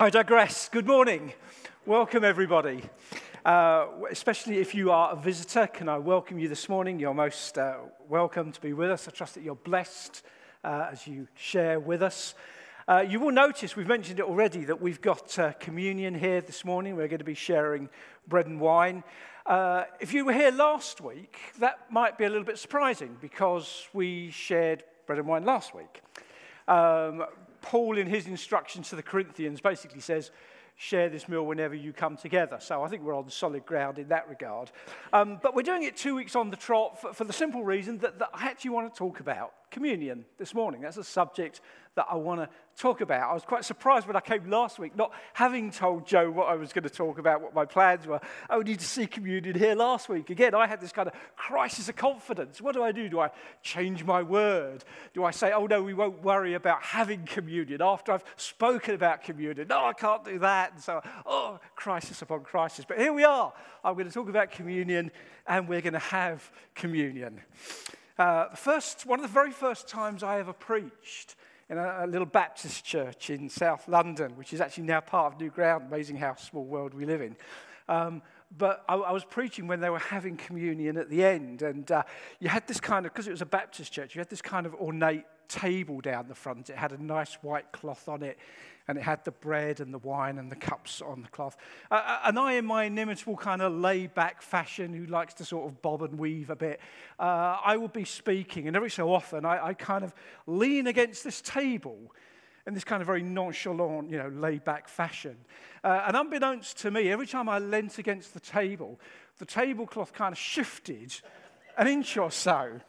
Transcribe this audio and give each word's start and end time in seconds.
I 0.00 0.10
digress. 0.10 0.68
Good 0.68 0.86
morning. 0.86 1.32
Welcome, 1.84 2.22
everybody. 2.22 2.84
Uh, 3.44 3.86
especially 4.08 4.58
if 4.58 4.72
you 4.72 4.92
are 4.92 5.10
a 5.10 5.16
visitor, 5.16 5.66
can 5.66 5.88
I 5.88 5.98
welcome 5.98 6.38
you 6.38 6.46
this 6.46 6.68
morning? 6.68 7.00
You're 7.00 7.12
most 7.12 7.58
uh, 7.58 7.78
welcome 8.08 8.52
to 8.52 8.60
be 8.60 8.72
with 8.72 8.92
us. 8.92 9.08
I 9.08 9.10
trust 9.10 9.34
that 9.34 9.42
you're 9.42 9.56
blessed 9.56 10.22
uh, 10.62 10.90
as 10.92 11.08
you 11.08 11.26
share 11.34 11.80
with 11.80 12.00
us. 12.00 12.36
Uh, 12.86 13.04
you 13.08 13.18
will 13.18 13.32
notice, 13.32 13.74
we've 13.74 13.88
mentioned 13.88 14.20
it 14.20 14.24
already, 14.24 14.64
that 14.66 14.80
we've 14.80 15.00
got 15.00 15.36
uh, 15.36 15.52
communion 15.54 16.14
here 16.14 16.42
this 16.42 16.64
morning. 16.64 16.94
We're 16.94 17.08
going 17.08 17.18
to 17.18 17.24
be 17.24 17.34
sharing 17.34 17.88
bread 18.28 18.46
and 18.46 18.60
wine. 18.60 19.02
Uh, 19.46 19.82
if 19.98 20.14
you 20.14 20.24
were 20.24 20.32
here 20.32 20.52
last 20.52 21.00
week, 21.00 21.38
that 21.58 21.90
might 21.90 22.16
be 22.16 22.24
a 22.24 22.28
little 22.28 22.46
bit 22.46 22.58
surprising 22.58 23.16
because 23.20 23.88
we 23.92 24.30
shared 24.30 24.84
bread 25.08 25.18
and 25.18 25.26
wine 25.26 25.44
last 25.44 25.74
week. 25.74 26.02
Um, 26.68 27.24
Paul, 27.60 27.98
in 27.98 28.06
his 28.06 28.26
instructions 28.26 28.90
to 28.90 28.96
the 28.96 29.02
Corinthians, 29.02 29.60
basically 29.60 30.00
says, 30.00 30.30
share 30.80 31.08
this 31.08 31.28
meal 31.28 31.44
whenever 31.44 31.74
you 31.74 31.92
come 31.92 32.16
together. 32.16 32.58
So 32.60 32.84
I 32.84 32.88
think 32.88 33.02
we're 33.02 33.16
on 33.16 33.28
solid 33.30 33.66
ground 33.66 33.98
in 33.98 34.08
that 34.08 34.28
regard. 34.28 34.70
Um, 35.12 35.40
but 35.42 35.56
we're 35.56 35.62
doing 35.62 35.82
it 35.82 35.96
two 35.96 36.14
weeks 36.14 36.36
on 36.36 36.50
the 36.50 36.56
trot 36.56 37.00
for, 37.00 37.12
for 37.12 37.24
the 37.24 37.32
simple 37.32 37.64
reason 37.64 37.98
that, 37.98 38.20
that 38.20 38.30
I 38.32 38.46
actually 38.46 38.70
want 38.70 38.94
to 38.94 38.96
talk 38.96 39.18
about 39.18 39.52
communion 39.72 40.24
this 40.38 40.54
morning. 40.54 40.80
That's 40.80 40.96
a 40.96 41.04
subject 41.04 41.60
that 41.98 42.06
I 42.08 42.14
want 42.14 42.40
to 42.40 42.48
talk 42.80 43.00
about. 43.00 43.28
I 43.28 43.34
was 43.34 43.42
quite 43.42 43.64
surprised 43.64 44.06
when 44.06 44.14
I 44.14 44.20
came 44.20 44.48
last 44.48 44.78
week, 44.78 44.96
not 44.96 45.10
having 45.32 45.72
told 45.72 46.06
Joe 46.06 46.30
what 46.30 46.46
I 46.48 46.54
was 46.54 46.72
going 46.72 46.84
to 46.84 46.90
talk 46.90 47.18
about, 47.18 47.42
what 47.42 47.52
my 47.52 47.64
plans 47.64 48.06
were, 48.06 48.20
I 48.48 48.54
only 48.54 48.76
to 48.76 48.84
see 48.84 49.08
communion 49.08 49.58
here 49.58 49.74
last 49.74 50.08
week. 50.08 50.30
Again, 50.30 50.54
I 50.54 50.68
had 50.68 50.80
this 50.80 50.92
kind 50.92 51.08
of 51.08 51.14
crisis 51.34 51.88
of 51.88 51.96
confidence. 51.96 52.60
What 52.60 52.76
do 52.76 52.84
I 52.84 52.92
do? 52.92 53.08
Do 53.08 53.18
I 53.18 53.30
change 53.62 54.04
my 54.04 54.22
word? 54.22 54.84
Do 55.12 55.24
I 55.24 55.32
say, 55.32 55.50
oh 55.50 55.66
no, 55.66 55.82
we 55.82 55.92
won't 55.92 56.22
worry 56.22 56.54
about 56.54 56.80
having 56.84 57.24
communion 57.24 57.82
after 57.82 58.12
I've 58.12 58.24
spoken 58.36 58.94
about 58.94 59.24
communion? 59.24 59.66
No, 59.66 59.84
I 59.84 59.92
can't 59.92 60.24
do 60.24 60.38
that. 60.38 60.74
And 60.74 60.80
so, 60.80 61.02
oh, 61.26 61.58
crisis 61.74 62.22
upon 62.22 62.44
crisis. 62.44 62.84
But 62.86 62.98
here 62.98 63.12
we 63.12 63.24
are. 63.24 63.52
I'm 63.82 63.94
going 63.94 64.06
to 64.06 64.14
talk 64.14 64.28
about 64.28 64.52
communion 64.52 65.10
and 65.48 65.68
we're 65.68 65.80
going 65.80 65.94
to 65.94 65.98
have 65.98 66.48
communion. 66.76 67.40
Uh, 68.18 68.54
first, 68.54 69.04
one 69.04 69.18
of 69.18 69.22
the 69.22 69.32
very 69.32 69.52
first 69.52 69.88
times 69.88 70.22
I 70.22 70.38
ever 70.38 70.52
preached 70.52 71.34
in 71.70 71.78
a, 71.78 72.04
a, 72.04 72.06
little 72.06 72.26
Baptist 72.26 72.84
church 72.84 73.30
in 73.30 73.48
South 73.48 73.88
London, 73.88 74.32
which 74.36 74.52
is 74.52 74.60
actually 74.60 74.84
now 74.84 75.00
part 75.00 75.32
of 75.32 75.40
New 75.40 75.50
Ground. 75.50 75.84
Amazing 75.88 76.16
how 76.16 76.34
small 76.34 76.64
world 76.64 76.94
we 76.94 77.04
live 77.04 77.20
in. 77.20 77.36
Um, 77.88 78.22
but 78.56 78.84
I, 78.88 78.94
I, 78.94 79.12
was 79.12 79.24
preaching 79.24 79.66
when 79.66 79.80
they 79.80 79.90
were 79.90 79.98
having 79.98 80.36
communion 80.36 80.96
at 80.96 81.10
the 81.10 81.24
end, 81.24 81.62
and 81.62 81.90
uh, 81.90 82.02
you 82.40 82.48
had 82.48 82.66
this 82.66 82.80
kind 82.80 83.04
of, 83.04 83.12
because 83.12 83.26
it 83.26 83.30
was 83.30 83.42
a 83.42 83.46
Baptist 83.46 83.92
church, 83.92 84.14
you 84.14 84.20
had 84.20 84.30
this 84.30 84.42
kind 84.42 84.66
of 84.66 84.74
ornate 84.74 85.24
table 85.48 86.00
down 86.00 86.28
the 86.28 86.34
front. 86.34 86.70
It 86.70 86.76
had 86.76 86.92
a 86.92 87.02
nice 87.02 87.34
white 87.42 87.72
cloth 87.72 88.08
on 88.08 88.22
it, 88.22 88.38
and 88.88 88.96
it 88.96 89.04
had 89.04 89.22
the 89.24 89.30
bread 89.30 89.80
and 89.80 89.92
the 89.92 89.98
wine 89.98 90.38
and 90.38 90.50
the 90.50 90.56
cups 90.56 91.02
on 91.02 91.22
the 91.22 91.28
cloth. 91.28 91.56
Uh, 91.90 91.94
uh 91.94 92.20
and 92.24 92.38
I, 92.38 92.54
in 92.54 92.64
my 92.64 92.84
inimitable 92.84 93.36
kind 93.36 93.62
of 93.62 93.72
laid 93.72 94.14
back 94.14 94.42
fashion, 94.42 94.94
who 94.94 95.06
likes 95.06 95.34
to 95.34 95.44
sort 95.44 95.66
of 95.66 95.82
bob 95.82 96.02
and 96.02 96.18
weave 96.18 96.50
a 96.50 96.56
bit, 96.56 96.80
uh, 97.20 97.58
I 97.64 97.76
would 97.76 97.92
be 97.92 98.04
speaking, 98.04 98.66
and 98.66 98.74
every 98.74 98.90
so 98.90 99.12
often 99.12 99.44
I, 99.44 99.68
I 99.68 99.74
kind 99.74 100.04
of 100.04 100.14
lean 100.46 100.86
against 100.86 101.22
this 101.22 101.40
table 101.42 102.12
in 102.66 102.74
this 102.74 102.84
kind 102.84 103.00
of 103.00 103.06
very 103.06 103.22
nonchalant, 103.22 104.10
you 104.10 104.18
know, 104.18 104.28
laid 104.28 104.62
back 104.62 104.88
fashion. 104.88 105.36
Uh, 105.82 106.04
and 106.06 106.16
unbeknownst 106.16 106.76
to 106.78 106.90
me, 106.90 107.10
every 107.10 107.26
time 107.26 107.48
I 107.48 107.58
leant 107.58 107.98
against 107.98 108.34
the 108.34 108.40
table, 108.40 109.00
the 109.38 109.46
tablecloth 109.46 110.12
kind 110.12 110.32
of 110.32 110.38
shifted 110.38 111.14
an 111.78 111.86
inch 111.86 112.18
or 112.18 112.30
so. 112.30 112.80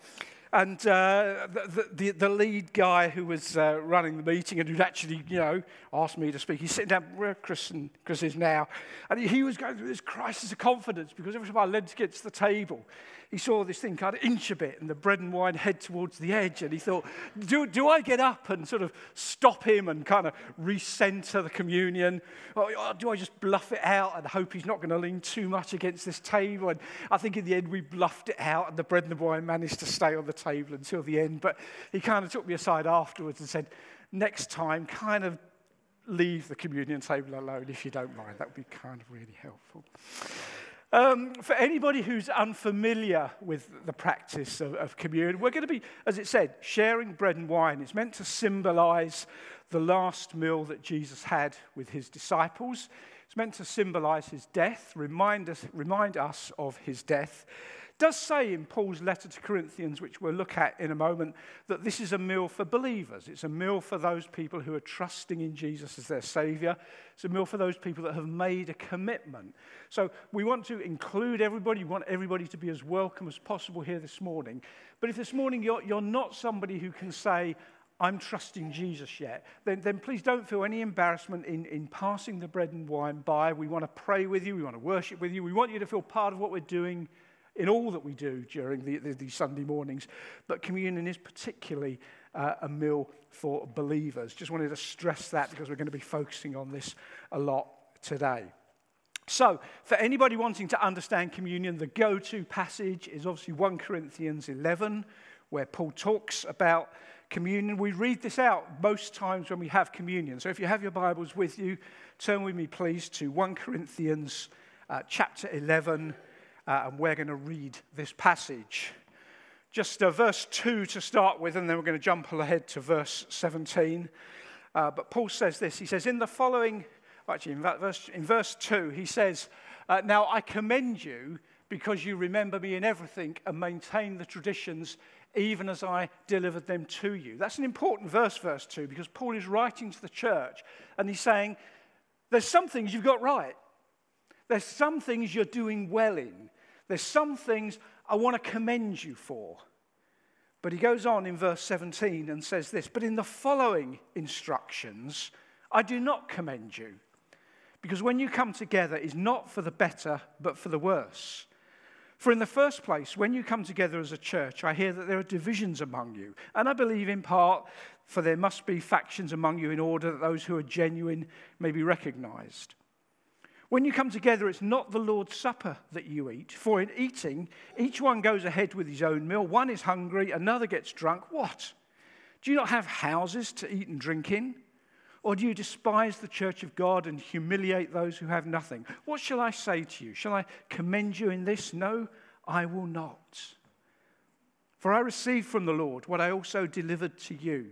And 0.52 0.80
uh, 0.88 1.48
the, 1.54 1.90
the, 1.94 2.12
the, 2.12 2.30
lead 2.30 2.74
guy 2.74 3.10
who 3.10 3.26
was 3.26 3.56
uh, 3.56 3.80
running 3.84 4.18
the 4.18 4.24
meeting 4.24 4.60
and 4.60 4.68
who'd 4.68 4.82
actually, 4.82 5.24
you 5.28 5.38
know, 5.38 5.62
asked 5.94 6.18
me 6.18 6.32
to 6.32 6.40
speak, 6.40 6.60
he's 6.60 6.72
sitting 6.72 6.88
down 6.88 7.04
where 7.16 7.36
Chris, 7.36 7.70
and, 7.70 7.92
Chris 8.04 8.24
is 8.24 8.36
now. 8.36 8.68
And 9.12 9.20
he 9.20 9.44
was 9.44 9.58
going 9.58 9.78
through 9.78 9.88
this 9.88 10.02
crisis 10.02 10.52
of 10.52 10.58
confidence 10.58 11.14
because 11.16 11.36
every 11.36 11.48
time 11.48 11.58
I 11.58 11.66
leant 11.66 11.94
against 11.94 12.24
the 12.24 12.32
table, 12.32 12.84
he 13.30 13.38
saw 13.38 13.64
this 13.64 13.78
thing 13.78 13.96
kind 13.96 14.16
of 14.16 14.24
inch 14.24 14.50
a 14.50 14.56
bit 14.56 14.82
and 14.82 14.90
the 14.90 14.96
bread 14.96 15.20
and 15.20 15.32
wine 15.32 15.54
head 15.54 15.80
towards 15.80 16.18
the 16.18 16.34
edge. 16.34 16.64
And 16.64 16.74
he 16.74 16.80
thought, 16.80 17.06
do, 17.38 17.68
do 17.68 17.88
I 17.88 18.02
get 18.02 18.20
up 18.20 18.50
and 18.50 18.68
sort 18.68 18.82
of 18.82 18.92
stop 19.14 19.64
him 19.64 19.88
and 19.88 20.04
kind 20.04 20.26
of 20.26 20.34
recenter 20.60 21.44
the 21.44 21.50
communion? 21.50 22.24
Or 22.56 22.72
do 22.98 23.12
I 23.12 23.16
just 23.16 23.40
bluff 23.40 23.72
it 23.72 23.82
out 23.84 24.18
and 24.18 24.26
hope 24.26 24.54
he's 24.54 24.66
not 24.66 24.78
going 24.78 24.90
to 24.90 24.98
lean 24.98 25.22
too 25.22 25.48
much 25.48 25.74
against 25.74 26.06
this 26.06 26.20
table? 26.20 26.70
And 26.70 26.80
I 27.12 27.18
think 27.18 27.38
in 27.38 27.46
the 27.46 27.54
end 27.54 27.68
we 27.68 27.82
bluffed 27.82 28.30
it 28.30 28.40
out 28.40 28.70
and 28.70 28.78
the 28.78 28.84
bread 28.84 29.04
and 29.04 29.12
the 29.12 29.24
wine 29.24 29.46
managed 29.46 29.80
to 29.82 29.86
stay 29.86 30.16
on 30.16 30.26
the 30.26 30.34
table 30.42 30.74
until 30.74 31.04
the 31.04 31.20
end. 31.20 31.42
But 31.42 31.58
he 31.92 32.00
kind 32.00 32.26
of 32.26 32.32
took 32.32 32.48
me 32.48 32.54
aside 32.54 32.88
afterwards 32.88 33.40
and 33.40 33.50
said, 33.50 33.68
next 34.12 34.50
time, 34.50 34.86
kind 34.86 35.24
of 35.24 35.38
leave 36.08 36.48
the 36.48 36.56
communion 36.56 37.02
table 37.02 37.38
alone 37.40 37.66
if 37.70 37.86
you 37.86 37.92
don't 37.92 38.16
mind. 38.16 38.38
That 38.40 38.48
would 38.48 38.56
be 38.56 38.76
kind 38.76 39.00
of 39.02 39.12
really 39.12 39.38
helpful. 39.42 39.84
Um, 40.92 41.36
for 41.36 41.54
anybody 41.54 42.02
who's 42.02 42.30
unfamiliar 42.30 43.30
with 43.42 43.70
the 43.86 43.94
practice 43.94 44.60
of, 44.60 44.74
of 44.74 44.98
communion, 44.98 45.40
we're 45.40 45.52
going 45.52 45.62
to 45.62 45.68
be, 45.68 45.84
as 46.08 46.18
it 46.18 46.28
said, 46.28 46.56
sharing 46.62 47.14
bread 47.14 47.36
and 47.36 47.48
wine. 47.48 47.80
It's 47.82 47.94
meant 47.94 48.14
to 48.16 48.26
symbolize 48.26 49.28
the 49.70 49.80
last 49.80 50.34
meal 50.34 50.64
that 50.66 50.82
Jesus 50.82 51.24
had 51.24 51.56
with 51.76 51.90
his 51.90 52.10
disciples. 52.10 52.90
It's 53.28 53.38
meant 53.38 53.54
to 53.56 53.66
symbolize 53.66 54.30
his 54.30 54.48
death, 54.48 54.94
remind 54.96 55.48
us, 55.48 55.64
remind 55.74 56.18
us 56.18 56.52
of 56.58 56.78
his 56.78 57.04
death 57.04 57.46
does 58.00 58.16
say 58.16 58.54
in 58.54 58.66
Paul's 58.66 59.02
letter 59.02 59.28
to 59.28 59.42
Corinthians, 59.42 60.02
which 60.02 60.22
we'll 60.22 60.34
look 60.34 60.58
at 60.58 60.80
in 60.80 60.90
a 60.90 60.96
moment, 60.96 61.36
that 61.68 61.84
this 61.84 62.00
is 62.00 62.14
a 62.14 62.18
meal 62.18 62.48
for 62.48 62.64
believers. 62.64 63.28
It's 63.28 63.44
a 63.44 63.50
meal 63.50 63.82
for 63.82 63.98
those 63.98 64.26
people 64.26 64.62
who 64.62 64.74
are 64.74 64.80
trusting 64.80 65.42
in 65.42 65.54
Jesus 65.54 66.00
as 66.00 66.08
their 66.08 66.22
Savior. 66.22 66.78
It's 67.14 67.26
a 67.26 67.30
meal 67.30 67.46
for 67.46 67.58
those 67.58 67.78
people 67.78 68.06
that 68.06 68.16
have 68.16 68.28
made 68.28 68.70
a 68.70 68.74
commitment. 68.74 69.54
So 69.90 70.10
we 70.32 70.46
want 70.46 70.66
to 70.68 70.80
include 70.80 71.42
everybody. 71.42 71.84
We 71.84 71.90
want 71.90 72.06
everybody 72.08 72.48
to 72.48 72.58
be 72.58 72.70
as 72.70 72.84
welcome 72.84 73.28
as 73.28 73.38
possible 73.38 73.82
here 73.82 74.00
this 74.00 74.22
morning. 74.22 74.62
But 75.02 75.10
if 75.10 75.18
this 75.18 75.34
morning 75.34 75.62
you're, 75.62 75.84
you're 75.84 76.02
not 76.02 76.34
somebody 76.34 76.80
who 76.80 76.92
can 76.92 77.12
say, 77.12 77.56
I'm 78.00 78.18
trusting 78.18 78.72
Jesus 78.72 79.20
yet, 79.20 79.46
then, 79.66 79.82
then 79.82 80.00
please 80.00 80.22
don't 80.22 80.48
feel 80.48 80.64
any 80.64 80.80
embarrassment 80.80 81.46
in, 81.46 81.66
in 81.66 81.88
passing 81.88 82.40
the 82.40 82.48
bread 82.48 82.72
and 82.72 82.88
wine 82.88 83.24
by. 83.26 83.52
We 83.52 83.68
want 83.68 83.84
to 83.84 83.90
pray 83.90 84.26
with 84.26 84.48
you. 84.48 84.56
We 84.56 84.64
want 84.64 84.76
to 84.76 84.80
worship 84.80 85.20
with 85.20 85.34
you. 85.34 85.44
We 85.44 85.52
want 85.52 85.74
you 85.74 85.80
to 85.80 85.86
feel 85.86 86.02
part 86.02 86.32
of 86.34 86.40
what 86.40 86.50
we're 86.50 86.62
doing 86.62 87.10
in 87.60 87.68
all 87.68 87.92
that 87.92 88.04
we 88.04 88.14
do 88.14 88.46
during 88.50 88.84
the, 88.84 88.98
the, 88.98 89.14
these 89.14 89.36
Sunday 89.36 89.64
mornings. 89.64 90.08
But 90.48 90.62
communion 90.62 91.08
is 91.08 91.18
particularly 91.18 92.00
uh, 92.34 92.54
a 92.62 92.70
meal 92.70 93.10
for 93.30 93.68
believers. 93.76 94.34
Just 94.34 94.50
wanted 94.50 94.70
to 94.70 94.78
stress 94.78 95.28
that 95.30 95.52
because 95.52 95.70
we're 95.70 95.76
going 95.76 95.86
to 95.86 95.92
be 95.92 96.00
focusing 96.00 96.56
on 96.56 96.72
this 96.72 96.96
a 97.34 97.38
lot 97.38 97.68
today. 98.02 98.46
So, 99.28 99.60
for 99.84 99.96
anybody 99.96 100.38
wanting 100.38 100.70
to 100.70 100.84
understand 100.84 101.34
communion, 101.34 101.78
the 101.78 101.86
go 101.86 102.18
to 102.18 102.44
passage 102.46 103.08
is 103.08 103.28
obviously 103.28 103.54
1 103.54 103.78
Corinthians 103.78 104.50
11, 104.50 105.06
where 105.50 105.68
Paul 105.68 105.92
talks 105.92 106.46
about 106.50 106.90
communion. 107.30 107.78
We 107.78 107.92
read 107.92 108.24
this 108.24 108.40
out 108.40 108.82
most 108.82 109.14
times 109.14 109.52
when 109.52 109.60
we 109.60 109.68
have 109.68 109.92
communion. 109.92 110.40
So, 110.40 110.50
if 110.50 110.60
you 110.60 110.66
have 110.66 110.82
your 110.82 110.92
Bibles 110.92 111.36
with 111.36 111.60
you, 111.60 111.78
turn 112.18 112.42
with 112.42 112.56
me, 112.56 112.66
please, 112.66 113.08
to 113.10 113.30
1 113.30 113.54
Corinthians 113.54 114.48
uh, 114.90 115.02
chapter 115.08 115.48
11 115.52 116.16
uh, 116.70 116.84
and 116.86 117.00
we're 117.00 117.16
going 117.16 117.28
to 117.28 117.36
read 117.36 117.76
this 117.96 118.14
passage. 118.16 118.92
Just 119.72 120.04
uh, 120.04 120.12
verse 120.12 120.48
2 120.52 120.86
to 120.86 121.02
start 121.02 121.40
with, 121.40 121.56
and 121.56 121.68
then 121.68 121.76
we're 121.76 121.84
going 121.84 121.98
to 121.98 122.04
jump 122.04 122.32
ahead 122.32 122.68
to 122.70 122.80
verse 122.80 123.26
17. 123.30 124.08
Uh, 124.76 124.92
but 124.92 125.10
Paul 125.10 125.30
says 125.30 125.58
this 125.58 125.80
He 125.80 125.88
says, 125.88 126.06
In 126.06 126.20
the 126.20 126.28
following, 126.28 126.86
actually, 127.28 127.54
in 127.54 127.64
verse, 127.64 128.10
in 128.14 128.24
verse 128.24 128.56
2, 128.60 128.90
he 128.92 129.08
says, 129.08 129.50
uh, 129.90 130.04
Now 130.06 130.28
I 130.30 130.42
commend 130.42 131.04
you 131.04 131.40
because 131.70 132.06
you 132.06 132.16
remember 132.16 132.60
me 132.60 132.76
in 132.76 132.84
everything 132.84 133.36
and 133.48 133.60
maintain 133.60 134.20
the 134.20 134.26
traditions 134.26 134.98
even 135.36 135.70
as 135.70 135.84
I 135.84 136.10
delivered 136.28 136.68
them 136.68 136.86
to 136.86 137.14
you. 137.14 137.38
That's 137.38 137.58
an 137.58 137.64
important 137.64 138.12
verse, 138.12 138.38
verse 138.38 138.68
2, 138.68 138.88
because 138.88 139.08
Paul 139.08 139.36
is 139.36 139.48
writing 139.48 139.90
to 139.90 140.02
the 140.02 140.10
church 140.10 140.62
and 141.00 141.10
he's 141.10 141.20
saying, 141.20 141.58
There's 142.30 142.46
some 142.46 142.68
things 142.68 142.94
you've 142.94 143.04
got 143.04 143.24
right. 143.24 143.56
There's 144.50 144.64
some 144.64 145.02
things 145.02 145.34
you're 145.34 145.46
doing 145.46 145.90
well 145.90 146.18
in. 146.18 146.50
There's 146.90 147.02
some 147.02 147.38
things 147.38 147.80
I 148.10 148.16
want 148.16 148.42
to 148.42 148.50
commend 148.50 149.02
you 149.02 149.16
for. 149.16 149.58
But 150.62 150.74
he 150.74 150.78
goes 150.78 151.06
on 151.06 151.26
in 151.26 151.38
verse 151.38 151.62
17 151.62 152.30
and 152.30 152.44
says 152.44 152.70
this 152.70 152.90
But 152.90 153.04
in 153.04 153.16
the 153.16 153.24
following 153.24 154.00
instructions, 154.16 155.32
I 155.72 155.84
do 155.84 156.02
not 156.02 156.28
commend 156.28 156.78
you. 156.78 156.96
Because 157.82 158.04
when 158.04 158.20
you 158.20 158.28
come 158.28 158.52
together 158.52 158.98
is 158.98 159.16
not 159.16 159.50
for 159.50 159.62
the 159.62 159.72
better, 159.72 160.20
but 160.42 160.58
for 160.58 160.68
the 160.68 160.80
worse. 160.80 161.46
For 162.18 162.34
in 162.34 162.40
the 162.40 162.46
first 162.46 162.84
place, 162.84 163.16
when 163.16 163.34
you 163.34 163.46
come 163.46 163.64
together 163.64 163.98
as 164.02 164.12
a 164.12 164.18
church, 164.18 164.66
I 164.66 164.74
hear 164.74 164.92
that 164.92 165.08
there 165.08 165.20
are 165.20 165.24
divisions 165.24 165.80
among 165.80 166.16
you. 166.16 166.36
And 166.54 166.68
I 166.68 166.74
believe 166.74 167.08
in 167.08 167.22
part, 167.22 167.66
for 168.04 168.22
there 168.22 168.36
must 168.36 168.66
be 168.66 168.82
factions 168.82 169.32
among 169.32 169.60
you 169.60 169.72
in 169.72 169.80
order 169.80 170.12
that 170.12 170.20
those 170.20 170.44
who 170.44 170.58
are 170.58 170.64
genuine 170.64 171.28
may 171.60 171.72
be 171.72 171.84
recognized. 171.84 172.76
When 173.70 173.86
you 173.86 173.94
come 173.94 174.10
together, 174.10 174.50
it's 174.50 174.64
not 174.64 174.92
the 174.92 175.00
Lord's 175.00 175.36
Supper 175.36 175.78
that 175.92 176.06
you 176.06 176.32
eat, 176.32 176.52
for 176.52 176.82
in 176.82 176.90
eating, 176.98 177.50
each 177.78 178.02
one 178.02 178.20
goes 178.22 178.44
ahead 178.44 178.74
with 178.74 178.88
his 178.88 179.04
own 179.04 179.28
meal. 179.28 179.46
One 179.46 179.70
is 179.70 179.84
hungry, 179.84 180.32
another 180.32 180.66
gets 180.66 180.92
drunk. 180.92 181.32
What? 181.32 181.72
Do 182.42 182.50
you 182.50 182.58
not 182.58 182.70
have 182.70 182.88
houses 182.88 183.52
to 183.54 183.72
eat 183.72 183.88
and 183.88 184.00
drink 184.00 184.32
in? 184.32 184.56
Or 185.22 185.36
do 185.36 185.46
you 185.46 185.54
despise 185.54 186.18
the 186.18 186.28
church 186.28 186.64
of 186.64 186.76
God 186.76 187.06
and 187.06 187.20
humiliate 187.20 187.94
those 187.94 188.18
who 188.18 188.26
have 188.26 188.48
nothing? 188.48 188.86
What 189.06 189.20
shall 189.20 189.40
I 189.40 189.52
say 189.52 189.84
to 189.84 190.06
you? 190.06 190.14
Shall 190.16 190.34
I 190.34 190.46
commend 190.70 191.20
you 191.20 191.30
in 191.30 191.46
this? 191.46 191.74
No, 191.74 192.08
I 192.48 192.66
will 192.66 192.88
not. 192.88 193.40
For 194.80 194.94
I 194.94 195.00
received 195.00 195.46
from 195.46 195.66
the 195.66 195.74
Lord 195.74 196.08
what 196.08 196.22
I 196.22 196.32
also 196.32 196.66
delivered 196.66 197.20
to 197.20 197.36
you 197.36 197.72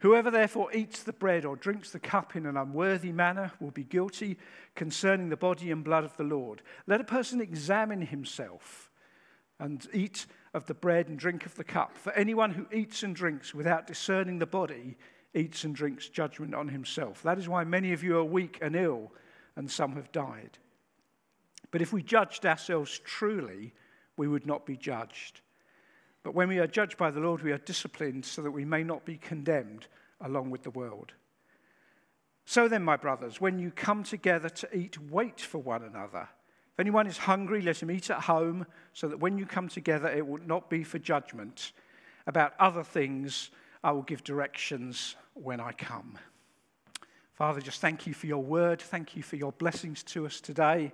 Whoever 0.00 0.30
therefore 0.30 0.72
eats 0.74 1.02
the 1.02 1.12
bread 1.12 1.44
or 1.44 1.56
drinks 1.56 1.90
the 1.90 2.00
cup 2.00 2.36
in 2.36 2.46
an 2.46 2.56
unworthy 2.56 3.12
manner 3.12 3.52
will 3.60 3.70
be 3.70 3.84
guilty 3.84 4.36
concerning 4.74 5.28
the 5.28 5.36
body 5.36 5.70
and 5.70 5.84
blood 5.84 6.04
of 6.04 6.16
the 6.16 6.24
Lord. 6.24 6.62
Let 6.86 7.00
a 7.00 7.04
person 7.04 7.40
examine 7.40 8.02
himself 8.02 8.90
and 9.58 9.86
eat 9.92 10.26
of 10.52 10.66
the 10.66 10.74
bread 10.74 11.08
and 11.08 11.18
drink 11.18 11.46
of 11.46 11.54
the 11.54 11.64
cup. 11.64 11.96
For 11.96 12.12
anyone 12.12 12.50
who 12.50 12.66
eats 12.72 13.02
and 13.02 13.14
drinks 13.14 13.54
without 13.54 13.86
discerning 13.86 14.38
the 14.38 14.46
body 14.46 14.96
eats 15.34 15.64
and 15.64 15.74
drinks 15.74 16.08
judgment 16.08 16.54
on 16.54 16.68
himself. 16.68 17.22
That 17.22 17.38
is 17.38 17.48
why 17.48 17.64
many 17.64 17.92
of 17.92 18.02
you 18.02 18.18
are 18.18 18.24
weak 18.24 18.58
and 18.62 18.76
ill, 18.76 19.12
and 19.56 19.70
some 19.70 19.94
have 19.94 20.12
died. 20.12 20.58
But 21.70 21.82
if 21.82 21.92
we 21.92 22.02
judged 22.02 22.46
ourselves 22.46 23.00
truly, 23.04 23.74
we 24.16 24.28
would 24.28 24.46
not 24.46 24.64
be 24.64 24.76
judged. 24.76 25.40
But 26.24 26.34
when 26.34 26.48
we 26.48 26.58
are 26.58 26.66
judged 26.66 26.96
by 26.96 27.10
the 27.10 27.20
Lord, 27.20 27.42
we 27.42 27.52
are 27.52 27.58
disciplined 27.58 28.24
so 28.24 28.42
that 28.42 28.50
we 28.50 28.64
may 28.64 28.82
not 28.82 29.04
be 29.04 29.18
condemned 29.18 29.86
along 30.20 30.50
with 30.50 30.62
the 30.62 30.70
world. 30.70 31.12
So 32.46 32.66
then, 32.66 32.82
my 32.82 32.96
brothers, 32.96 33.40
when 33.40 33.58
you 33.58 33.70
come 33.70 34.02
together 34.02 34.48
to 34.48 34.76
eat, 34.76 34.98
wait 35.10 35.40
for 35.40 35.58
one 35.58 35.82
another. 35.82 36.28
If 36.72 36.80
anyone 36.80 37.06
is 37.06 37.18
hungry, 37.18 37.62
let 37.62 37.82
him 37.82 37.90
eat 37.90 38.10
at 38.10 38.22
home, 38.22 38.66
so 38.94 39.06
that 39.08 39.20
when 39.20 39.38
you 39.38 39.46
come 39.46 39.68
together, 39.68 40.08
it 40.08 40.26
will 40.26 40.40
not 40.44 40.68
be 40.68 40.82
for 40.82 40.98
judgment. 40.98 41.72
About 42.26 42.54
other 42.58 42.82
things, 42.82 43.50
I 43.82 43.92
will 43.92 44.02
give 44.02 44.24
directions 44.24 45.14
when 45.34 45.60
I 45.60 45.72
come. 45.72 46.18
Father, 47.34 47.60
just 47.60 47.80
thank 47.80 48.06
you 48.06 48.14
for 48.14 48.26
your 48.26 48.42
word. 48.42 48.80
Thank 48.80 49.14
you 49.14 49.22
for 49.22 49.36
your 49.36 49.52
blessings 49.52 50.02
to 50.04 50.24
us 50.24 50.40
today. 50.40 50.92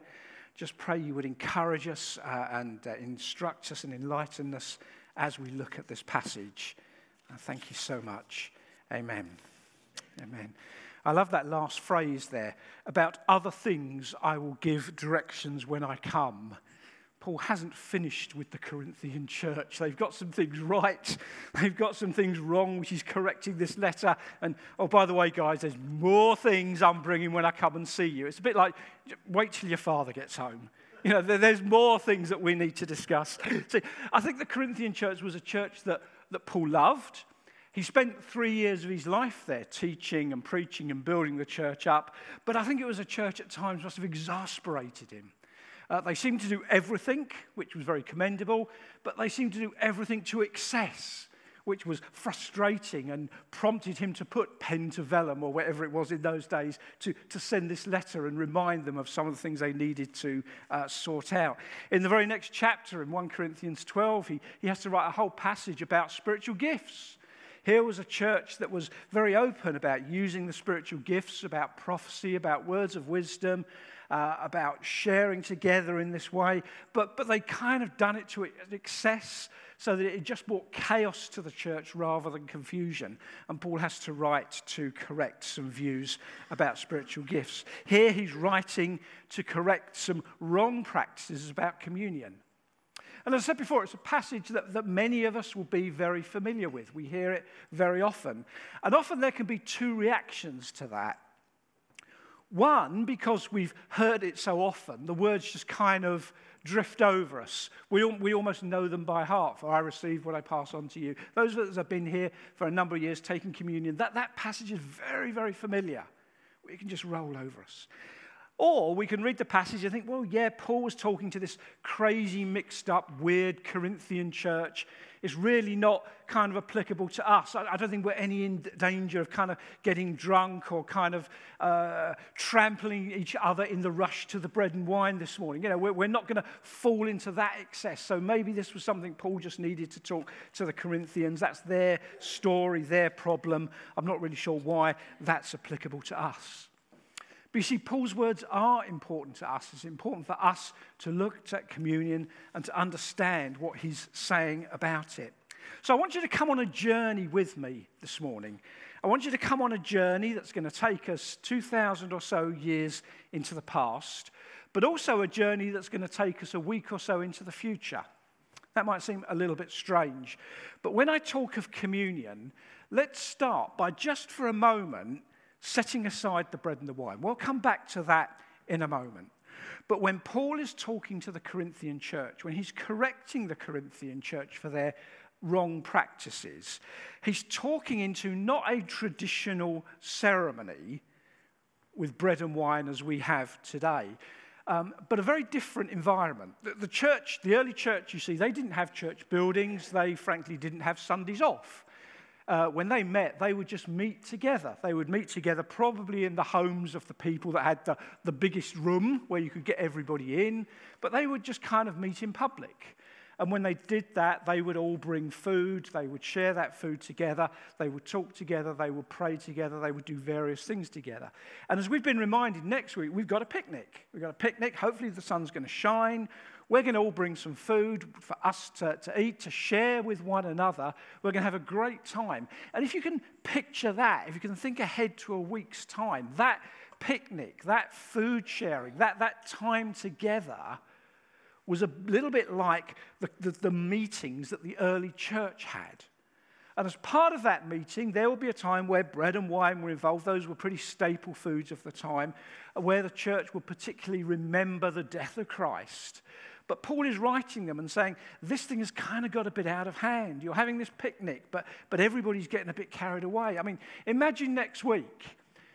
Just 0.57 0.77
pray 0.77 0.99
you 0.99 1.15
would 1.15 1.25
encourage 1.25 1.87
us 1.87 2.19
uh, 2.25 2.49
and 2.51 2.85
uh, 2.87 2.95
instruct 2.97 3.71
us 3.71 3.85
and 3.85 3.95
enlighten 3.95 4.55
us 4.55 4.79
as 5.17 5.39
we 5.39 5.51
look 5.51 5.79
at 5.79 5.89
this 5.89 6.03
passage. 6.03 6.77
Thank 7.39 7.71
you 7.71 7.77
so 7.77 8.01
much. 8.03 8.53
Amen. 8.93 9.29
Amen. 10.23 10.55
I 11.05 11.13
love 11.13 11.31
that 11.31 11.49
last 11.49 11.81
phrase 11.81 12.27
there 12.27 12.57
about 12.87 13.19
other 13.29 13.51
things 13.51 14.15
I 14.23 14.39
will 14.39 14.59
give 14.61 14.95
directions 14.97 15.67
when 15.67 15.83
I 15.83 15.97
come. 15.97 16.57
Paul 17.21 17.39
hasn't 17.39 17.75
finished 17.75 18.35
with 18.35 18.51
the 18.51 18.59
Corinthian 18.59 19.27
church. 19.27 19.79
They've 19.79 19.97
got 19.97 20.15
some 20.15 20.29
things 20.31 20.59
right, 20.59 21.17
they've 21.61 21.77
got 21.77 21.95
some 21.95 22.13
things 22.13 22.39
wrong, 22.39 22.79
which 22.79 22.89
he's 22.89 23.03
correcting 23.03 23.59
this 23.59 23.77
letter. 23.77 24.17
And 24.41 24.55
oh, 24.79 24.89
by 24.89 25.07
the 25.07 25.15
way, 25.15 25.31
guys, 25.31 25.61
there's 25.61 25.77
more 25.79 26.35
things 26.35 26.83
I'm 26.83 27.03
bringing 27.03 27.33
when 27.33 27.45
I 27.45 27.51
come 27.51 27.77
and 27.77 27.87
see 27.87 28.07
you. 28.07 28.27
It's 28.27 28.39
a 28.39 28.43
bit 28.43 28.57
like 28.57 28.75
wait 29.29 29.53
till 29.53 29.69
your 29.69 29.79
father 29.79 30.13
gets 30.13 30.37
home. 30.37 30.71
You 31.05 31.13
know, 31.13 31.23
there's 31.23 31.63
more 31.63 31.99
things 31.99 32.29
that 32.29 32.43
we 32.43 32.55
need 32.55 32.77
to 32.77 32.87
discuss. 32.87 33.39
See, 33.69 33.81
I 34.13 34.21
think 34.21 34.39
the 34.39 34.45
Corinthian 34.45 34.93
church 34.93 35.23
was 35.23 35.35
a 35.35 35.41
church 35.41 35.83
that, 35.85 36.03
that 36.31 36.45
Paul 36.45 36.69
loved. 36.69 37.25
He 37.73 37.83
spent 37.83 38.23
three 38.23 38.53
years 38.53 38.85
of 38.85 38.91
his 38.91 39.07
life 39.07 39.45
there 39.47 39.65
teaching 39.65 40.33
and 40.33 40.45
preaching 40.45 40.91
and 40.91 41.05
building 41.05 41.37
the 41.37 41.47
church 41.47 41.87
up. 41.87 42.15
But 42.45 42.57
I 42.57 42.65
think 42.65 42.81
it 42.81 42.87
was 42.87 42.99
a 42.99 43.05
church 43.05 43.41
at 43.41 43.49
times 43.49 43.83
must 43.83 43.97
have 43.97 44.05
exasperated 44.05 45.11
him. 45.11 45.33
Uh, 45.89 46.01
they 46.01 46.15
seemed 46.15 46.41
to 46.41 46.49
do 46.49 46.63
everything, 46.69 47.29
which 47.55 47.75
was 47.75 47.85
very 47.85 48.03
commendable, 48.03 48.69
but 49.03 49.17
they 49.17 49.29
seemed 49.29 49.53
to 49.55 49.59
do 49.59 49.73
everything 49.81 50.23
to 50.23 50.43
excess, 50.43 51.29
which 51.65 51.87
was 51.87 52.01
frustrating 52.13 53.11
and 53.11 53.29
prompted 53.51 53.99
him 53.99 54.13
to 54.15 54.25
put 54.25 54.61
pen 54.61 54.91
to 54.91 55.03
vellum 55.03 55.43
or 55.43 55.53
whatever 55.53 55.85
it 55.85 55.93
was 55.93 56.13
in 56.13 56.23
those 56.23 56.47
days 56.47 56.79
to, 57.01 57.13
to 57.29 57.39
send 57.39 57.71
this 57.71 57.87
letter 57.87 58.27
and 58.27 58.39
remind 58.39 58.85
them 58.85 58.97
of 58.97 59.09
some 59.09 59.27
of 59.27 59.35
the 59.35 59.41
things 59.41 59.61
they 59.61 59.73
needed 59.73 60.13
to 60.15 60.43
uh, 60.71 60.87
sort 60.89 61.33
out. 61.33 61.59
In 61.91 62.03
the 62.03 62.09
very 62.09 62.27
next 62.27 62.53
chapter, 62.53 63.03
in 63.03 63.11
1 63.11 63.29
Corinthians 63.29 63.85
12, 63.85 64.29
he, 64.29 64.41
he 64.61 64.69
has 64.69 64.81
to 64.81 64.91
write 64.91 65.09
a 65.09 65.13
whole 65.13 65.31
passage 65.31 65.83
about 65.83 66.13
spiritual 66.13 66.55
gifts. 66.55 67.17
Here 67.63 67.83
was 67.83 67.99
a 67.99 68.05
church 68.05 68.59
that 68.59 68.71
was 68.71 68.91
very 69.11 69.37
open 69.37 69.77
about 69.77 70.09
using 70.09 70.47
the 70.47 70.53
spiritual 70.53 71.01
gifts, 71.01 71.45
about 71.45 71.77
prophecy, 71.77 72.35
about 72.35 72.67
words 72.67 72.97
of 72.97 73.09
wisdom, 73.09 73.67
uh, 74.11 74.37
about 74.43 74.85
sharing 74.85 75.43
together 75.43 76.01
in 76.01 76.11
this 76.11 76.33
way. 76.33 76.63
But, 76.93 77.17
but 77.17 77.29
they 77.29 77.41
kind 77.41 77.83
of 77.83 77.97
done 77.97 78.17
it 78.17 78.29
to 78.31 78.49
excess 78.71 79.49
so 79.79 79.97
that 79.97 80.05
it 80.05 80.25
just 80.25 80.47
brought 80.47 80.71
chaos 80.73 81.29
to 81.31 81.41
the 81.41 81.51
church 81.51 81.95
rather 81.95 82.29
than 82.29 82.47
confusion. 82.47 83.19
And 83.49 83.61
Paul 83.61 83.79
has 83.79 83.99
to 84.01 84.13
write 84.13 84.61
to 84.67 84.93
correct 84.93 85.43
some 85.43 85.71
views 85.71 86.19
about 86.51 86.79
spiritual 86.79 87.25
gifts. 87.25 87.65
Here 87.87 88.13
he's 88.13 88.35
writing 88.35 89.01
to 89.31 89.43
correct 89.43 89.97
some 89.97 90.23
wrong 90.39 90.85
practices 90.85 91.49
about 91.49 91.81
communion. 91.81 92.35
And 93.25 93.35
as 93.35 93.43
I 93.43 93.47
said 93.47 93.59
before, 93.59 93.85
it's 93.85 93.95
a 93.95 93.99
passage 93.99 94.49
that, 94.49 94.73
that 94.73 94.87
many 94.87 95.25
of 95.25 95.37
us 95.37 95.55
will 95.55 95.65
be 95.65 95.91
very 95.91 96.23
familiar 96.23 96.69
with. 96.69 96.95
We 96.95 97.07
hear 97.07 97.33
it 97.33 97.45
very 97.73 98.03
often. 98.03 98.45
And 98.83 98.95
often 98.95 99.21
there 99.21 99.31
can 99.31 99.47
be 99.47 99.59
two 99.59 99.95
reactions 99.95 100.73
to 100.73 100.87
that. 100.89 101.19
One, 102.51 103.05
because 103.05 103.53
we've 103.53 103.75
heard 103.89 104.25
it 104.25 104.39
so 104.39 104.61
often, 104.61 105.07
the 105.07 105.15
words 105.15 105.51
just 105.51 105.69
kind 105.69 106.05
of 106.05 106.33
drift 106.65 107.01
over 107.01 107.41
us. 107.41 107.71
We, 107.89 108.05
we 108.05 108.35
almost 108.35 108.63
know 108.63 108.89
them 108.89 109.05
by 109.05 109.25
heart, 109.25 109.59
for 109.59 109.73
I 109.73 109.79
receive 109.79 110.27
what 110.27 110.35
I 110.35 110.41
pass 110.41 110.75
on 110.75 110.89
to 110.89 111.01
you. 111.01 111.15
Those 111.35 111.57
of 111.57 111.69
us 111.69 111.77
have 111.77 111.89
been 111.89 112.07
here 112.07 112.31
for 112.57 112.67
a 112.67 112.71
number 112.71 112.97
of 112.97 113.03
years 113.03 113.21
taking 113.21 113.53
communion, 113.53 113.97
that, 113.97 114.15
that 114.15 114.37
passage 114.37 114.73
is 114.73 114.81
very, 114.81 115.31
very 115.31 115.53
familiar. 115.53 116.05
It 116.69 116.79
can 116.79 116.89
just 116.89 117.05
roll 117.05 117.37
over 117.37 117.63
us. 117.63 117.89
Or 118.59 118.95
we 118.95 119.07
can 119.07 119.23
read 119.23 119.39
the 119.39 119.45
passage 119.45 119.85
and 119.85 119.93
think, 119.93 120.05
well, 120.07 120.25
yeah, 120.25 120.51
Paul 120.57 120.83
was 120.83 120.95
talking 120.95 121.31
to 121.31 121.41
this 121.41 121.57
crazy, 121.83 122.45
mixed 122.45 122.91
up, 122.91 123.19
weird 123.21 123.65
Corinthian 123.65 124.31
church. 124.31 124.87
It's 125.23 125.35
really 125.35 125.77
not 125.77 126.05
kind 126.27 126.51
of 126.51 126.57
applicable 126.57 127.09
to 127.09 127.31
us. 127.31 127.55
I, 127.55 127.67
I 127.73 127.77
don't 127.77 127.91
think 127.91 128.07
we're 128.07 128.13
any 128.13 128.45
in 128.45 128.65
danger 128.79 129.21
of 129.21 129.29
kind 129.29 129.51
of 129.51 129.59
getting 129.83 130.15
drunk 130.15 130.73
or 130.73 130.83
kind 130.83 131.15
of 131.15 131.29
uh, 131.61 132.15
trampling 132.35 133.13
each 133.13 133.37
other 133.43 133.65
in 133.65 133.83
the 133.83 133.91
rush 133.91 134.27
to 134.29 134.39
the 134.39 134.49
bread 134.49 134.73
and 134.73 134.87
wine 134.87 135.19
this 135.19 135.39
morning. 135.39 135.63
You 135.63 135.69
know, 135.69 135.79
we're, 135.79 135.93
we're 135.93 136.09
not 136.09 136.27
going 136.27 136.43
to 136.43 136.49
fall 136.63 137.07
into 137.07 137.33
that 137.33 137.57
excess. 137.61 138.01
So 138.01 138.19
maybe 138.19 138.53
this 138.53 138.73
was 138.73 138.83
something 138.83 139.15
Paul 139.15 139.41
just 139.41 139.59
needed 139.59 139.91
to 139.91 140.01
talk 140.01 140.33
to 140.55 140.65
the 140.65 140.73
Corinthians. 140.73 141.41
That's 141.41 141.61
their 141.61 142.01
story, 142.19 142.83
their 142.83 143.11
problem. 143.11 143.69
I'm 143.99 144.07
not 144.07 144.23
really 144.23 144.37
sure 144.37 144.59
why 144.59 144.95
that's 145.21 145.55
applicable 145.55 146.01
to 146.03 146.19
us. 146.19 146.70
But 147.53 147.59
you 147.59 147.63
see, 147.63 147.79
Paul's 147.79 148.15
words 148.15 148.45
are 148.51 148.85
important 148.87 149.37
to 149.37 149.53
us. 149.53 149.69
It's 149.73 149.85
important 149.85 150.27
for 150.27 150.37
us 150.41 150.73
to 151.01 151.11
look 151.11 151.53
at 151.53 151.69
communion 151.69 152.29
and 152.55 152.65
to 152.65 152.79
understand 152.79 153.57
what 153.59 153.79
he's 153.79 154.09
saying 154.13 154.67
about 154.71 155.19
it. 155.19 155.35
So 155.83 155.95
I 155.95 155.99
want 155.99 156.15
you 156.15 156.21
to 156.21 156.29
come 156.29 156.51
on 156.51 156.61
a 156.61 156.67
journey 156.67 157.27
with 157.27 157.57
me 157.57 157.89
this 158.01 158.21
morning. 158.21 158.61
I 159.03 159.07
want 159.07 159.25
you 159.25 159.31
to 159.31 159.39
come 159.39 159.63
on 159.63 159.73
a 159.73 159.79
journey 159.79 160.33
that's 160.33 160.53
going 160.53 160.69
to 160.69 160.71
take 160.71 161.09
us 161.09 161.39
2,000 161.43 162.13
or 162.13 162.21
so 162.21 162.49
years 162.49 163.03
into 163.33 163.55
the 163.55 163.63
past, 163.63 164.31
but 164.73 164.85
also 164.85 165.23
a 165.23 165.27
journey 165.27 165.71
that's 165.71 165.89
going 165.89 166.03
to 166.03 166.09
take 166.09 166.43
us 166.43 166.55
a 166.55 166.61
week 166.61 166.93
or 166.93 166.99
so 166.99 167.21
into 167.21 167.43
the 167.43 167.53
future. 167.53 168.05
That 168.75 168.87
might 168.87 169.03
seem 169.03 169.25
a 169.29 169.35
little 169.35 169.57
bit 169.57 169.73
strange. 169.73 170.39
But 170.83 170.95
when 170.95 171.09
I 171.09 171.19
talk 171.19 171.57
of 171.57 171.73
communion, 171.73 172.53
let's 172.91 173.19
start 173.19 173.77
by 173.77 173.91
just 173.91 174.31
for 174.31 174.49
a 174.49 174.53
moment 174.53 175.23
setting 175.61 176.07
aside 176.07 176.47
the 176.51 176.59
bread 176.59 176.79
and 176.81 176.89
the 176.89 176.93
wine. 176.93 177.21
We'll 177.21 177.35
come 177.35 177.59
back 177.59 177.89
to 177.89 178.03
that 178.05 178.37
in 178.69 178.83
a 178.83 178.89
moment. 178.89 179.31
But 179.89 180.01
when 180.01 180.21
Paul 180.21 180.61
is 180.61 180.73
talking 180.73 181.21
to 181.21 181.33
the 181.33 181.41
Corinthian 181.41 181.99
church, 181.99 182.45
when 182.45 182.55
he's 182.55 182.73
correcting 182.73 183.49
the 183.49 183.55
Corinthian 183.55 184.21
church 184.21 184.59
for 184.59 184.69
their 184.69 184.95
wrong 185.43 185.83
practices, 185.83 186.81
he's 187.25 187.45
talking 187.49 188.01
into 188.01 188.35
not 188.35 188.71
a 188.71 188.81
traditional 188.81 189.85
ceremony 190.01 191.03
with 191.95 192.17
bread 192.17 192.41
and 192.41 192.55
wine 192.55 192.89
as 192.89 193.03
we 193.03 193.19
have 193.19 193.61
today, 193.63 194.07
um, 194.67 194.95
but 195.09 195.19
a 195.19 195.23
very 195.23 195.43
different 195.43 195.91
environment. 195.91 196.53
The, 196.63 196.75
the 196.75 196.89
church, 196.89 197.41
the 197.43 197.57
early 197.57 197.73
church, 197.73 198.15
you 198.15 198.21
see, 198.21 198.37
they 198.37 198.53
didn't 198.53 198.71
have 198.73 198.93
church 198.93 199.29
buildings, 199.29 199.91
they 199.91 200.15
frankly 200.15 200.57
didn't 200.57 200.81
have 200.81 200.99
Sundays 200.99 201.43
off. 201.43 201.85
Uh, 202.51 202.67
when 202.67 202.89
they 202.89 203.05
met, 203.05 203.39
they 203.39 203.53
would 203.53 203.69
just 203.69 203.87
meet 203.87 204.25
together. 204.25 204.77
They 204.83 204.93
would 204.93 205.09
meet 205.09 205.29
together 205.29 205.63
probably 205.63 206.25
in 206.25 206.35
the 206.35 206.43
homes 206.43 206.97
of 206.97 207.07
the 207.07 207.15
people 207.15 207.53
that 207.53 207.63
had 207.63 207.85
the, 207.85 207.97
the 208.25 208.33
biggest 208.33 208.75
room 208.75 209.23
where 209.29 209.41
you 209.41 209.51
could 209.51 209.65
get 209.65 209.79
everybody 209.79 210.49
in, 210.49 210.67
but 211.01 211.13
they 211.13 211.29
would 211.29 211.45
just 211.45 211.63
kind 211.63 211.89
of 211.89 211.97
meet 211.97 212.25
in 212.25 212.33
public. 212.33 212.97
And 213.39 213.53
when 213.53 213.63
they 213.63 213.75
did 213.75 214.05
that, 214.17 214.47
they 214.47 214.63
would 214.63 214.77
all 214.77 214.97
bring 214.97 215.31
food. 215.31 215.89
They 215.95 216.09
would 216.09 216.25
share 216.25 216.53
that 216.55 216.79
food 216.79 217.01
together. 217.01 217.49
They 217.79 217.89
would 217.89 218.05
talk 218.05 218.35
together. 218.35 218.75
They 218.75 218.91
would 218.91 219.09
pray 219.09 219.37
together. 219.37 219.81
They 219.81 219.93
would 219.93 220.05
do 220.05 220.17
various 220.17 220.63
things 220.65 220.91
together. 220.91 221.31
And 221.71 221.79
as 221.79 221.89
we've 221.89 222.03
been 222.03 222.19
reminded, 222.19 222.65
next 222.65 222.97
week 222.97 223.11
we've 223.15 223.29
got 223.29 223.43
a 223.43 223.47
picnic. 223.47 224.09
We've 224.13 224.21
got 224.21 224.31
a 224.31 224.35
picnic. 224.35 224.75
Hopefully, 224.77 225.09
the 225.09 225.23
sun's 225.23 225.53
going 225.53 225.63
to 225.63 225.71
shine. 225.71 226.29
We're 226.71 226.83
going 226.83 226.95
to 226.95 227.01
all 227.01 227.11
bring 227.11 227.35
some 227.35 227.57
food 227.57 228.05
for 228.21 228.37
us 228.45 228.71
to, 228.77 228.97
to 229.03 229.21
eat, 229.21 229.41
to 229.41 229.51
share 229.51 230.03
with 230.05 230.23
one 230.23 230.47
another. 230.47 230.95
We're 231.23 231.33
going 231.33 231.43
to 231.43 231.51
have 231.51 231.55
a 231.55 231.59
great 231.59 232.05
time. 232.05 232.47
And 232.73 232.85
if 232.85 232.95
you 232.95 233.03
can 233.03 233.21
picture 233.43 233.93
that, 233.93 234.29
if 234.29 234.35
you 234.35 234.41
can 234.41 234.55
think 234.55 234.79
ahead 234.79 235.19
to 235.19 235.35
a 235.35 235.41
week's 235.41 235.85
time, 235.85 236.29
that 236.37 236.61
picnic, 237.01 237.65
that 237.65 237.93
food 237.93 238.49
sharing, 238.49 238.99
that, 238.99 239.19
that 239.19 239.49
time 239.49 239.93
together 239.93 240.79
was 241.67 241.83
a 241.83 241.91
little 242.07 242.31
bit 242.31 242.53
like 242.53 242.95
the, 243.19 243.29
the, 243.41 243.51
the, 243.51 243.71
meetings 243.71 244.51
that 244.51 244.63
the 244.63 244.79
early 244.79 245.13
church 245.17 245.65
had. 245.65 246.05
And 246.77 246.87
as 246.87 246.97
part 246.97 247.33
of 247.33 247.43
that 247.43 247.69
meeting, 247.69 248.13
there 248.13 248.29
will 248.29 248.37
be 248.37 248.49
a 248.49 248.55
time 248.55 248.87
where 248.87 249.05
bread 249.05 249.37
and 249.37 249.49
wine 249.49 249.83
were 249.83 249.91
involved. 249.91 250.25
Those 250.25 250.47
were 250.47 250.55
pretty 250.55 250.77
staple 250.77 251.35
foods 251.35 251.73
of 251.73 251.83
the 251.83 251.93
time, 251.93 252.33
where 252.75 253.03
the 253.03 253.11
church 253.11 253.53
would 253.53 253.67
particularly 253.67 254.23
remember 254.23 254.91
the 254.91 255.03
death 255.03 255.37
of 255.37 255.49
Christ. 255.49 256.23
But 256.69 256.85
Paul 256.85 257.05
is 257.05 257.19
writing 257.19 257.67
them 257.67 257.81
and 257.81 257.91
saying, 257.91 258.15
This 258.43 258.63
thing 258.63 258.79
has 258.79 258.93
kind 258.93 259.27
of 259.27 259.33
got 259.33 259.49
a 259.49 259.51
bit 259.51 259.67
out 259.67 259.89
of 259.89 259.97
hand. 259.97 260.43
You're 260.43 260.55
having 260.55 260.79
this 260.79 260.91
picnic, 260.99 261.43
but, 261.51 261.67
but 261.91 262.01
everybody's 262.01 262.47
getting 262.47 262.69
a 262.69 262.75
bit 262.75 262.93
carried 262.93 263.25
away. 263.25 263.59
I 263.59 263.63
mean, 263.63 263.79
imagine 264.07 264.55
next 264.55 264.85
week 264.85 265.25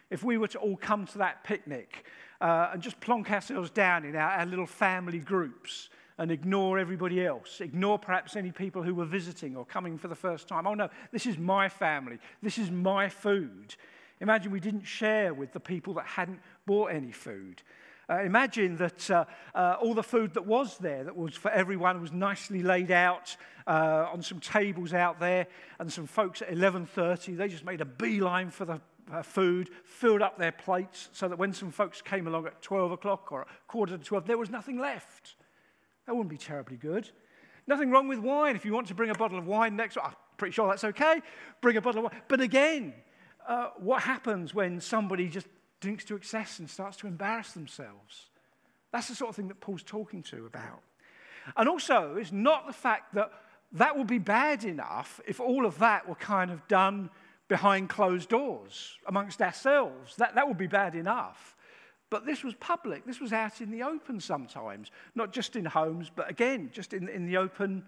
if 0.10 0.24
we 0.24 0.38
were 0.38 0.48
to 0.48 0.58
all 0.60 0.78
come 0.78 1.06
to 1.08 1.18
that 1.18 1.44
picnic 1.44 2.06
uh, 2.40 2.70
and 2.72 2.82
just 2.82 2.98
plonk 3.02 3.30
ourselves 3.30 3.70
down 3.70 4.06
in 4.06 4.16
our, 4.16 4.32
our 4.32 4.46
little 4.46 4.66
family 4.66 5.20
groups 5.20 5.90
and 6.18 6.32
ignore 6.32 6.80
everybody 6.80 7.26
else, 7.26 7.62
ignore 7.62 8.00
perhaps 8.00 8.36
any 8.36 8.52
people 8.52 8.82
who 8.82 8.96
were 8.96 9.06
visiting 9.06 9.56
or 9.56 9.66
coming 9.66 9.98
for 9.98 10.08
the 10.08 10.16
first 10.16 10.48
time. 10.48 10.66
Oh 10.66 10.74
no, 10.74 10.90
this 11.12 11.26
is 11.26 11.38
my 11.38 11.70
family, 11.70 12.20
this 12.42 12.58
is 12.58 12.72
my 12.72 13.10
food. 13.10 13.76
Imagine 14.22 14.52
we 14.52 14.62
didn't 14.62 14.86
share 14.86 15.34
with 15.34 15.52
the 15.52 15.60
people 15.60 15.94
that 15.96 16.06
hadn't 16.06 16.40
bought 16.66 16.92
any 16.92 17.12
food. 17.12 17.62
Uh, 18.10 18.22
imagine 18.22 18.78
that 18.78 19.10
uh, 19.10 19.26
uh, 19.56 19.78
all 19.82 19.94
the 19.94 20.04
food 20.04 20.34
that 20.36 20.46
was 20.46 20.78
there, 20.78 21.04
that 21.04 21.18
was 21.18 21.34
for 21.36 21.50
everyone, 21.52 22.00
was 22.00 22.12
nicely 22.12 22.62
laid 22.62 22.92
out 22.92 23.36
uh, 23.66 24.08
on 24.14 24.22
some 24.22 24.40
tables 24.40 24.94
out 24.94 25.20
there, 25.20 25.48
and 25.80 25.92
some 25.92 26.06
folks 26.06 26.42
at 26.42 26.50
11:30 26.50 27.36
they 27.36 27.48
just 27.48 27.66
made 27.66 27.82
a 27.82 27.86
beeline 27.86 28.52
for 28.52 28.64
the 28.64 28.80
uh, 29.12 29.22
food, 29.22 29.70
filled 29.84 30.22
up 30.22 30.38
their 30.38 30.52
plates 30.52 31.10
so 31.14 31.28
that 31.28 31.38
when 31.38 31.54
some 31.54 31.72
folks 31.72 32.02
came 32.02 32.28
along 32.28 32.48
at 32.48 32.62
12 32.62 32.92
o'clock 32.92 33.32
or 33.32 33.42
at 33.42 33.48
quarter 33.68 33.98
to 33.98 34.04
12, 34.04 34.26
there 34.26 34.38
was 34.38 34.50
nothing 34.50 34.80
left. 34.80 35.36
That 36.06 36.16
wouldn't 36.16 36.30
be 36.30 36.38
terribly 36.38 36.78
good. 36.78 37.10
Nothing 37.68 37.90
wrong 37.90 38.08
with 38.08 38.20
wine. 38.20 38.56
If 38.56 38.66
you 38.66 38.74
want 38.74 38.88
to 38.88 38.96
bring 38.96 39.10
a 39.10 39.16
bottle 39.16 39.38
of 39.38 39.48
wine 39.48 39.76
next, 39.76 39.98
I'm 39.98 40.14
pretty 40.38 40.54
sure 40.54 40.68
that's 40.68 40.84
okay. 40.84 41.22
Bring 41.62 41.78
a 41.78 41.82
bottle 41.82 42.06
of 42.06 42.12
wine. 42.12 42.22
But 42.28 42.42
again, 42.42 42.94
uh, 43.48 43.70
what 43.78 44.04
happens 44.04 44.54
when 44.54 44.80
somebody 44.80 45.28
just 45.28 45.48
drinks 45.80 46.06
to 46.06 46.16
excess 46.16 46.60
and 46.60 46.70
starts 46.70 46.98
to 46.98 47.08
embarrass 47.08 47.54
themselves? 47.54 48.30
That's 48.92 49.08
the 49.08 49.16
sort 49.16 49.30
of 49.30 49.36
thing 49.36 49.48
that 49.48 49.60
Paul's 49.60 49.84
talking 49.84 50.24
to 50.24 50.46
about. 50.46 50.82
And 51.58 51.68
also, 51.68 52.16
it's 52.18 52.32
not 52.32 52.68
the 52.68 52.74
fact 52.74 53.14
that 53.16 53.32
that 53.74 53.98
would 53.98 54.08
be 54.08 54.20
bad 54.20 54.64
enough 54.64 55.20
if 55.28 55.40
all 55.40 55.66
of 55.66 55.80
that 55.80 56.08
were 56.08 56.16
kind 56.16 56.52
of 56.52 56.68
done 56.68 57.10
behind 57.48 57.90
closed 57.90 58.30
doors 58.30 58.98
amongst 59.08 59.42
ourselves. 59.42 60.16
That, 60.16 60.36
that 60.36 60.48
would 60.48 60.58
be 60.58 60.68
bad 60.68 60.96
enough. 60.96 61.56
But 62.10 62.26
this 62.26 62.44
was 62.44 62.54
public. 62.56 63.06
This 63.06 63.20
was 63.20 63.34
out 63.34 63.62
in 63.62 63.72
the 63.72 63.84
open 63.84 64.20
sometimes, 64.20 64.92
not 65.16 65.34
just 65.34 65.56
in 65.56 65.66
homes, 65.66 66.12
but 66.16 66.30
again, 66.30 66.70
just 66.72 66.94
in, 66.94 67.10
in 67.10 67.26
the 67.26 67.38
open 67.38 67.84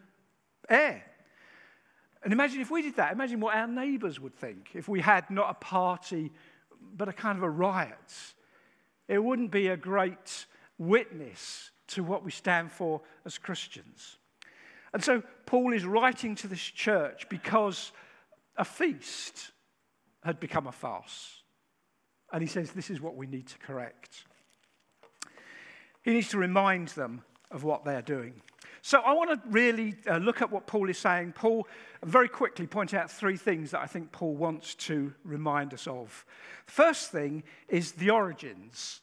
air. 0.69 1.03
And 2.23 2.33
imagine 2.33 2.61
if 2.61 2.71
we 2.71 2.81
did 2.81 2.95
that. 2.95 3.11
Imagine 3.11 3.39
what 3.39 3.55
our 3.55 3.67
neighbours 3.67 4.19
would 4.19 4.35
think 4.35 4.71
if 4.73 4.87
we 4.87 5.01
had 5.01 5.29
not 5.29 5.49
a 5.49 5.53
party, 5.53 6.31
but 6.95 7.07
a 7.07 7.13
kind 7.13 7.37
of 7.37 7.43
a 7.43 7.49
riot. 7.49 8.33
It 9.07 9.23
wouldn't 9.23 9.51
be 9.51 9.67
a 9.67 9.77
great 9.77 10.45
witness 10.77 11.71
to 11.89 12.03
what 12.03 12.23
we 12.23 12.31
stand 12.31 12.71
for 12.71 13.01
as 13.25 13.37
Christians. 13.37 14.17
And 14.93 15.03
so 15.03 15.21
Paul 15.45 15.73
is 15.73 15.85
writing 15.85 16.35
to 16.35 16.47
this 16.47 16.59
church 16.61 17.29
because 17.29 17.91
a 18.57 18.65
feast 18.65 19.51
had 20.23 20.39
become 20.39 20.67
a 20.67 20.71
farce. 20.71 21.36
And 22.31 22.41
he 22.41 22.47
says, 22.47 22.71
This 22.71 22.89
is 22.89 23.01
what 23.01 23.15
we 23.15 23.27
need 23.27 23.47
to 23.47 23.57
correct. 23.59 24.25
He 26.03 26.13
needs 26.13 26.29
to 26.29 26.37
remind 26.37 26.89
them 26.89 27.23
of 27.51 27.63
what 27.63 27.83
they're 27.83 28.01
doing. 28.01 28.41
So 28.81 28.99
I 28.99 29.13
want 29.13 29.31
to 29.31 29.49
really 29.49 29.95
uh, 30.09 30.17
look 30.17 30.41
at 30.41 30.51
what 30.51 30.67
Paul 30.67 30.89
is 30.89 30.97
saying. 30.97 31.33
Paul, 31.33 31.67
very 32.03 32.29
quickly, 32.29 32.67
point 32.67 32.93
out 32.93 33.11
three 33.11 33.35
things 33.35 33.71
that 33.71 33.81
I 33.81 33.85
think 33.85 34.11
Paul 34.11 34.35
wants 34.35 34.75
to 34.75 35.13
remind 35.25 35.73
us 35.73 35.87
of. 35.87 36.25
First 36.65 37.11
thing 37.11 37.43
is 37.67 37.93
the 37.93 38.11
origins. 38.11 39.01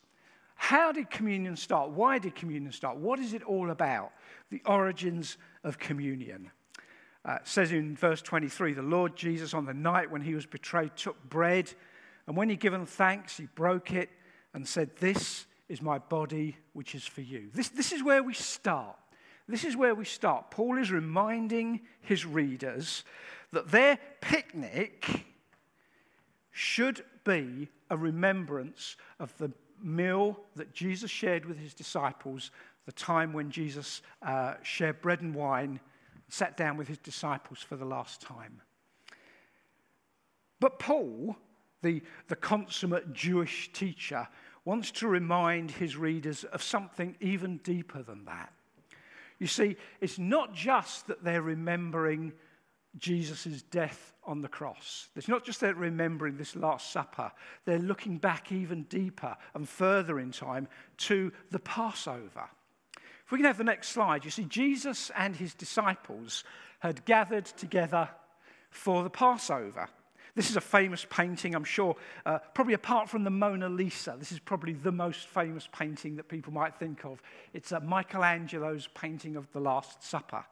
How 0.54 0.92
did 0.92 1.10
communion 1.10 1.56
start? 1.56 1.90
Why 1.90 2.18
did 2.18 2.34
communion 2.34 2.72
start? 2.72 2.96
What 2.96 3.18
is 3.18 3.34
it 3.34 3.42
all 3.42 3.70
about? 3.70 4.12
The 4.50 4.62
origins 4.64 5.36
of 5.62 5.78
communion. 5.78 6.50
Uh, 7.26 7.38
says 7.44 7.72
in 7.72 7.96
verse 7.96 8.22
23 8.22 8.72
the 8.72 8.82
Lord 8.82 9.16
Jesus, 9.16 9.52
on 9.52 9.66
the 9.66 9.74
night 9.74 10.10
when 10.10 10.22
he 10.22 10.34
was 10.34 10.46
betrayed, 10.46 10.96
took 10.96 11.22
bread, 11.28 11.70
and 12.26 12.36
when 12.36 12.48
he 12.48 12.56
given 12.56 12.86
thanks, 12.86 13.36
he 13.36 13.46
broke 13.54 13.92
it 13.92 14.10
and 14.52 14.66
said, 14.66 14.96
This 14.96 15.46
is 15.68 15.82
my 15.82 15.98
body, 15.98 16.56
which 16.72 16.94
is 16.94 17.06
for 17.06 17.20
you. 17.20 17.48
This, 17.52 17.68
this 17.68 17.92
is 17.92 18.02
where 18.02 18.22
we 18.22 18.34
start. 18.34 18.96
This 19.46 19.64
is 19.64 19.76
where 19.76 19.94
we 19.94 20.06
start. 20.06 20.50
Paul 20.50 20.78
is 20.78 20.90
reminding 20.90 21.80
his 22.00 22.24
readers 22.24 23.04
that 23.52 23.70
their 23.70 23.98
picnic 24.20 25.26
should 26.50 27.04
be 27.24 27.68
a 27.90 27.96
remembrance 27.96 28.96
of 29.20 29.36
the 29.38 29.52
meal 29.82 30.38
that 30.56 30.72
Jesus 30.72 31.10
shared 31.10 31.44
with 31.44 31.58
his 31.58 31.74
disciples, 31.74 32.50
the 32.86 32.92
time 32.92 33.32
when 33.32 33.50
Jesus 33.50 34.02
uh, 34.22 34.54
shared 34.62 35.02
bread 35.02 35.20
and 35.20 35.34
wine 35.34 35.80
sat 36.28 36.56
down 36.56 36.76
with 36.76 36.88
his 36.88 36.98
disciples 36.98 37.58
for 37.58 37.76
the 37.76 37.84
last 37.84 38.20
time. 38.20 38.60
But 40.58 40.78
Paul, 40.78 41.36
the, 41.84 42.02
the 42.26 42.34
consummate 42.34 43.12
Jewish 43.12 43.70
teacher, 43.72 44.26
wants 44.64 44.90
to 44.90 45.06
remind 45.06 45.70
his 45.70 45.96
readers 45.96 46.42
of 46.44 46.62
something 46.62 47.14
even 47.20 47.58
deeper 47.58 48.02
than 48.02 48.24
that. 48.24 48.52
You 49.38 49.46
see, 49.46 49.76
it's 50.00 50.18
not 50.18 50.54
just 50.54 51.06
that 51.06 51.22
they're 51.22 51.42
remembering 51.42 52.32
Jesus' 52.96 53.62
death 53.62 54.14
on 54.24 54.40
the 54.40 54.48
cross. 54.48 55.08
It's 55.16 55.28
not 55.28 55.44
just 55.44 55.60
they're 55.60 55.74
remembering 55.74 56.36
this 56.36 56.56
Last 56.56 56.90
Supper, 56.92 57.30
they're 57.64 57.78
looking 57.78 58.18
back 58.18 58.52
even 58.52 58.84
deeper 58.84 59.36
and 59.54 59.68
further 59.68 60.18
in 60.18 60.30
time 60.30 60.66
to 60.98 61.30
the 61.50 61.58
Passover. 61.58 62.48
If 63.26 63.32
we 63.32 63.38
can 63.38 63.46
have 63.46 63.58
the 63.58 63.64
next 63.64 63.88
slide, 63.88 64.24
you 64.24 64.30
see, 64.30 64.44
Jesus 64.44 65.10
and 65.16 65.34
his 65.36 65.54
disciples 65.54 66.44
had 66.78 67.04
gathered 67.04 67.46
together 67.46 68.08
for 68.70 69.02
the 69.02 69.10
Passover. 69.10 69.88
This 70.34 70.50
is 70.50 70.56
a 70.56 70.60
famous 70.60 71.06
painting, 71.08 71.54
I'm 71.54 71.64
sure, 71.64 71.94
uh, 72.26 72.38
probably 72.54 72.74
apart 72.74 73.08
from 73.08 73.22
the 73.22 73.30
Mona 73.30 73.68
Lisa, 73.68 74.16
this 74.18 74.32
is 74.32 74.40
probably 74.40 74.72
the 74.72 74.90
most 74.90 75.28
famous 75.28 75.68
painting 75.72 76.16
that 76.16 76.28
people 76.28 76.52
might 76.52 76.76
think 76.76 77.04
of. 77.04 77.22
It's 77.52 77.70
uh, 77.70 77.78
Michelangelo's 77.80 78.88
painting 78.94 79.36
of 79.36 79.50
the 79.52 79.60
Last 79.60 80.02
Supper. 80.02 80.44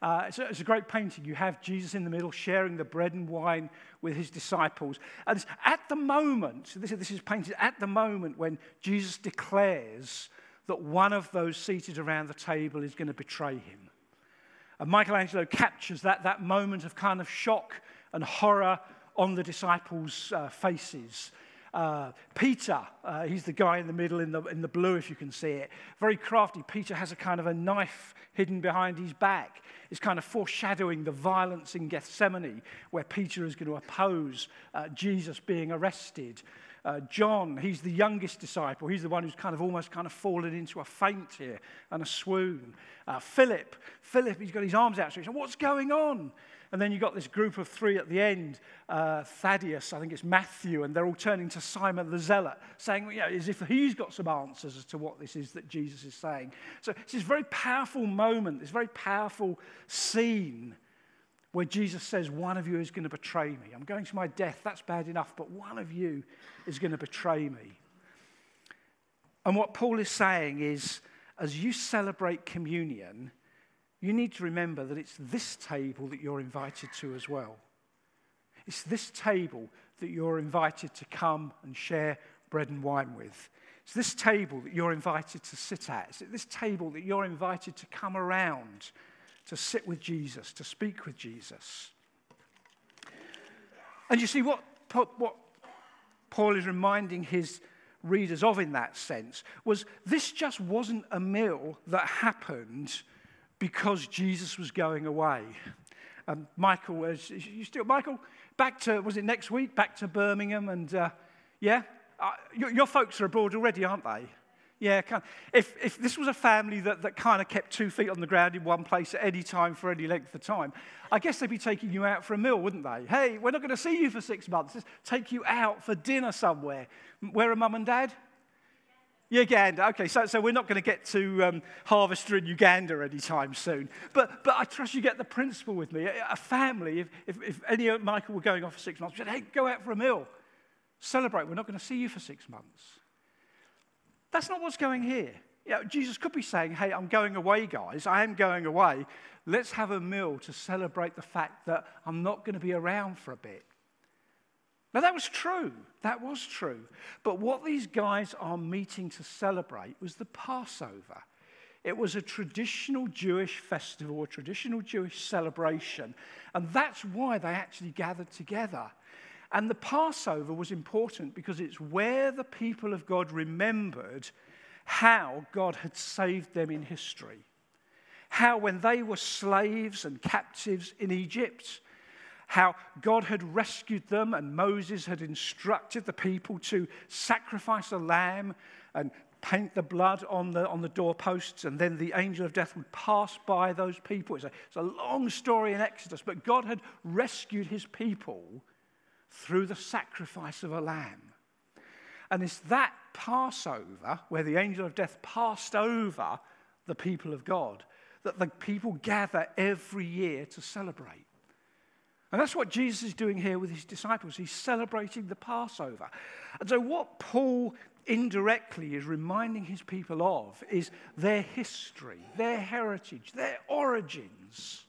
Uh, 0.00 0.24
it's, 0.28 0.38
a, 0.38 0.48
it's, 0.48 0.60
a, 0.60 0.64
great 0.64 0.86
painting. 0.86 1.24
You 1.24 1.34
have 1.34 1.60
Jesus 1.60 1.94
in 1.94 2.04
the 2.04 2.10
middle 2.10 2.30
sharing 2.30 2.76
the 2.76 2.84
bread 2.84 3.14
and 3.14 3.28
wine 3.28 3.68
with 4.00 4.14
his 4.14 4.30
disciples. 4.30 4.98
And 5.26 5.44
at 5.64 5.80
the 5.88 5.96
moment, 5.96 6.74
this, 6.76 6.90
this 6.90 7.10
is 7.10 7.20
painted 7.20 7.54
at 7.58 7.78
the 7.80 7.88
moment 7.88 8.38
when 8.38 8.58
Jesus 8.80 9.18
declares 9.18 10.30
that 10.68 10.80
one 10.80 11.12
of 11.12 11.30
those 11.32 11.56
seated 11.56 11.98
around 11.98 12.28
the 12.28 12.34
table 12.34 12.84
is 12.84 12.94
going 12.94 13.08
to 13.08 13.14
betray 13.14 13.54
him. 13.54 13.90
And 14.78 14.88
Michelangelo 14.88 15.44
captures 15.44 16.02
that, 16.02 16.22
that 16.22 16.42
moment 16.42 16.84
of 16.84 16.94
kind 16.94 17.20
of 17.20 17.28
shock 17.28 17.74
and 18.12 18.22
horror 18.22 18.78
on 19.18 19.34
the 19.34 19.42
disciples' 19.42 20.32
uh, 20.32 20.48
faces. 20.48 21.32
Uh, 21.74 22.12
Peter, 22.34 22.80
uh, 23.04 23.24
he's 23.24 23.44
the 23.44 23.52
guy 23.52 23.78
in 23.78 23.86
the 23.86 23.92
middle 23.92 24.20
in 24.20 24.32
the, 24.32 24.42
in 24.44 24.62
the 24.62 24.68
blue, 24.68 24.94
if 24.94 25.10
you 25.10 25.16
can 25.16 25.30
see 25.30 25.50
it. 25.50 25.70
Very 26.00 26.16
crafty. 26.16 26.62
Peter 26.66 26.94
has 26.94 27.12
a 27.12 27.16
kind 27.16 27.40
of 27.40 27.46
a 27.46 27.52
knife 27.52 28.14
hidden 28.32 28.60
behind 28.60 28.98
his 28.98 29.12
back. 29.12 29.62
It's 29.90 30.00
kind 30.00 30.18
of 30.18 30.24
foreshadowing 30.24 31.04
the 31.04 31.10
violence 31.10 31.74
in 31.74 31.88
Gethsemane, 31.88 32.62
where 32.90 33.04
Peter 33.04 33.44
is 33.44 33.54
going 33.54 33.66
to 33.66 33.76
oppose 33.76 34.48
uh, 34.72 34.88
Jesus 34.88 35.40
being 35.40 35.72
arrested. 35.72 36.42
Uh, 36.84 37.00
John, 37.10 37.58
he's 37.58 37.80
the 37.82 37.90
youngest 37.90 38.40
disciple. 38.40 38.88
He's 38.88 39.02
the 39.02 39.08
one 39.08 39.22
who's 39.22 39.34
kind 39.34 39.54
of 39.54 39.60
almost 39.60 39.90
kind 39.90 40.06
of 40.06 40.12
fallen 40.12 40.54
into 40.54 40.80
a 40.80 40.84
faint 40.84 41.34
here 41.36 41.60
and 41.90 42.02
a 42.02 42.06
swoon. 42.06 42.74
Uh, 43.06 43.18
Philip, 43.18 43.76
Philip, 44.00 44.40
he's 44.40 44.52
got 44.52 44.62
his 44.62 44.74
arms 44.74 44.98
outstretched. 44.98 45.28
What's 45.28 45.56
going 45.56 45.92
on? 45.92 46.32
And 46.70 46.80
then 46.80 46.92
you've 46.92 47.00
got 47.00 47.14
this 47.14 47.26
group 47.26 47.56
of 47.56 47.66
three 47.66 47.96
at 47.96 48.08
the 48.08 48.20
end 48.20 48.60
uh, 48.88 49.24
Thaddeus, 49.24 49.92
I 49.92 50.00
think 50.00 50.12
it's 50.12 50.24
Matthew, 50.24 50.82
and 50.82 50.94
they're 50.94 51.06
all 51.06 51.14
turning 51.14 51.48
to 51.50 51.60
Simon 51.60 52.10
the 52.10 52.18
Zealot, 52.18 52.58
saying, 52.76 53.10
you 53.10 53.18
know, 53.18 53.26
as 53.26 53.48
if 53.48 53.60
he's 53.60 53.94
got 53.94 54.12
some 54.12 54.28
answers 54.28 54.76
as 54.76 54.84
to 54.86 54.98
what 54.98 55.18
this 55.18 55.34
is 55.34 55.52
that 55.52 55.68
Jesus 55.68 56.04
is 56.04 56.14
saying. 56.14 56.52
So 56.82 56.92
it's 57.02 57.12
this 57.12 57.22
very 57.22 57.44
powerful 57.44 58.06
moment, 58.06 58.60
this 58.60 58.70
very 58.70 58.88
powerful 58.88 59.58
scene 59.86 60.76
where 61.52 61.64
Jesus 61.64 62.02
says, 62.02 62.30
One 62.30 62.58
of 62.58 62.68
you 62.68 62.78
is 62.78 62.90
going 62.90 63.04
to 63.04 63.08
betray 63.08 63.50
me. 63.50 63.72
I'm 63.74 63.84
going 63.84 64.04
to 64.04 64.16
my 64.16 64.26
death, 64.26 64.60
that's 64.62 64.82
bad 64.82 65.08
enough, 65.08 65.34
but 65.36 65.50
one 65.50 65.78
of 65.78 65.92
you 65.92 66.22
is 66.66 66.78
going 66.78 66.92
to 66.92 66.98
betray 66.98 67.48
me. 67.48 67.78
And 69.46 69.56
what 69.56 69.72
Paul 69.72 69.98
is 69.98 70.10
saying 70.10 70.60
is, 70.60 71.00
as 71.38 71.62
you 71.62 71.72
celebrate 71.72 72.44
communion, 72.44 73.30
you 74.00 74.12
need 74.12 74.32
to 74.34 74.44
remember 74.44 74.84
that 74.84 74.98
it's 74.98 75.16
this 75.18 75.56
table 75.56 76.06
that 76.08 76.20
you're 76.20 76.40
invited 76.40 76.90
to 77.00 77.14
as 77.14 77.28
well. 77.28 77.56
It's 78.66 78.82
this 78.82 79.10
table 79.10 79.68
that 80.00 80.10
you're 80.10 80.38
invited 80.38 80.94
to 80.94 81.04
come 81.06 81.52
and 81.64 81.76
share 81.76 82.18
bread 82.50 82.68
and 82.68 82.82
wine 82.82 83.14
with. 83.16 83.50
It's 83.82 83.94
this 83.94 84.14
table 84.14 84.60
that 84.60 84.74
you're 84.74 84.92
invited 84.92 85.42
to 85.42 85.56
sit 85.56 85.88
at. 85.88 86.08
It's 86.10 86.22
this 86.30 86.46
table 86.50 86.90
that 86.90 87.02
you're 87.02 87.24
invited 87.24 87.76
to 87.76 87.86
come 87.86 88.16
around, 88.16 88.90
to 89.46 89.56
sit 89.56 89.88
with 89.88 89.98
Jesus, 89.98 90.52
to 90.54 90.64
speak 90.64 91.06
with 91.06 91.16
Jesus. 91.16 91.90
And 94.10 94.20
you 94.20 94.26
see, 94.26 94.42
what, 94.42 94.62
what 95.16 95.34
Paul 96.30 96.56
is 96.56 96.66
reminding 96.66 97.24
his 97.24 97.60
readers 98.02 98.44
of 98.44 98.58
in 98.58 98.72
that 98.72 98.96
sense 98.96 99.42
was 99.64 99.84
this 100.06 100.30
just 100.32 100.60
wasn't 100.60 101.04
a 101.10 101.18
meal 101.18 101.78
that 101.86 102.06
happened 102.06 103.02
because 103.58 104.06
Jesus 104.06 104.58
was 104.58 104.70
going 104.70 105.06
away. 105.06 105.42
Um, 106.26 106.46
Michael, 106.56 106.96
was 106.96 107.30
you 107.30 107.64
still, 107.64 107.84
Michael, 107.84 108.18
back 108.56 108.80
to, 108.80 109.00
was 109.00 109.16
it 109.16 109.24
next 109.24 109.50
week? 109.50 109.74
Back 109.74 109.96
to 109.96 110.08
Birmingham 110.08 110.68
and, 110.68 110.94
uh, 110.94 111.10
yeah? 111.60 111.82
Uh, 112.20 112.32
your, 112.54 112.70
your, 112.70 112.86
folks 112.86 113.20
are 113.20 113.24
abroad 113.24 113.54
already, 113.54 113.84
aren't 113.84 114.04
they? 114.04 114.26
Yeah, 114.80 115.00
if, 115.52 115.74
if 115.82 115.98
this 115.98 116.16
was 116.16 116.28
a 116.28 116.34
family 116.34 116.80
that, 116.80 117.02
that 117.02 117.16
kind 117.16 117.42
of 117.42 117.48
kept 117.48 117.72
two 117.72 117.90
feet 117.90 118.10
on 118.10 118.20
the 118.20 118.28
ground 118.28 118.54
in 118.54 118.62
one 118.62 118.84
place 118.84 119.12
at 119.12 119.24
any 119.24 119.42
time 119.42 119.74
for 119.74 119.90
any 119.90 120.06
length 120.06 120.34
of 120.34 120.40
time, 120.40 120.72
I 121.10 121.18
guess 121.18 121.40
they'd 121.40 121.50
be 121.50 121.58
taking 121.58 121.92
you 121.92 122.04
out 122.04 122.24
for 122.24 122.34
a 122.34 122.38
meal, 122.38 122.60
wouldn't 122.60 122.84
they? 122.84 123.04
Hey, 123.08 123.38
we're 123.38 123.50
not 123.50 123.60
going 123.60 123.70
to 123.70 123.76
see 123.76 124.00
you 124.00 124.10
for 124.10 124.20
six 124.20 124.48
months. 124.48 124.76
Let's 124.76 124.86
take 125.04 125.32
you 125.32 125.42
out 125.46 125.82
for 125.82 125.96
dinner 125.96 126.30
somewhere. 126.30 126.86
Where 127.32 127.50
are 127.50 127.56
mum 127.56 127.74
and 127.74 127.86
dad? 127.86 128.12
Uganda. 129.30 129.88
Okay, 129.88 130.08
so, 130.08 130.26
so 130.26 130.40
we're 130.40 130.52
not 130.52 130.66
going 130.66 130.76
to 130.76 130.84
get 130.84 131.04
to 131.06 131.44
um, 131.44 131.62
Harvester 131.84 132.36
in 132.36 132.46
Uganda 132.46 133.02
anytime 133.02 133.54
soon. 133.54 133.88
But, 134.12 134.42
but 134.42 134.54
I 134.56 134.64
trust 134.64 134.94
you 134.94 135.02
get 135.02 135.18
the 135.18 135.24
principle 135.24 135.74
with 135.74 135.92
me. 135.92 136.04
A, 136.04 136.28
a 136.30 136.36
family, 136.36 137.00
if, 137.00 137.08
if, 137.26 137.42
if 137.42 137.60
any 137.68 137.88
of 137.88 138.02
Michael 138.02 138.34
were 138.34 138.40
going 138.40 138.64
off 138.64 138.74
for 138.74 138.78
six 138.78 139.00
months, 139.00 139.18
said, 139.18 139.28
hey, 139.28 139.42
go 139.52 139.66
out 139.66 139.84
for 139.84 139.92
a 139.92 139.96
meal. 139.96 140.26
Celebrate. 141.00 141.46
We're 141.46 141.54
not 141.54 141.66
going 141.66 141.78
to 141.78 141.84
see 141.84 141.98
you 141.98 142.08
for 142.08 142.20
six 142.20 142.48
months. 142.48 142.82
That's 144.32 144.48
not 144.48 144.60
what's 144.60 144.76
going 144.76 145.02
here. 145.02 145.32
You 145.64 145.72
know, 145.72 145.84
Jesus 145.84 146.16
could 146.16 146.32
be 146.32 146.42
saying, 146.42 146.74
hey, 146.74 146.92
I'm 146.92 147.08
going 147.08 147.36
away, 147.36 147.66
guys. 147.66 148.06
I 148.06 148.24
am 148.24 148.34
going 148.34 148.64
away. 148.64 149.06
Let's 149.44 149.72
have 149.72 149.90
a 149.90 150.00
meal 150.00 150.38
to 150.40 150.52
celebrate 150.52 151.16
the 151.16 151.22
fact 151.22 151.66
that 151.66 151.86
I'm 152.06 152.22
not 152.22 152.44
going 152.44 152.54
to 152.54 152.60
be 152.60 152.72
around 152.72 153.18
for 153.18 153.32
a 153.32 153.36
bit. 153.36 153.64
Now, 154.94 155.00
that 155.00 155.14
was 155.14 155.28
true. 155.28 155.72
That 156.02 156.22
was 156.22 156.44
true. 156.46 156.84
But 157.22 157.38
what 157.38 157.64
these 157.64 157.86
guys 157.86 158.34
are 158.40 158.56
meeting 158.56 159.10
to 159.10 159.22
celebrate 159.22 159.96
was 160.00 160.14
the 160.14 160.24
Passover. 160.26 161.22
It 161.84 161.96
was 161.96 162.16
a 162.16 162.22
traditional 162.22 163.06
Jewish 163.08 163.58
festival, 163.58 164.22
a 164.22 164.26
traditional 164.26 164.80
Jewish 164.80 165.24
celebration. 165.24 166.14
And 166.54 166.68
that's 166.72 167.04
why 167.04 167.38
they 167.38 167.48
actually 167.48 167.90
gathered 167.90 168.30
together. 168.30 168.90
And 169.52 169.70
the 169.70 169.74
Passover 169.74 170.52
was 170.52 170.70
important 170.70 171.34
because 171.34 171.60
it's 171.60 171.80
where 171.80 172.30
the 172.30 172.44
people 172.44 172.92
of 172.92 173.06
God 173.06 173.32
remembered 173.32 174.28
how 174.84 175.46
God 175.52 175.76
had 175.76 175.96
saved 175.96 176.52
them 176.54 176.70
in 176.70 176.82
history. 176.82 177.38
How, 178.30 178.58
when 178.58 178.80
they 178.80 179.02
were 179.02 179.16
slaves 179.16 180.04
and 180.04 180.20
captives 180.20 180.94
in 180.98 181.10
Egypt, 181.10 181.80
how 182.48 182.74
God 183.02 183.24
had 183.24 183.54
rescued 183.54 184.08
them 184.08 184.32
and 184.32 184.56
Moses 184.56 185.04
had 185.04 185.20
instructed 185.20 186.06
the 186.06 186.14
people 186.14 186.58
to 186.60 186.88
sacrifice 187.06 187.92
a 187.92 187.98
lamb 187.98 188.54
and 188.94 189.10
paint 189.42 189.74
the 189.74 189.82
blood 189.82 190.24
on 190.28 190.50
the, 190.50 190.66
on 190.66 190.80
the 190.80 190.88
doorposts, 190.88 191.64
and 191.64 191.78
then 191.78 191.96
the 191.96 192.12
angel 192.16 192.44
of 192.44 192.52
death 192.52 192.74
would 192.74 192.90
pass 192.90 193.38
by 193.46 193.72
those 193.72 194.00
people. 194.00 194.34
It's 194.34 194.46
a, 194.46 194.50
it's 194.66 194.76
a 194.76 194.82
long 194.82 195.28
story 195.28 195.74
in 195.74 195.80
Exodus, 195.80 196.22
but 196.24 196.42
God 196.42 196.64
had 196.64 196.80
rescued 197.04 197.66
his 197.66 197.86
people 197.86 198.64
through 199.30 199.66
the 199.66 199.76
sacrifice 199.76 200.62
of 200.62 200.72
a 200.72 200.80
lamb. 200.80 201.34
And 202.30 202.42
it's 202.42 202.58
that 202.60 202.94
Passover, 203.12 204.20
where 204.30 204.42
the 204.42 204.56
angel 204.56 204.86
of 204.86 204.94
death 204.94 205.18
passed 205.22 205.76
over 205.76 206.40
the 206.86 206.94
people 206.94 207.32
of 207.32 207.44
God, 207.44 207.84
that 208.24 208.38
the 208.38 208.46
people 208.46 208.98
gather 209.02 209.46
every 209.56 210.06
year 210.06 210.46
to 210.46 210.60
celebrate. 210.60 211.27
And 212.30 212.40
that's 212.40 212.56
what 212.56 212.68
Jesus 212.68 213.02
is 213.02 213.14
doing 213.14 213.38
here 213.38 213.58
with 213.58 213.70
his 213.70 213.84
disciples. 213.84 214.36
He's 214.36 214.50
celebrating 214.50 215.26
the 215.26 215.36
Passover. 215.36 216.10
And 216.60 216.68
so, 216.68 216.78
what 216.78 217.18
Paul 217.18 217.74
indirectly 218.06 218.94
is 218.94 219.04
reminding 219.04 219.64
his 219.64 219.82
people 219.82 220.22
of 220.22 220.62
is 220.70 220.90
their 221.16 221.42
history, 221.42 222.20
their 222.36 222.58
heritage, 222.58 223.32
their 223.32 223.58
origins, 223.68 224.84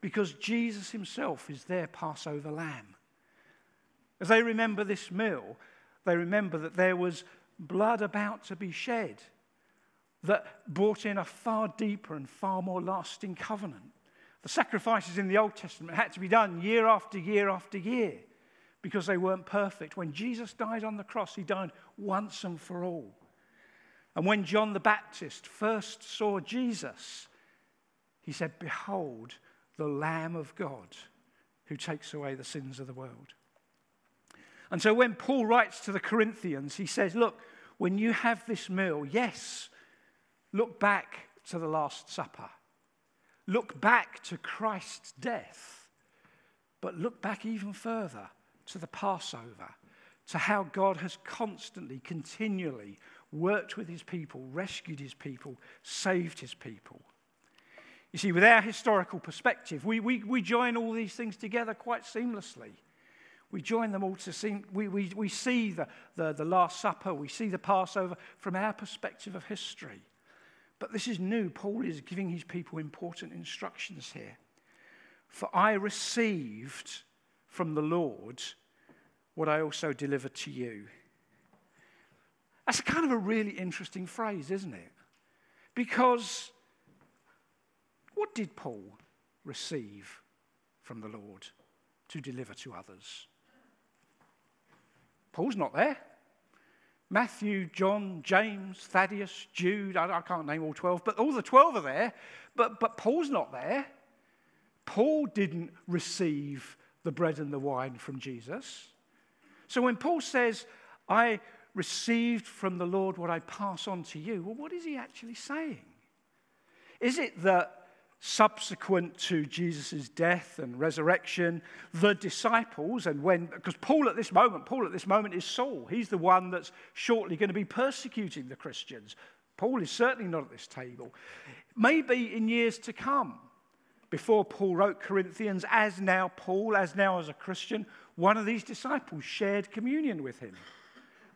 because 0.00 0.34
Jesus 0.34 0.90
himself 0.90 1.48
is 1.48 1.64
their 1.64 1.86
Passover 1.86 2.50
lamb. 2.50 2.94
As 4.20 4.28
they 4.28 4.42
remember 4.42 4.84
this 4.84 5.10
meal, 5.10 5.56
they 6.04 6.16
remember 6.16 6.58
that 6.58 6.76
there 6.76 6.96
was 6.96 7.24
blood 7.58 8.02
about 8.02 8.44
to 8.44 8.56
be 8.56 8.70
shed 8.70 9.22
that 10.22 10.46
brought 10.66 11.06
in 11.06 11.18
a 11.18 11.24
far 11.24 11.72
deeper 11.76 12.14
and 12.14 12.28
far 12.28 12.62
more 12.62 12.82
lasting 12.82 13.34
covenant. 13.34 13.93
The 14.44 14.50
sacrifices 14.50 15.16
in 15.16 15.26
the 15.26 15.38
Old 15.38 15.56
Testament 15.56 15.96
had 15.96 16.12
to 16.12 16.20
be 16.20 16.28
done 16.28 16.60
year 16.60 16.86
after 16.86 17.18
year 17.18 17.48
after 17.48 17.78
year 17.78 18.12
because 18.82 19.06
they 19.06 19.16
weren't 19.16 19.46
perfect. 19.46 19.96
When 19.96 20.12
Jesus 20.12 20.52
died 20.52 20.84
on 20.84 20.98
the 20.98 21.02
cross, 21.02 21.34
he 21.34 21.42
died 21.42 21.72
once 21.96 22.44
and 22.44 22.60
for 22.60 22.84
all. 22.84 23.16
And 24.14 24.26
when 24.26 24.44
John 24.44 24.74
the 24.74 24.80
Baptist 24.80 25.46
first 25.46 26.02
saw 26.02 26.40
Jesus, 26.40 27.26
he 28.20 28.32
said, 28.32 28.58
Behold, 28.58 29.32
the 29.78 29.88
Lamb 29.88 30.36
of 30.36 30.54
God 30.56 30.94
who 31.64 31.78
takes 31.78 32.12
away 32.12 32.34
the 32.34 32.44
sins 32.44 32.78
of 32.78 32.86
the 32.86 32.92
world. 32.92 33.32
And 34.70 34.82
so 34.82 34.92
when 34.92 35.14
Paul 35.14 35.46
writes 35.46 35.80
to 35.86 35.92
the 35.92 36.00
Corinthians, 36.00 36.76
he 36.76 36.84
says, 36.84 37.14
Look, 37.14 37.40
when 37.78 37.96
you 37.96 38.12
have 38.12 38.44
this 38.44 38.68
meal, 38.68 39.06
yes, 39.06 39.70
look 40.52 40.78
back 40.78 41.28
to 41.48 41.58
the 41.58 41.66
Last 41.66 42.10
Supper. 42.10 42.50
Look 43.46 43.80
back 43.80 44.22
to 44.24 44.38
Christ's 44.38 45.12
death, 45.12 45.88
but 46.80 46.98
look 46.98 47.20
back 47.20 47.44
even 47.44 47.72
further 47.72 48.28
to 48.66 48.78
the 48.78 48.86
Passover, 48.86 49.74
to 50.28 50.38
how 50.38 50.64
God 50.72 50.96
has 50.98 51.18
constantly, 51.24 52.00
continually 52.00 52.98
worked 53.30 53.76
with 53.76 53.88
his 53.88 54.02
people, 54.02 54.48
rescued 54.52 54.98
his 54.98 55.12
people, 55.12 55.60
saved 55.82 56.40
his 56.40 56.54
people. 56.54 57.02
You 58.12 58.18
see, 58.18 58.32
with 58.32 58.44
our 58.44 58.62
historical 58.62 59.18
perspective, 59.18 59.84
we, 59.84 60.00
we, 60.00 60.22
we 60.22 60.40
join 60.40 60.76
all 60.76 60.92
these 60.92 61.14
things 61.14 61.36
together 61.36 61.74
quite 61.74 62.04
seamlessly. 62.04 62.70
We 63.50 63.60
join 63.60 63.92
them 63.92 64.02
all 64.02 64.16
to 64.16 64.32
see, 64.32 64.62
we, 64.72 64.88
we, 64.88 65.12
we 65.14 65.28
see 65.28 65.72
the, 65.72 65.88
the, 66.16 66.32
the 66.32 66.44
Last 66.44 66.80
Supper, 66.80 67.12
we 67.12 67.28
see 67.28 67.48
the 67.48 67.58
Passover 67.58 68.16
from 68.38 68.56
our 68.56 68.72
perspective 68.72 69.34
of 69.34 69.44
history. 69.44 70.00
But 70.84 70.92
this 70.92 71.08
is 71.08 71.18
new. 71.18 71.48
Paul 71.48 71.82
is 71.82 72.02
giving 72.02 72.28
his 72.28 72.44
people 72.44 72.78
important 72.78 73.32
instructions 73.32 74.12
here. 74.12 74.36
For 75.28 75.48
I 75.56 75.72
received 75.72 77.04
from 77.46 77.74
the 77.74 77.80
Lord 77.80 78.42
what 79.34 79.48
I 79.48 79.62
also 79.62 79.94
delivered 79.94 80.34
to 80.34 80.50
you. 80.50 80.84
That's 82.66 82.82
kind 82.82 83.06
of 83.06 83.12
a 83.12 83.16
really 83.16 83.52
interesting 83.52 84.04
phrase, 84.04 84.50
isn't 84.50 84.74
it? 84.74 84.92
Because 85.74 86.50
what 88.12 88.34
did 88.34 88.54
Paul 88.54 88.98
receive 89.42 90.20
from 90.82 91.00
the 91.00 91.08
Lord 91.08 91.46
to 92.08 92.20
deliver 92.20 92.52
to 92.52 92.74
others? 92.74 93.26
Paul's 95.32 95.56
not 95.56 95.74
there. 95.74 95.96
Matthew, 97.14 97.66
John, 97.72 98.22
James, 98.24 98.76
Thaddeus, 98.76 99.46
Jude, 99.52 99.96
I, 99.96 100.18
I, 100.18 100.20
can't 100.20 100.48
name 100.48 100.64
all 100.64 100.74
12, 100.74 101.04
but 101.04 101.16
all 101.16 101.32
the 101.32 101.42
12 101.42 101.76
are 101.76 101.80
there. 101.80 102.12
But, 102.56 102.80
but 102.80 102.96
Paul's 102.96 103.30
not 103.30 103.52
there. 103.52 103.86
Paul 104.84 105.26
didn't 105.26 105.70
receive 105.86 106.76
the 107.04 107.12
bread 107.12 107.38
and 107.38 107.52
the 107.52 107.58
wine 107.60 107.94
from 107.94 108.18
Jesus. 108.18 108.88
So 109.68 109.80
when 109.80 109.94
Paul 109.94 110.22
says, 110.22 110.66
I 111.08 111.38
received 111.76 112.48
from 112.48 112.78
the 112.78 112.86
Lord 112.86 113.16
what 113.16 113.30
I 113.30 113.38
pass 113.38 113.86
on 113.86 114.02
to 114.06 114.18
you. 114.18 114.42
Well, 114.42 114.56
what 114.56 114.72
is 114.72 114.84
he 114.84 114.96
actually 114.96 115.34
saying? 115.34 115.84
Is 116.98 117.18
it 117.18 117.40
that 117.44 117.83
subsequent 118.26 119.18
to 119.18 119.44
Jesus' 119.44 120.08
death 120.08 120.58
and 120.58 120.80
resurrection, 120.80 121.60
the 121.92 122.14
disciples, 122.14 123.06
and 123.06 123.22
when, 123.22 123.44
because 123.44 123.76
Paul 123.82 124.08
at 124.08 124.16
this 124.16 124.32
moment, 124.32 124.64
Paul 124.64 124.86
at 124.86 124.92
this 124.92 125.06
moment 125.06 125.34
is 125.34 125.44
Saul. 125.44 125.86
He's 125.90 126.08
the 126.08 126.16
one 126.16 126.50
that's 126.50 126.72
shortly 126.94 127.36
going 127.36 127.50
to 127.50 127.54
be 127.54 127.66
persecuting 127.66 128.48
the 128.48 128.56
Christians. 128.56 129.14
Paul 129.58 129.82
is 129.82 129.90
certainly 129.90 130.26
not 130.26 130.44
at 130.44 130.50
this 130.50 130.66
table. 130.66 131.14
Maybe 131.76 132.34
in 132.34 132.48
years 132.48 132.78
to 132.78 132.94
come, 132.94 133.38
before 134.08 134.42
Paul 134.42 134.74
wrote 134.74 135.00
Corinthians, 135.00 135.66
as 135.70 136.00
now 136.00 136.32
Paul, 136.34 136.78
as 136.78 136.96
now 136.96 137.18
as 137.18 137.28
a 137.28 137.34
Christian, 137.34 137.84
one 138.16 138.38
of 138.38 138.46
these 138.46 138.64
disciples 138.64 139.22
shared 139.22 139.70
communion 139.70 140.22
with 140.22 140.38
him. 140.40 140.56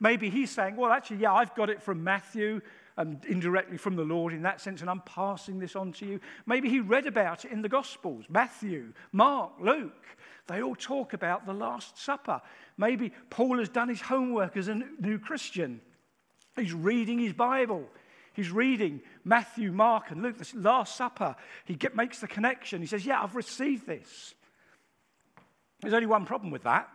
Maybe 0.00 0.30
he's 0.30 0.50
saying, 0.50 0.76
Well, 0.76 0.92
actually, 0.92 1.18
yeah, 1.18 1.32
I've 1.32 1.54
got 1.54 1.70
it 1.70 1.82
from 1.82 2.04
Matthew 2.04 2.60
and 2.96 3.24
indirectly 3.26 3.76
from 3.76 3.94
the 3.94 4.02
Lord 4.02 4.32
in 4.32 4.42
that 4.42 4.60
sense, 4.60 4.80
and 4.80 4.90
I'm 4.90 5.02
passing 5.02 5.60
this 5.60 5.76
on 5.76 5.92
to 5.92 6.06
you. 6.06 6.20
Maybe 6.46 6.68
he 6.68 6.80
read 6.80 7.06
about 7.06 7.44
it 7.44 7.52
in 7.52 7.62
the 7.62 7.68
Gospels 7.68 8.24
Matthew, 8.28 8.92
Mark, 9.12 9.52
Luke. 9.60 10.04
They 10.48 10.62
all 10.62 10.74
talk 10.74 11.12
about 11.12 11.46
the 11.46 11.52
Last 11.52 11.98
Supper. 11.98 12.40
Maybe 12.76 13.12
Paul 13.30 13.58
has 13.58 13.68
done 13.68 13.88
his 13.88 14.00
homework 14.00 14.56
as 14.56 14.68
a 14.68 14.82
new 14.98 15.18
Christian. 15.18 15.80
He's 16.56 16.72
reading 16.72 17.18
his 17.18 17.34
Bible. 17.34 17.84
He's 18.32 18.50
reading 18.50 19.00
Matthew, 19.24 19.72
Mark, 19.72 20.10
and 20.10 20.22
Luke, 20.22 20.38
the 20.38 20.48
Last 20.58 20.96
Supper. 20.96 21.36
He 21.66 21.74
get, 21.74 21.94
makes 21.94 22.20
the 22.20 22.26
connection. 22.26 22.80
He 22.80 22.86
says, 22.86 23.06
Yeah, 23.06 23.22
I've 23.22 23.36
received 23.36 23.86
this. 23.86 24.34
There's 25.80 25.94
only 25.94 26.06
one 26.06 26.24
problem 26.24 26.50
with 26.50 26.64
that. 26.64 26.88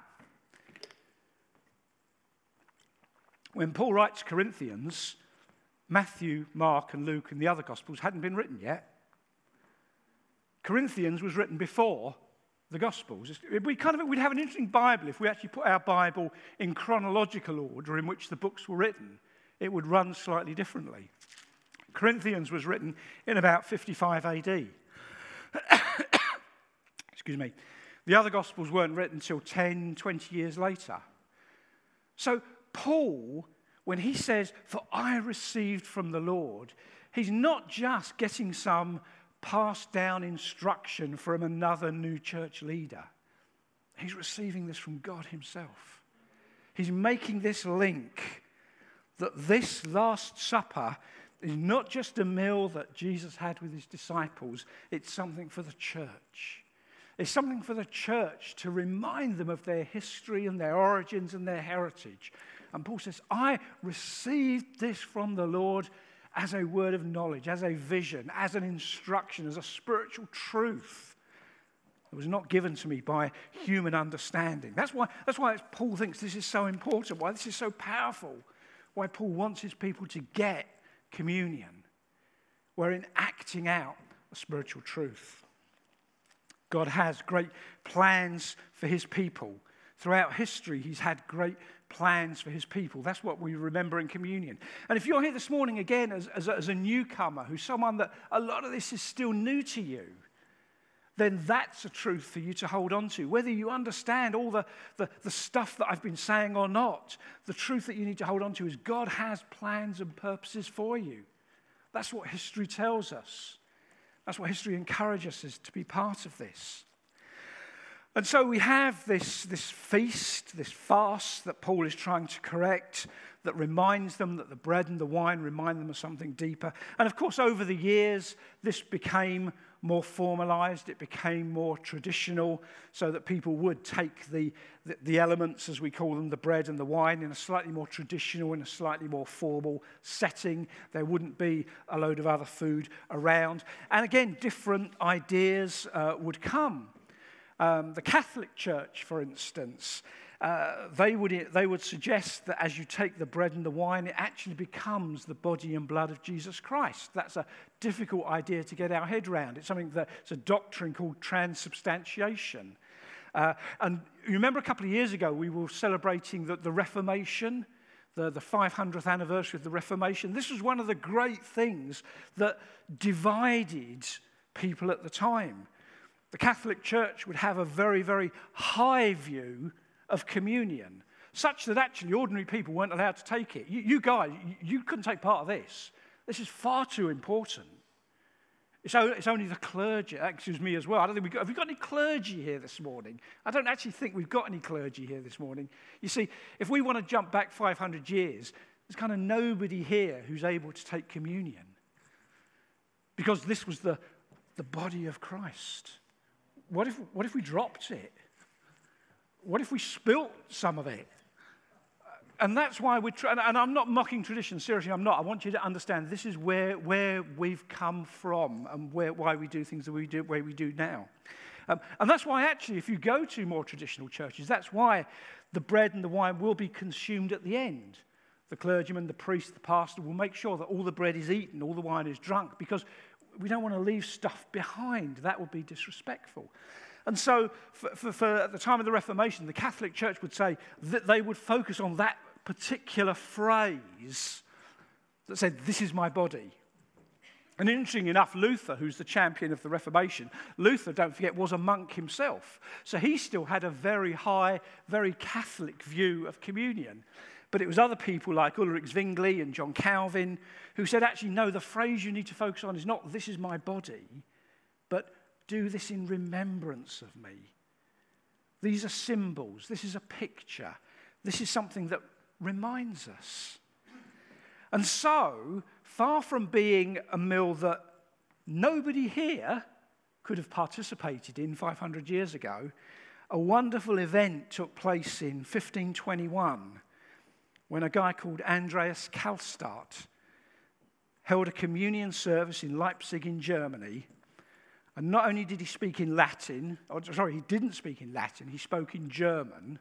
When 3.54 3.72
Paul 3.72 3.94
writes 3.94 4.24
Corinthians, 4.24 5.16
Matthew, 5.88 6.46
Mark, 6.54 6.94
and 6.94 7.06
Luke 7.06 7.32
and 7.32 7.42
the 7.42 7.48
other 7.48 7.62
Gospels 7.62 8.00
hadn't 8.00 8.22
been 8.22 8.36
written 8.36 8.60
yet. 8.62 8.90
Corinthians 10.64 11.22
was 11.22 11.36
written 11.36 11.58
before 11.58 12.16
the 12.72 12.80
Gospels. 12.80 13.40
We 13.64 13.76
kind 13.76 14.00
of, 14.00 14.08
we'd 14.08 14.18
have 14.18 14.32
an 14.32 14.40
interesting 14.40 14.68
Bible 14.68 15.08
if 15.08 15.20
we 15.20 15.28
actually 15.28 15.50
put 15.50 15.68
our 15.68 15.80
Bible 15.80 16.34
in 16.58 16.74
chronological 16.74 17.60
order 17.60 17.98
in 18.00 18.08
which 18.08 18.30
the 18.30 18.36
books 18.36 18.68
were 18.68 18.78
written. 18.78 19.20
It 19.60 19.72
would 19.72 19.86
run 19.86 20.14
slightly 20.14 20.56
differently. 20.56 21.12
Corinthians 21.94 22.52
was 22.52 22.66
written 22.66 22.96
in 23.28 23.38
about 23.38 23.66
55 23.66 24.26
AD. 24.26 24.48
Excuse 27.12 27.38
me. 27.38 27.52
The 28.06 28.16
other 28.16 28.32
Gospels 28.32 28.72
weren't 28.72 28.96
written 28.96 29.18
until 29.18 29.40
10, 29.40 29.96
20 29.96 30.36
years 30.36 30.58
later. 30.58 30.98
So 32.16 32.42
Paul, 32.74 33.48
when 33.86 34.00
he 34.00 34.14
says, 34.14 34.52
For 34.66 34.82
I 34.92 35.18
received 35.18 35.86
from 35.86 36.12
the 36.12 36.20
Lord, 36.20 36.74
he's 37.12 37.32
not 37.32 37.70
just 37.70 38.18
getting 38.18 38.52
some 38.52 39.00
passed 39.42 39.92
down 39.92 40.24
instruction 40.24 41.18
from 41.18 41.44
another 41.44 41.92
new 41.92 42.18
church 42.18 42.62
leader. 42.62 43.04
He's 43.98 44.16
receiving 44.16 44.66
this 44.66 44.78
from 44.78 45.00
God 45.00 45.26
Himself. 45.26 46.02
He's 46.74 46.92
making 46.92 47.42
this 47.42 47.66
link 47.66 48.44
that 49.20 49.34
this 49.36 49.86
Last 49.86 50.40
Supper 50.40 50.98
is 51.42 51.56
not 51.56 51.90
just 51.90 52.18
a 52.18 52.26
meal 52.26 52.70
that 52.70 52.94
Jesus 52.96 53.36
had 53.36 53.60
with 53.60 53.74
His 53.74 53.86
disciples, 53.86 54.66
it's 54.92 55.12
something 55.12 55.50
for 55.50 55.62
the 55.62 55.74
church. 55.74 56.64
It's 57.18 57.30
something 57.30 57.62
for 57.62 57.76
the 57.76 57.86
church 57.86 58.56
to 58.58 58.72
remind 58.72 59.38
them 59.38 59.50
of 59.50 59.64
their 59.66 59.84
history 59.84 60.48
and 60.48 60.60
their 60.60 60.76
origins 60.76 61.36
and 61.36 61.48
their 61.48 61.62
heritage. 61.62 62.34
And 62.74 62.84
Paul 62.84 63.00
says, 63.00 63.22
I 63.30 63.60
received 63.82 64.80
this 64.80 64.98
from 64.98 65.36
the 65.36 65.46
Lord 65.46 65.90
as 66.36 66.54
a 66.54 66.64
word 66.64 66.94
of 66.94 67.06
knowledge, 67.06 67.48
as 67.48 67.64
a 67.64 67.74
vision, 67.74 68.32
as 68.36 68.56
an 68.56 68.64
instruction, 68.64 69.48
as 69.48 69.58
a 69.58 69.64
spiritual 69.64 70.28
truth. 70.32 71.16
It 72.12 72.16
was 72.16 72.28
not 72.28 72.50
given 72.50 72.76
to 72.76 72.88
me 72.88 73.02
by 73.02 73.32
human 73.52 73.94
understanding. 73.94 74.74
That's 74.76 74.94
why, 74.94 75.08
that's 75.26 75.40
why 75.40 75.58
Paul 75.72 75.96
thinks 75.96 76.20
this 76.20 76.36
is 76.36 76.46
so 76.46 76.66
important, 76.66 77.20
why 77.20 77.32
this 77.32 77.48
is 77.48 77.56
so 77.56 77.72
powerful, 77.72 78.36
why 78.94 79.08
Paul 79.08 79.30
wants 79.30 79.62
his 79.62 79.74
people 79.74 80.08
to 80.08 80.20
get 80.34 80.66
communion. 81.12 81.84
We're 82.76 82.92
in 82.92 83.06
acting 83.16 83.68
out 83.68 83.96
a 84.32 84.36
spiritual 84.36 84.82
truth. 84.82 85.44
God 86.70 86.88
has 86.88 87.22
great 87.22 87.50
plans 87.84 88.56
for 88.74 88.88
his 88.88 89.06
people. 89.06 89.54
Throughout 89.98 90.34
history, 90.34 90.82
he's 90.82 91.00
had 91.00 91.26
great 91.28 91.56
plans 91.94 92.42
for 92.42 92.50
his 92.50 92.66
people. 92.66 93.02
That's 93.02 93.24
what 93.24 93.40
we 93.40 93.56
remember 93.56 94.00
in 94.00 94.08
communion. 94.08 94.58
And 94.90 94.98
if 94.98 95.06
you're 95.06 95.22
here 95.22 95.32
this 95.32 95.50
morning 95.50 95.80
again 95.80 96.12
as, 96.12 96.28
as, 96.28 96.48
a, 96.48 96.56
as 96.56 96.68
a 96.68 96.76
newcomer, 96.76 97.44
who's 97.44 97.64
someone 97.64 97.98
that 97.98 98.12
a 98.32 98.40
lot 98.40 98.66
of 98.66 98.72
this 98.72 98.92
is 98.92 99.02
still 99.02 99.32
new 99.32 99.64
to 99.64 99.82
you, 99.82 100.04
then 101.16 101.40
that's 101.46 101.86
a 101.86 101.90
truth 101.90 102.24
for 102.24 102.40
you 102.40 102.54
to 102.56 102.68
hold 102.68 102.92
on 102.92 103.08
to. 103.08 103.30
Whether 103.30 103.52
you 103.52 103.70
understand 103.70 104.36
all 104.36 104.50
the, 104.50 104.66
the, 104.98 105.08
the, 105.22 105.30
stuff 105.30 105.78
that 105.78 105.88
I've 105.90 106.02
been 106.02 106.18
saying 106.18 106.58
or 106.58 106.68
not, 106.68 107.18
the 107.46 107.54
truth 107.54 107.86
that 107.86 107.96
you 107.96 108.06
need 108.06 108.18
to 108.18 108.26
hold 108.26 108.42
on 108.42 108.54
to 108.54 108.68
is 108.68 108.76
God 108.76 109.08
has 109.08 109.44
plans 109.52 110.02
and 110.02 110.16
purposes 110.16 110.68
for 110.68 110.98
you. 110.98 111.24
That's 111.94 112.12
what 112.12 112.28
history 112.28 112.66
tells 112.66 113.14
us. 113.14 113.58
That's 114.26 114.40
what 114.40 114.50
history 114.50 114.76
encourages 114.76 115.46
us 115.46 115.60
to 115.60 115.72
be 115.72 115.84
part 115.84 116.26
of 116.26 116.36
this. 116.38 116.86
And 118.16 118.28
so 118.28 118.44
we 118.44 118.60
have 118.60 119.04
this, 119.06 119.44
this 119.44 119.72
feast, 119.72 120.56
this 120.56 120.72
fast 120.72 121.46
that 121.46 121.62
Paul 121.62 121.88
is 121.88 121.96
trying 121.96 122.28
to 122.28 122.40
correct, 122.42 123.08
that 123.44 123.56
reminds 123.56 124.18
them 124.18 124.36
that 124.36 124.50
the 124.50 124.56
bread 124.56 124.88
and 124.88 125.00
the 125.00 125.06
wine 125.06 125.40
remind 125.40 125.82
them 125.82 125.90
of 125.90 125.98
something 125.98 126.34
deeper. 126.34 126.74
And 127.00 127.08
of 127.08 127.16
course, 127.16 127.40
over 127.40 127.66
the 127.66 127.76
years, 127.76 128.36
this 128.62 128.82
became 128.82 129.52
more 129.82 130.04
formalized, 130.04 130.90
it 130.90 131.00
became 131.00 131.52
more 131.52 131.78
traditional, 131.78 132.62
so 132.94 133.12
that 133.12 133.26
people 133.26 133.56
would 133.56 133.84
take 133.84 134.28
the, 134.30 134.54
the, 134.86 134.96
the, 135.02 135.20
elements, 135.20 135.68
as 135.68 135.82
we 135.82 135.92
call 135.92 136.16
them, 136.16 136.30
the 136.30 136.38
bread 136.38 136.70
and 136.70 136.78
the 136.78 136.86
wine, 136.86 137.22
in 137.22 137.32
a 137.32 137.36
slightly 137.36 137.72
more 137.72 137.88
traditional, 137.88 138.54
in 138.54 138.62
a 138.62 138.66
slightly 138.66 139.10
more 139.10 139.26
formal 139.26 139.84
setting. 140.04 140.68
There 140.94 141.04
wouldn't 141.04 141.38
be 141.38 141.66
a 141.90 141.98
load 141.98 142.20
of 142.20 142.28
other 142.28 142.46
food 142.46 142.88
around. 143.12 143.66
And 143.92 144.06
again, 144.06 144.38
different 144.40 144.94
ideas 145.02 145.86
uh, 145.94 146.14
would 146.18 146.40
come. 146.40 146.88
Um, 147.60 147.94
the 147.94 148.02
Catholic 148.02 148.56
Church, 148.56 149.04
for 149.04 149.22
instance, 149.22 150.04
uh, 150.42 150.90
they, 150.98 151.16
would, 151.16 151.48
they 151.54 151.66
would 151.66 151.82
suggest 151.82 152.46
that 152.48 152.62
as 152.62 152.78
you 152.78 152.84
take 152.84 153.18
the 153.18 153.26
bread 153.26 153.54
and 153.54 153.66
the 153.66 153.72
wine, 153.72 154.08
it 154.08 154.16
actually 154.18 154.56
becomes 154.56 155.24
the 155.24 155.34
body 155.34 155.74
and 155.74 155.88
blood 155.88 156.12
of 156.12 156.22
Jesus 156.22 156.60
Christ. 156.60 157.12
That's 157.14 157.38
a 157.38 157.46
difficult 157.80 158.26
idea 158.26 158.64
to 158.66 158.76
get 158.76 158.92
our 158.92 159.06
head 159.06 159.30
around. 159.30 159.58
It's 159.58 159.68
something 159.68 159.92
that 159.92 160.10
it's 160.22 160.34
a 160.34 160.38
doctrine 160.38 160.94
called 160.94 161.22
transubstantiation. 161.22 162.76
Uh, 163.34 163.54
and 163.80 164.02
you 164.28 164.34
remember 164.34 164.60
a 164.60 164.64
couple 164.64 164.86
of 164.86 164.92
years 164.92 165.14
ago, 165.14 165.32
we 165.32 165.50
were 165.50 165.70
celebrating 165.70 166.46
the, 166.46 166.58
the 166.58 166.72
Reformation, 166.72 167.66
the, 168.16 168.30
the 168.30 168.42
500th 168.42 169.08
anniversary 169.08 169.58
of 169.58 169.64
the 169.64 169.70
Reformation. 169.70 170.34
This 170.34 170.52
was 170.52 170.62
one 170.62 170.82
of 170.82 170.88
the 170.88 170.96
great 170.96 171.44
things 171.44 172.04
that 172.36 172.60
divided 173.00 174.06
people 174.54 174.92
at 174.92 175.04
the 175.04 175.10
time. 175.10 175.68
The 176.34 176.40
Catholic 176.40 176.82
Church 176.82 177.28
would 177.28 177.36
have 177.36 177.60
a 177.60 177.64
very, 177.64 178.02
very 178.02 178.32
high 178.54 179.14
view 179.14 179.72
of 180.10 180.26
communion, 180.26 181.04
such 181.32 181.66
that 181.66 181.78
actually 181.78 182.14
ordinary 182.14 182.44
people 182.44 182.74
weren't 182.74 182.92
allowed 182.92 183.18
to 183.18 183.24
take 183.24 183.56
it. 183.56 183.68
You, 183.70 183.82
you 183.82 184.02
guys, 184.02 184.32
you, 184.60 184.82
couldn't 184.82 185.04
take 185.04 185.22
part 185.22 185.42
of 185.42 185.48
this. 185.48 185.92
This 186.26 186.40
is 186.40 186.48
far 186.48 186.88
too 186.88 187.10
important. 187.10 187.68
It's, 188.84 188.96
it's 188.96 189.28
only 189.28 189.46
the 189.46 189.58
clergy, 189.58 190.18
uh, 190.18 190.26
excuse 190.26 190.60
me 190.60 190.74
as 190.76 190.88
well. 190.88 191.02
I 191.02 191.06
don't 191.06 191.14
think 191.14 191.24
we've 191.24 191.34
got, 191.34 191.42
have 191.42 191.50
we 191.50 191.54
got 191.54 191.68
any 191.68 191.78
clergy 191.78 192.42
here 192.42 192.58
this 192.58 192.80
morning? 192.80 193.22
I 193.46 193.52
don't 193.52 193.68
actually 193.68 193.92
think 193.92 194.16
we've 194.16 194.28
got 194.28 194.50
any 194.50 194.58
clergy 194.58 195.06
here 195.06 195.22
this 195.22 195.40
morning. 195.40 195.70
You 196.02 196.10
see, 196.10 196.30
if 196.58 196.68
we 196.68 196.82
want 196.82 196.98
to 196.98 197.04
jump 197.04 197.32
back 197.32 197.52
500 197.52 198.10
years, 198.10 198.54
there's 198.88 198.96
kind 198.96 199.12
of 199.12 199.20
nobody 199.20 199.84
here 199.84 200.24
who's 200.28 200.44
able 200.44 200.72
to 200.72 200.84
take 200.84 201.10
communion. 201.10 201.76
Because 203.18 203.44
this 203.44 203.68
was 203.68 203.82
the, 203.82 204.00
the 204.56 204.64
body 204.64 205.06
of 205.06 205.20
Christ. 205.20 206.00
What 206.74 206.88
if, 206.88 207.00
what 207.14 207.26
if 207.28 207.36
we 207.36 207.42
dropped 207.42 207.92
it? 207.92 208.12
What 209.44 209.62
if 209.62 209.72
we 209.72 209.78
spilt 209.78 210.32
some 210.48 210.80
of 210.80 210.88
it? 210.88 211.08
And 212.40 212.58
that's 212.58 212.82
why 212.82 212.98
we're 212.98 213.12
trying, 213.12 213.38
and 213.38 213.56
I'm 213.56 213.76
not 213.76 213.88
mocking 213.88 214.24
tradition, 214.24 214.60
seriously, 214.60 214.92
I'm 214.92 215.04
not. 215.04 215.20
I 215.20 215.22
want 215.22 215.46
you 215.46 215.52
to 215.52 215.64
understand 215.64 216.10
this 216.10 216.26
is 216.26 216.36
where, 216.36 216.78
where 216.78 217.22
we've 217.38 217.68
come 217.68 218.06
from 218.06 218.68
and 218.72 218.92
where, 218.92 219.14
why 219.14 219.36
we 219.36 219.48
do 219.48 219.64
things 219.64 219.86
the 219.86 219.92
way 219.92 220.02
we 220.02 220.08
do, 220.08 220.24
way 220.24 220.42
we 220.42 220.54
do 220.54 220.74
now. 220.76 221.08
Um, 221.70 221.80
and 222.00 222.10
that's 222.10 222.26
why, 222.26 222.44
actually, 222.44 222.80
if 222.80 222.90
you 222.90 222.98
go 222.98 223.24
to 223.24 223.46
more 223.46 223.64
traditional 223.64 224.10
churches, 224.10 224.48
that's 224.48 224.74
why 224.74 225.06
the 225.54 225.62
bread 225.62 225.94
and 225.94 226.04
the 226.04 226.10
wine 226.10 226.40
will 226.40 226.56
be 226.56 226.68
consumed 226.68 227.34
at 227.34 227.44
the 227.44 227.56
end. 227.56 228.00
The 228.50 228.58
clergyman, 228.58 229.06
the 229.08 229.14
priest, 229.14 229.54
the 229.54 229.60
pastor 229.60 230.02
will 230.02 230.14
make 230.14 230.34
sure 230.34 230.58
that 230.58 230.66
all 230.66 230.84
the 230.84 230.92
bread 230.92 231.16
is 231.16 231.30
eaten, 231.30 231.62
all 231.62 231.74
the 231.74 231.82
wine 231.82 232.08
is 232.08 232.20
drunk, 232.20 232.58
because 232.58 232.84
we 233.40 233.50
don't 233.50 233.64
want 233.64 233.76
to 233.76 233.82
leave 233.82 234.06
stuff 234.06 234.46
behind. 234.52 235.18
That 235.18 235.40
would 235.40 235.52
be 235.52 235.64
disrespectful. 235.64 236.52
And 237.06 237.18
so, 237.18 237.50
for, 237.74 237.90
for, 237.96 238.12
for, 238.12 238.36
at 238.38 238.52
the 238.52 238.60
time 238.60 238.80
of 238.80 238.86
the 238.86 238.92
Reformation, 238.92 239.46
the 239.46 239.54
Catholic 239.54 239.94
Church 239.94 240.22
would 240.22 240.34
say 240.34 240.58
that 240.84 241.06
they 241.06 241.22
would 241.22 241.38
focus 241.38 241.80
on 241.80 241.98
that 241.98 242.18
particular 242.46 243.14
phrase 243.14 244.42
that 245.28 245.38
said, 245.38 245.60
This 245.66 245.82
is 245.82 245.94
my 245.94 246.10
body. 246.10 246.52
And 247.60 247.70
interesting 247.70 248.08
enough, 248.08 248.34
Luther, 248.34 248.76
who's 248.76 248.98
the 248.98 249.04
champion 249.04 249.54
of 249.54 249.62
the 249.62 249.70
Reformation, 249.70 250.32
Luther, 250.58 250.92
don't 250.92 251.16
forget, 251.16 251.36
was 251.36 251.52
a 251.52 251.58
monk 251.58 251.94
himself. 251.94 252.60
So 252.84 252.98
he 252.98 253.18
still 253.18 253.46
had 253.46 253.64
a 253.64 253.70
very 253.70 254.14
high, 254.14 254.60
very 254.88 255.14
Catholic 255.14 255.84
view 255.84 256.26
of 256.26 256.42
communion. 256.42 257.04
But 257.54 257.62
it 257.62 257.68
was 257.68 257.78
other 257.78 257.96
people 257.96 258.34
like 258.34 258.58
Ulrich 258.58 258.88
Zwingli 258.88 259.40
and 259.40 259.54
John 259.54 259.74
Calvin 259.74 260.40
who 260.74 260.88
said, 260.88 261.04
actually, 261.04 261.30
no, 261.30 261.52
the 261.52 261.60
phrase 261.60 262.04
you 262.04 262.12
need 262.12 262.26
to 262.26 262.34
focus 262.34 262.64
on 262.64 262.76
is 262.76 262.84
not, 262.84 263.14
this 263.14 263.28
is 263.28 263.38
my 263.38 263.58
body, 263.58 264.24
but 264.90 265.14
do 265.46 265.70
this 265.70 265.92
in 265.92 266.08
remembrance 266.08 267.04
of 267.04 267.16
me. 267.16 267.52
These 268.64 268.84
are 268.86 268.90
symbols. 268.90 269.68
This 269.70 269.84
is 269.84 269.96
a 269.96 270.00
picture. 270.00 270.74
This 271.24 271.42
is 271.42 271.50
something 271.52 271.90
that 271.90 272.00
reminds 272.42 273.08
us. 273.08 273.60
And 274.72 274.84
so, 274.84 275.62
far 275.84 276.24
from 276.24 276.48
being 276.48 276.98
a 277.12 277.20
meal 277.20 277.54
that 277.54 277.86
nobody 278.48 279.08
here 279.08 279.64
could 280.24 280.40
have 280.40 280.50
participated 280.50 281.38
in 281.38 281.54
500 281.54 282.10
years 282.10 282.34
ago, 282.34 282.72
a 283.30 283.38
wonderful 283.38 284.00
event 284.00 284.50
took 284.50 284.74
place 284.74 285.22
in 285.22 285.44
1521 285.46 286.80
when 287.68 287.84
a 287.84 287.90
guy 287.90 288.14
called 288.14 288.42
Andreas 288.42 289.10
Karlstadt 289.12 290.08
held 291.24 291.48
a 291.48 291.52
communion 291.52 292.12
service 292.12 292.64
in 292.64 292.78
Leipzig 292.78 293.26
in 293.26 293.40
Germany. 293.40 294.08
And 294.96 295.10
not 295.10 295.28
only 295.28 295.46
did 295.46 295.60
he 295.60 295.66
speak 295.66 296.00
in 296.00 296.16
Latin, 296.16 296.78
or 296.90 297.02
sorry, 297.12 297.34
he 297.34 297.42
didn't 297.48 297.74
speak 297.74 298.02
in 298.02 298.14
Latin, 298.14 298.48
he 298.48 298.58
spoke 298.58 298.94
in 298.94 299.10
German, 299.10 299.80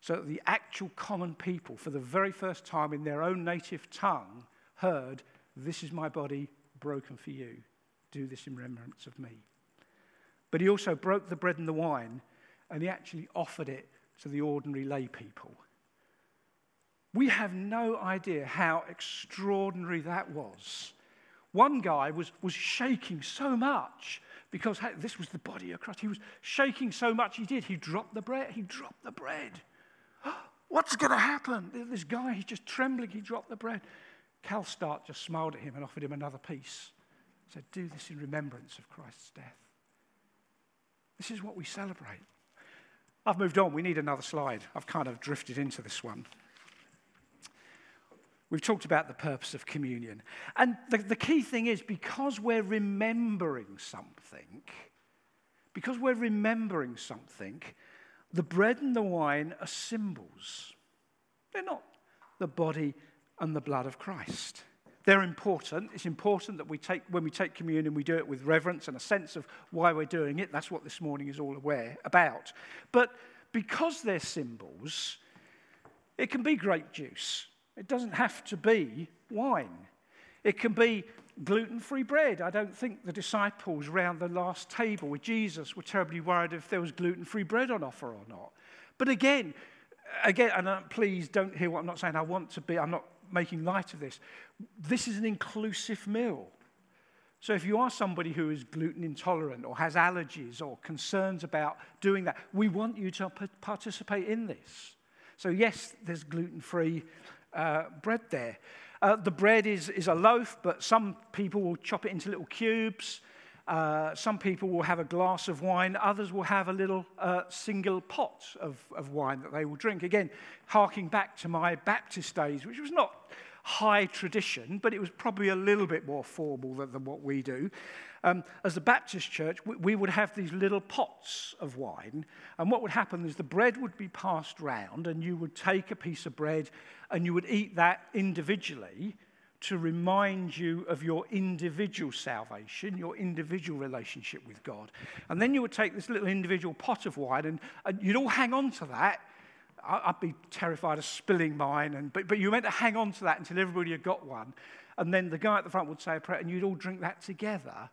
so 0.00 0.16
that 0.16 0.28
the 0.28 0.42
actual 0.46 0.90
common 0.96 1.34
people, 1.34 1.76
for 1.76 1.90
the 1.90 1.98
very 1.98 2.30
first 2.30 2.64
time 2.64 2.92
in 2.92 3.04
their 3.04 3.22
own 3.22 3.44
native 3.44 3.88
tongue, 3.90 4.44
heard, 4.74 5.22
This 5.56 5.82
is 5.82 5.92
my 5.92 6.08
body 6.08 6.48
broken 6.78 7.16
for 7.16 7.30
you. 7.30 7.56
Do 8.10 8.26
this 8.26 8.46
in 8.46 8.54
remembrance 8.54 9.06
of 9.06 9.18
me. 9.18 9.42
But 10.50 10.60
he 10.60 10.68
also 10.68 10.94
broke 10.94 11.28
the 11.28 11.36
bread 11.36 11.58
and 11.58 11.68
the 11.68 11.72
wine, 11.72 12.20
and 12.70 12.82
he 12.82 12.88
actually 12.88 13.28
offered 13.34 13.68
it 13.68 13.88
to 14.22 14.28
the 14.28 14.40
ordinary 14.40 14.84
lay 14.84 15.08
people. 15.08 15.52
We 17.18 17.30
have 17.30 17.52
no 17.52 17.96
idea 17.96 18.46
how 18.46 18.84
extraordinary 18.88 20.02
that 20.02 20.30
was. 20.30 20.92
One 21.50 21.80
guy 21.80 22.12
was, 22.12 22.30
was 22.42 22.52
shaking 22.52 23.22
so 23.22 23.56
much 23.56 24.22
because 24.52 24.78
this 24.98 25.18
was 25.18 25.28
the 25.28 25.38
body 25.38 25.72
of 25.72 25.80
Christ. 25.80 25.98
He 25.98 26.06
was 26.06 26.20
shaking 26.42 26.92
so 26.92 27.12
much 27.12 27.36
he 27.36 27.44
did. 27.44 27.64
He 27.64 27.74
dropped 27.74 28.14
the 28.14 28.22
bread. 28.22 28.52
He 28.52 28.62
dropped 28.62 29.02
the 29.02 29.10
bread. 29.10 29.50
What's 30.68 30.94
going 30.94 31.10
to 31.10 31.18
happen? 31.18 31.88
This 31.90 32.04
guy, 32.04 32.34
he's 32.34 32.44
just 32.44 32.64
trembling. 32.66 33.10
He 33.10 33.20
dropped 33.20 33.48
the 33.48 33.56
bread. 33.56 33.80
Karlstadt 34.44 35.04
just 35.04 35.22
smiled 35.22 35.56
at 35.56 35.60
him 35.60 35.74
and 35.74 35.82
offered 35.82 36.04
him 36.04 36.12
another 36.12 36.38
piece. 36.38 36.92
Said, 37.52 37.64
Do 37.72 37.88
this 37.88 38.10
in 38.10 38.18
remembrance 38.18 38.78
of 38.78 38.88
Christ's 38.90 39.32
death. 39.32 39.56
This 41.16 41.32
is 41.32 41.42
what 41.42 41.56
we 41.56 41.64
celebrate. 41.64 42.20
I've 43.26 43.40
moved 43.40 43.58
on. 43.58 43.72
We 43.72 43.82
need 43.82 43.98
another 43.98 44.22
slide. 44.22 44.62
I've 44.76 44.86
kind 44.86 45.08
of 45.08 45.18
drifted 45.18 45.58
into 45.58 45.82
this 45.82 46.04
one. 46.04 46.24
We've 48.50 48.62
talked 48.62 48.84
about 48.84 49.08
the 49.08 49.14
purpose 49.14 49.54
of 49.54 49.66
communion. 49.66 50.22
And 50.56 50.76
the, 50.90 50.98
the 50.98 51.16
key 51.16 51.42
thing 51.42 51.66
is 51.66 51.82
because 51.82 52.40
we're 52.40 52.62
remembering 52.62 53.76
something, 53.76 54.62
because 55.74 55.98
we're 55.98 56.14
remembering 56.14 56.96
something, 56.96 57.62
the 58.32 58.42
bread 58.42 58.80
and 58.80 58.96
the 58.96 59.02
wine 59.02 59.54
are 59.60 59.66
symbols. 59.66 60.72
They're 61.52 61.62
not 61.62 61.82
the 62.38 62.46
body 62.46 62.94
and 63.40 63.54
the 63.54 63.60
blood 63.60 63.86
of 63.86 63.98
Christ. 63.98 64.62
They're 65.04 65.22
important. 65.22 65.90
It's 65.94 66.06
important 66.06 66.58
that 66.58 66.68
we 66.68 66.76
take, 66.76 67.02
when 67.10 67.24
we 67.24 67.30
take 67.30 67.54
communion, 67.54 67.94
we 67.94 68.04
do 68.04 68.16
it 68.16 68.28
with 68.28 68.42
reverence 68.44 68.88
and 68.88 68.96
a 68.96 69.00
sense 69.00 69.36
of 69.36 69.46
why 69.70 69.92
we're 69.92 70.04
doing 70.04 70.38
it. 70.38 70.52
That's 70.52 70.70
what 70.70 70.84
this 70.84 71.00
morning 71.00 71.28
is 71.28 71.40
all 71.40 71.56
aware 71.56 71.96
about. 72.04 72.52
But 72.92 73.10
because 73.52 74.02
they're 74.02 74.20
symbols, 74.20 75.18
it 76.18 76.30
can 76.30 76.42
be 76.42 76.56
grape 76.56 76.92
juice. 76.92 77.46
It 77.78 77.86
doesn't 77.86 78.14
have 78.14 78.44
to 78.46 78.56
be 78.56 79.08
wine. 79.30 79.86
It 80.42 80.58
can 80.58 80.72
be 80.72 81.04
gluten 81.44 81.78
free 81.78 82.02
bread. 82.02 82.40
I 82.40 82.50
don't 82.50 82.76
think 82.76 83.04
the 83.04 83.12
disciples 83.12 83.86
around 83.86 84.18
the 84.18 84.28
last 84.28 84.68
table 84.68 85.08
with 85.08 85.22
Jesus 85.22 85.76
were 85.76 85.82
terribly 85.82 86.20
worried 86.20 86.52
if 86.52 86.68
there 86.68 86.80
was 86.80 86.90
gluten 86.90 87.24
free 87.24 87.44
bread 87.44 87.70
on 87.70 87.84
offer 87.84 88.08
or 88.08 88.24
not. 88.28 88.50
But 88.98 89.08
again, 89.08 89.54
again, 90.24 90.50
and 90.56 90.68
uh, 90.68 90.80
please 90.90 91.28
don't 91.28 91.56
hear 91.56 91.70
what 91.70 91.80
I'm 91.80 91.86
not 91.86 92.00
saying. 92.00 92.16
I 92.16 92.22
want 92.22 92.50
to 92.50 92.60
be, 92.60 92.78
I'm 92.78 92.90
not 92.90 93.04
making 93.30 93.64
light 93.64 93.94
of 93.94 94.00
this. 94.00 94.18
This 94.80 95.06
is 95.06 95.16
an 95.16 95.24
inclusive 95.24 96.04
meal. 96.08 96.48
So 97.40 97.52
if 97.52 97.64
you 97.64 97.78
are 97.78 97.90
somebody 97.90 98.32
who 98.32 98.50
is 98.50 98.64
gluten 98.64 99.04
intolerant 99.04 99.64
or 99.64 99.76
has 99.76 99.94
allergies 99.94 100.60
or 100.60 100.76
concerns 100.78 101.44
about 101.44 101.76
doing 102.00 102.24
that, 102.24 102.36
we 102.52 102.68
want 102.68 102.98
you 102.98 103.12
to 103.12 103.30
participate 103.60 104.26
in 104.26 104.48
this. 104.48 104.96
So, 105.36 105.50
yes, 105.50 105.94
there's 106.04 106.24
gluten 106.24 106.60
free 106.60 107.04
uh, 107.52 107.84
bread 108.02 108.20
there. 108.30 108.58
Uh, 109.00 109.16
the 109.16 109.30
bread 109.30 109.66
is, 109.66 109.88
is 109.88 110.08
a 110.08 110.14
loaf, 110.14 110.56
but 110.62 110.82
some 110.82 111.16
people 111.32 111.62
will 111.62 111.76
chop 111.76 112.04
it 112.04 112.12
into 112.12 112.30
little 112.30 112.46
cubes. 112.46 113.20
Uh, 113.68 114.14
some 114.14 114.38
people 114.38 114.68
will 114.70 114.82
have 114.82 114.98
a 114.98 115.04
glass 115.04 115.46
of 115.46 115.60
wine. 115.60 115.96
Others 116.02 116.32
will 116.32 116.42
have 116.42 116.68
a 116.68 116.72
little 116.72 117.04
uh, 117.18 117.42
single 117.48 118.00
pot 118.00 118.42
of, 118.60 118.82
of 118.96 119.10
wine 119.10 119.42
that 119.42 119.52
they 119.52 119.64
will 119.64 119.76
drink. 119.76 120.02
Again, 120.02 120.30
harking 120.66 121.08
back 121.08 121.36
to 121.38 121.48
my 121.48 121.74
Baptist 121.74 122.34
days, 122.34 122.64
which 122.64 122.80
was 122.80 122.90
not 122.90 123.30
high 123.62 124.06
tradition, 124.06 124.78
but 124.82 124.94
it 124.94 124.98
was 124.98 125.10
probably 125.10 125.48
a 125.48 125.54
little 125.54 125.86
bit 125.86 126.06
more 126.06 126.24
formal 126.24 126.74
than, 126.74 126.90
than 126.90 127.04
what 127.04 127.22
we 127.22 127.42
do. 127.42 127.70
Um, 128.24 128.42
as 128.64 128.76
a 128.76 128.80
Baptist 128.80 129.30
church, 129.30 129.64
we, 129.64 129.76
we, 129.76 129.94
would 129.94 130.10
have 130.10 130.34
these 130.34 130.52
little 130.52 130.80
pots 130.80 131.54
of 131.60 131.76
wine, 131.76 132.26
and 132.58 132.70
what 132.70 132.82
would 132.82 132.90
happen 132.90 133.24
is 133.24 133.36
the 133.36 133.42
bread 133.42 133.80
would 133.80 133.96
be 133.96 134.08
passed 134.08 134.60
round, 134.60 135.06
and 135.06 135.22
you 135.22 135.36
would 135.36 135.54
take 135.54 135.90
a 135.90 135.96
piece 135.96 136.26
of 136.26 136.34
bread 136.34 136.70
and 137.10 137.24
you 137.24 137.32
would 137.32 137.46
eat 137.48 137.76
that 137.76 138.02
individually 138.12 139.16
to 139.60 139.78
remind 139.78 140.56
you 140.56 140.84
of 140.88 141.02
your 141.02 141.24
individual 141.30 142.12
salvation, 142.12 142.96
your 142.96 143.16
individual 143.16 143.78
relationship 143.78 144.46
with 144.46 144.62
God. 144.62 144.92
And 145.28 145.40
then 145.40 145.54
you 145.54 145.62
would 145.62 145.72
take 145.72 145.94
this 145.94 146.08
little 146.08 146.28
individual 146.28 146.74
pot 146.74 147.06
of 147.06 147.16
wine, 147.16 147.44
and, 147.44 147.60
and 147.84 148.02
you'd 148.02 148.16
all 148.16 148.28
hang 148.28 148.52
on 148.52 148.70
to 148.72 148.84
that 148.86 149.20
I'd 149.88 150.20
be 150.20 150.34
terrified 150.50 150.98
of 150.98 151.04
spilling 151.04 151.56
mine. 151.56 151.94
And, 151.94 152.12
but, 152.12 152.26
but 152.26 152.38
you 152.38 152.50
meant 152.50 152.64
to 152.64 152.70
hang 152.70 152.96
on 152.96 153.12
to 153.12 153.24
that 153.24 153.38
until 153.38 153.58
everybody 153.58 153.92
had 153.92 154.02
got 154.02 154.26
one. 154.26 154.52
And 154.96 155.14
then 155.14 155.30
the 155.30 155.38
guy 155.38 155.58
at 155.58 155.64
the 155.64 155.70
front 155.70 155.88
would 155.88 156.00
say 156.00 156.16
a 156.16 156.20
prayer, 156.20 156.40
and 156.40 156.50
you'd 156.50 156.64
all 156.64 156.74
drink 156.74 157.00
that 157.00 157.22
together 157.22 157.88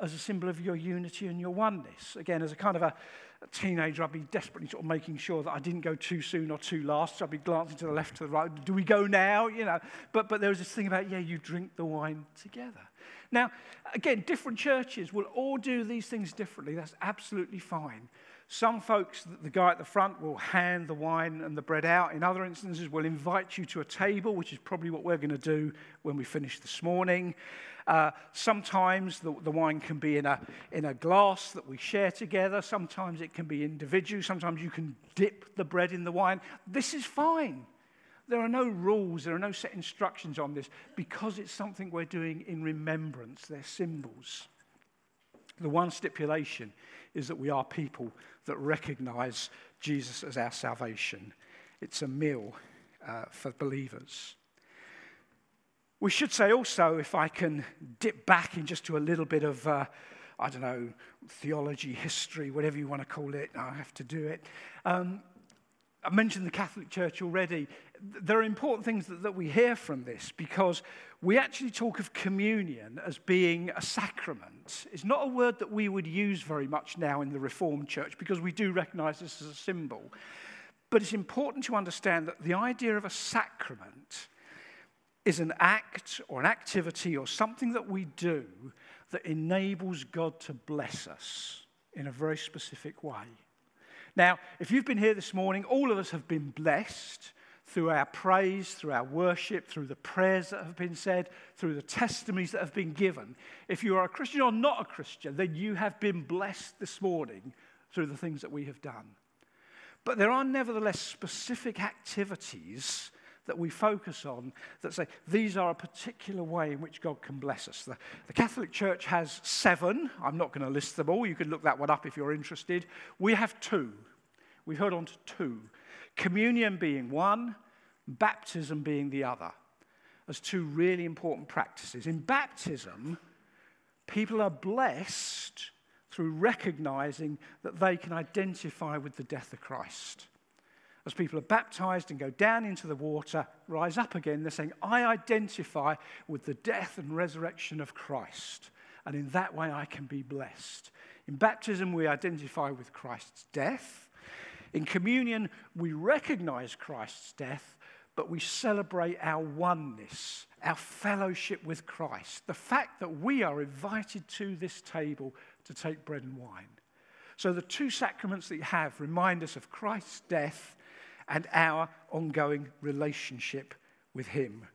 as 0.00 0.14
a 0.14 0.18
symbol 0.18 0.48
of 0.48 0.60
your 0.60 0.76
unity 0.76 1.26
and 1.26 1.40
your 1.40 1.50
oneness. 1.50 2.16
Again, 2.16 2.42
as 2.42 2.52
a 2.52 2.56
kind 2.56 2.76
of 2.76 2.82
a, 2.82 2.94
a 3.42 3.46
teenager, 3.52 4.02
I'd 4.02 4.12
be 4.12 4.20
desperately 4.20 4.68
sort 4.68 4.82
of 4.82 4.88
making 4.88 5.18
sure 5.18 5.42
that 5.42 5.50
I 5.50 5.58
didn't 5.58 5.82
go 5.82 5.94
too 5.94 6.22
soon 6.22 6.50
or 6.50 6.58
too 6.58 6.82
last. 6.82 7.18
So 7.18 7.24
I'd 7.24 7.30
be 7.30 7.38
glancing 7.38 7.76
to 7.78 7.86
the 7.86 7.92
left, 7.92 8.16
to 8.16 8.24
the 8.24 8.30
right. 8.30 8.64
Do 8.64 8.72
we 8.72 8.84
go 8.84 9.06
now? 9.06 9.46
You 9.46 9.64
know. 9.64 9.78
But, 10.12 10.28
but 10.28 10.40
there 10.40 10.50
was 10.50 10.58
this 10.58 10.70
thing 10.70 10.86
about, 10.86 11.10
yeah, 11.10 11.18
you 11.18 11.38
drink 11.38 11.76
the 11.76 11.84
wine 11.84 12.26
together. 12.40 12.89
Now, 13.32 13.50
again, 13.94 14.24
different 14.26 14.58
churches 14.58 15.12
will 15.12 15.24
all 15.34 15.56
do 15.56 15.84
these 15.84 16.06
things 16.06 16.32
differently. 16.32 16.74
That's 16.74 16.94
absolutely 17.00 17.58
fine. 17.58 18.08
Some 18.52 18.80
folks, 18.80 19.28
the 19.42 19.48
guy 19.48 19.70
at 19.70 19.78
the 19.78 19.84
front 19.84 20.20
will 20.20 20.36
hand 20.36 20.88
the 20.88 20.94
wine 20.94 21.40
and 21.40 21.56
the 21.56 21.62
bread 21.62 21.84
out. 21.84 22.14
In 22.14 22.24
other 22.24 22.44
instances, 22.44 22.88
we'll 22.88 23.04
invite 23.04 23.56
you 23.56 23.64
to 23.66 23.80
a 23.80 23.84
table, 23.84 24.34
which 24.34 24.52
is 24.52 24.58
probably 24.58 24.90
what 24.90 25.04
we're 25.04 25.18
going 25.18 25.30
to 25.30 25.38
do 25.38 25.72
when 26.02 26.16
we 26.16 26.24
finish 26.24 26.58
this 26.58 26.82
morning. 26.82 27.36
Uh, 27.86 28.10
sometimes 28.32 29.20
the, 29.20 29.32
the, 29.44 29.50
wine 29.52 29.78
can 29.78 29.98
be 29.98 30.16
in 30.16 30.26
a, 30.26 30.40
in 30.72 30.84
a 30.84 30.94
glass 30.94 31.52
that 31.52 31.68
we 31.68 31.76
share 31.76 32.10
together. 32.10 32.60
Sometimes 32.60 33.20
it 33.20 33.32
can 33.32 33.46
be 33.46 33.64
individual. 33.64 34.20
Sometimes 34.20 34.60
you 34.60 34.70
can 34.70 34.96
dip 35.14 35.54
the 35.54 35.64
bread 35.64 35.92
in 35.92 36.02
the 36.02 36.12
wine. 36.12 36.40
This 36.66 36.92
is 36.92 37.04
fine. 37.04 37.64
There 38.30 38.40
are 38.40 38.48
no 38.48 38.68
rules, 38.68 39.24
there 39.24 39.34
are 39.34 39.40
no 39.40 39.50
set 39.50 39.74
instructions 39.74 40.38
on 40.38 40.54
this 40.54 40.70
because 40.94 41.40
it's 41.40 41.50
something 41.50 41.90
we're 41.90 42.04
doing 42.04 42.44
in 42.46 42.62
remembrance. 42.62 43.46
They're 43.48 43.64
symbols. 43.64 44.46
The 45.60 45.68
one 45.68 45.90
stipulation 45.90 46.72
is 47.12 47.26
that 47.26 47.36
we 47.36 47.50
are 47.50 47.64
people 47.64 48.12
that 48.44 48.56
recognize 48.56 49.50
Jesus 49.80 50.22
as 50.22 50.36
our 50.36 50.52
salvation. 50.52 51.32
It's 51.80 52.02
a 52.02 52.08
meal 52.08 52.52
uh, 53.04 53.24
for 53.32 53.50
believers. 53.50 54.36
We 55.98 56.12
should 56.12 56.32
say 56.32 56.52
also, 56.52 56.98
if 56.98 57.16
I 57.16 57.26
can 57.26 57.64
dip 57.98 58.26
back 58.26 58.56
in 58.56 58.64
just 58.64 58.84
to 58.84 58.96
a 58.96 58.98
little 58.98 59.26
bit 59.26 59.42
of, 59.42 59.66
uh, 59.66 59.86
I 60.38 60.50
don't 60.50 60.62
know, 60.62 60.88
theology, 61.28 61.94
history, 61.94 62.52
whatever 62.52 62.78
you 62.78 62.86
want 62.86 63.02
to 63.02 63.06
call 63.06 63.34
it, 63.34 63.50
I 63.56 63.74
have 63.74 63.92
to 63.94 64.04
do 64.04 64.28
it. 64.28 64.44
Um, 64.84 65.20
I 66.02 66.10
mentioned 66.10 66.46
the 66.46 66.50
Catholic 66.50 66.88
Church 66.88 67.20
already. 67.20 67.68
There 68.00 68.38
are 68.38 68.42
important 68.42 68.84
things 68.86 69.06
that, 69.06 69.22
that, 69.22 69.34
we 69.34 69.48
hear 69.48 69.76
from 69.76 70.04
this 70.04 70.32
because 70.34 70.82
we 71.20 71.36
actually 71.36 71.70
talk 71.70 71.98
of 71.98 72.12
communion 72.14 72.98
as 73.04 73.18
being 73.18 73.70
a 73.76 73.82
sacrament. 73.82 74.86
It's 74.92 75.04
not 75.04 75.26
a 75.26 75.30
word 75.30 75.58
that 75.58 75.70
we 75.70 75.90
would 75.90 76.06
use 76.06 76.40
very 76.40 76.66
much 76.66 76.96
now 76.96 77.20
in 77.20 77.30
the 77.30 77.38
Reformed 77.38 77.86
Church 77.88 78.16
because 78.18 78.40
we 78.40 78.52
do 78.52 78.72
recognize 78.72 79.18
this 79.18 79.42
as 79.42 79.48
a 79.48 79.54
symbol. 79.54 80.02
But 80.88 81.02
it's 81.02 81.12
important 81.12 81.64
to 81.66 81.76
understand 81.76 82.26
that 82.28 82.42
the 82.42 82.54
idea 82.54 82.96
of 82.96 83.04
a 83.04 83.10
sacrament 83.10 84.28
is 85.26 85.38
an 85.38 85.52
act 85.60 86.22
or 86.28 86.40
an 86.40 86.46
activity 86.46 87.16
or 87.16 87.26
something 87.26 87.74
that 87.74 87.88
we 87.88 88.06
do 88.16 88.44
that 89.10 89.26
enables 89.26 90.04
God 90.04 90.40
to 90.40 90.54
bless 90.54 91.06
us 91.06 91.66
in 91.92 92.06
a 92.06 92.12
very 92.12 92.38
specific 92.38 93.04
way. 93.04 93.26
Now, 94.20 94.38
if 94.58 94.70
you've 94.70 94.84
been 94.84 94.98
here 94.98 95.14
this 95.14 95.32
morning, 95.32 95.64
all 95.64 95.90
of 95.90 95.96
us 95.96 96.10
have 96.10 96.28
been 96.28 96.50
blessed 96.50 97.32
through 97.66 97.88
our 97.88 98.04
praise, 98.04 98.74
through 98.74 98.92
our 98.92 99.02
worship, 99.02 99.66
through 99.66 99.86
the 99.86 99.96
prayers 99.96 100.50
that 100.50 100.62
have 100.62 100.76
been 100.76 100.94
said, 100.94 101.30
through 101.56 101.72
the 101.72 101.80
testimonies 101.80 102.52
that 102.52 102.60
have 102.60 102.74
been 102.74 102.92
given. 102.92 103.34
If 103.66 103.82
you 103.82 103.96
are 103.96 104.04
a 104.04 104.10
Christian 104.10 104.42
or 104.42 104.52
not 104.52 104.78
a 104.78 104.84
Christian, 104.84 105.38
then 105.38 105.54
you 105.54 105.72
have 105.72 105.98
been 106.00 106.20
blessed 106.20 106.78
this 106.78 107.00
morning 107.00 107.54
through 107.94 108.08
the 108.08 108.16
things 108.16 108.42
that 108.42 108.52
we 108.52 108.66
have 108.66 108.82
done. 108.82 109.14
But 110.04 110.18
there 110.18 110.30
are 110.30 110.44
nevertheless 110.44 111.00
specific 111.00 111.80
activities 111.80 113.12
that 113.46 113.58
we 113.58 113.70
focus 113.70 114.26
on 114.26 114.52
that 114.82 114.92
say 114.92 115.06
these 115.26 115.56
are 115.56 115.70
a 115.70 115.74
particular 115.74 116.42
way 116.42 116.72
in 116.72 116.82
which 116.82 117.00
God 117.00 117.22
can 117.22 117.38
bless 117.38 117.68
us. 117.68 117.84
The, 117.84 117.96
the 118.26 118.34
Catholic 118.34 118.70
Church 118.70 119.06
has 119.06 119.40
seven. 119.42 120.10
I'm 120.22 120.36
not 120.36 120.52
going 120.52 120.66
to 120.66 120.70
list 120.70 120.98
them 120.98 121.08
all. 121.08 121.24
You 121.24 121.34
can 121.34 121.48
look 121.48 121.62
that 121.62 121.78
one 121.78 121.88
up 121.88 122.04
if 122.04 122.18
you're 122.18 122.34
interested. 122.34 122.84
We 123.18 123.32
have 123.32 123.58
two. 123.60 123.94
We've 124.66 124.78
held 124.78 124.92
on 124.92 125.06
to 125.06 125.12
two 125.26 125.60
communion 126.16 126.76
being 126.76 127.10
one, 127.10 127.54
baptism 128.06 128.82
being 128.82 129.10
the 129.10 129.24
other, 129.24 129.52
as 130.28 130.40
two 130.40 130.64
really 130.64 131.04
important 131.04 131.48
practices. 131.48 132.06
In 132.06 132.18
baptism, 132.18 133.18
people 134.06 134.42
are 134.42 134.50
blessed 134.50 135.70
through 136.10 136.32
recognizing 136.32 137.38
that 137.62 137.78
they 137.78 137.96
can 137.96 138.12
identify 138.12 138.96
with 138.96 139.16
the 139.16 139.22
death 139.22 139.52
of 139.52 139.60
Christ. 139.60 140.26
As 141.06 141.14
people 141.14 141.38
are 141.38 141.42
baptized 141.42 142.10
and 142.10 142.20
go 142.20 142.30
down 142.30 142.64
into 142.64 142.86
the 142.86 142.94
water, 142.94 143.46
rise 143.68 143.96
up 143.96 144.14
again, 144.14 144.42
they're 144.42 144.50
saying, 144.50 144.72
I 144.82 145.04
identify 145.04 145.94
with 146.28 146.44
the 146.44 146.54
death 146.54 146.98
and 146.98 147.16
resurrection 147.16 147.80
of 147.80 147.94
Christ. 147.94 148.70
And 149.06 149.14
in 149.14 149.28
that 149.30 149.54
way, 149.54 149.72
I 149.72 149.86
can 149.86 150.04
be 150.04 150.22
blessed. 150.22 150.90
In 151.26 151.36
baptism, 151.36 151.92
we 151.94 152.06
identify 152.06 152.70
with 152.70 152.92
Christ's 152.92 153.46
death. 153.52 154.09
In 154.72 154.84
communion, 154.84 155.50
we 155.74 155.92
recognize 155.92 156.74
Christ's 156.74 157.32
death, 157.32 157.76
but 158.16 158.30
we 158.30 158.40
celebrate 158.40 159.18
our 159.20 159.42
oneness, 159.42 160.46
our 160.62 160.76
fellowship 160.76 161.64
with 161.64 161.86
Christ, 161.86 162.46
the 162.46 162.54
fact 162.54 163.00
that 163.00 163.20
we 163.20 163.42
are 163.42 163.62
invited 163.62 164.26
to 164.28 164.56
this 164.56 164.80
table 164.82 165.34
to 165.64 165.74
take 165.74 166.04
bread 166.04 166.22
and 166.22 166.36
wine. 166.36 166.68
So 167.36 167.52
the 167.52 167.62
two 167.62 167.90
sacraments 167.90 168.48
that 168.48 168.56
you 168.56 168.62
have 168.62 169.00
remind 169.00 169.42
us 169.42 169.56
of 169.56 169.70
Christ's 169.70 170.20
death 170.28 170.76
and 171.28 171.48
our 171.52 171.88
ongoing 172.10 172.68
relationship 172.80 173.74
with 174.14 174.26
Him. 174.26 174.66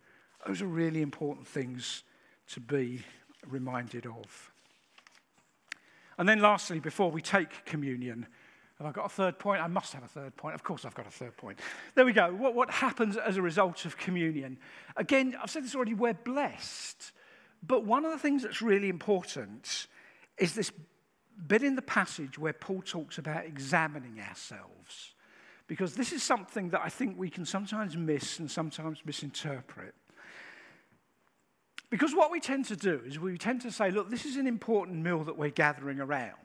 Those 0.48 0.62
are 0.62 0.68
really 0.68 1.02
important 1.02 1.48
things 1.48 2.04
to 2.50 2.60
be 2.60 3.04
reminded 3.48 4.06
of. 4.06 4.52
And 6.18 6.28
then, 6.28 6.40
lastly, 6.40 6.80
before 6.80 7.12
we 7.12 7.22
take 7.22 7.66
communion, 7.66 8.26
have 8.78 8.88
I 8.88 8.92
got 8.92 9.06
a 9.06 9.10
third 9.10 9.40
point? 9.40 9.62
I 9.62 9.68
must 9.68 9.94
have 9.94 10.04
a 10.04 10.08
third 10.08 10.36
point. 10.36 10.54
Of 10.54 10.64
course, 10.64 10.84
I've 10.84 10.96
got 10.96 11.08
a 11.08 11.12
third 11.12 11.38
point. 11.38 11.60
There 11.96 12.06
we 12.06 12.12
go. 12.12 12.34
What, 12.34 12.56
what 12.56 12.70
happens 12.70 13.16
as 13.16 13.38
a 13.38 13.42
result 13.42 13.86
of 13.86 13.98
communion? 13.98 14.58
Again, 14.98 15.36
I've 15.42 15.50
said 15.50 15.64
this 15.64 15.76
already, 15.76 15.94
we're 15.94 16.14
blessed. 16.14 17.14
But 17.66 17.86
one 17.86 18.04
of 18.04 18.12
the 18.12 18.20
things 18.20 18.44
that's 18.44 18.62
really 18.62 18.90
important 18.90 19.88
is 20.38 20.54
this 20.56 20.72
bit 21.48 21.64
in 21.64 21.76
the 21.76 21.82
passage 21.82 22.38
where 22.38 22.54
Paul 22.54 22.82
talks 22.82 23.18
about 23.18 23.46
examining 23.46 24.20
ourselves. 24.20 25.14
Because 25.68 25.96
this 25.96 26.12
is 26.12 26.22
something 26.22 26.70
that 26.70 26.82
I 26.84 26.90
think 26.90 27.18
we 27.18 27.30
can 27.30 27.46
sometimes 27.46 27.96
miss 27.96 28.40
and 28.40 28.52
sometimes 28.52 29.00
misinterpret. 29.06 29.96
Because 31.90 32.14
what 32.14 32.30
we 32.30 32.40
tend 32.40 32.66
to 32.66 32.76
do 32.76 33.02
is 33.06 33.20
we 33.20 33.38
tend 33.38 33.62
to 33.62 33.72
say, 33.72 33.90
look, 33.90 34.10
this 34.10 34.26
is 34.26 34.36
an 34.36 34.48
important 34.48 34.98
meal 34.98 35.24
that 35.24 35.38
we're 35.38 35.50
gathering 35.50 36.00
around. 36.00 36.45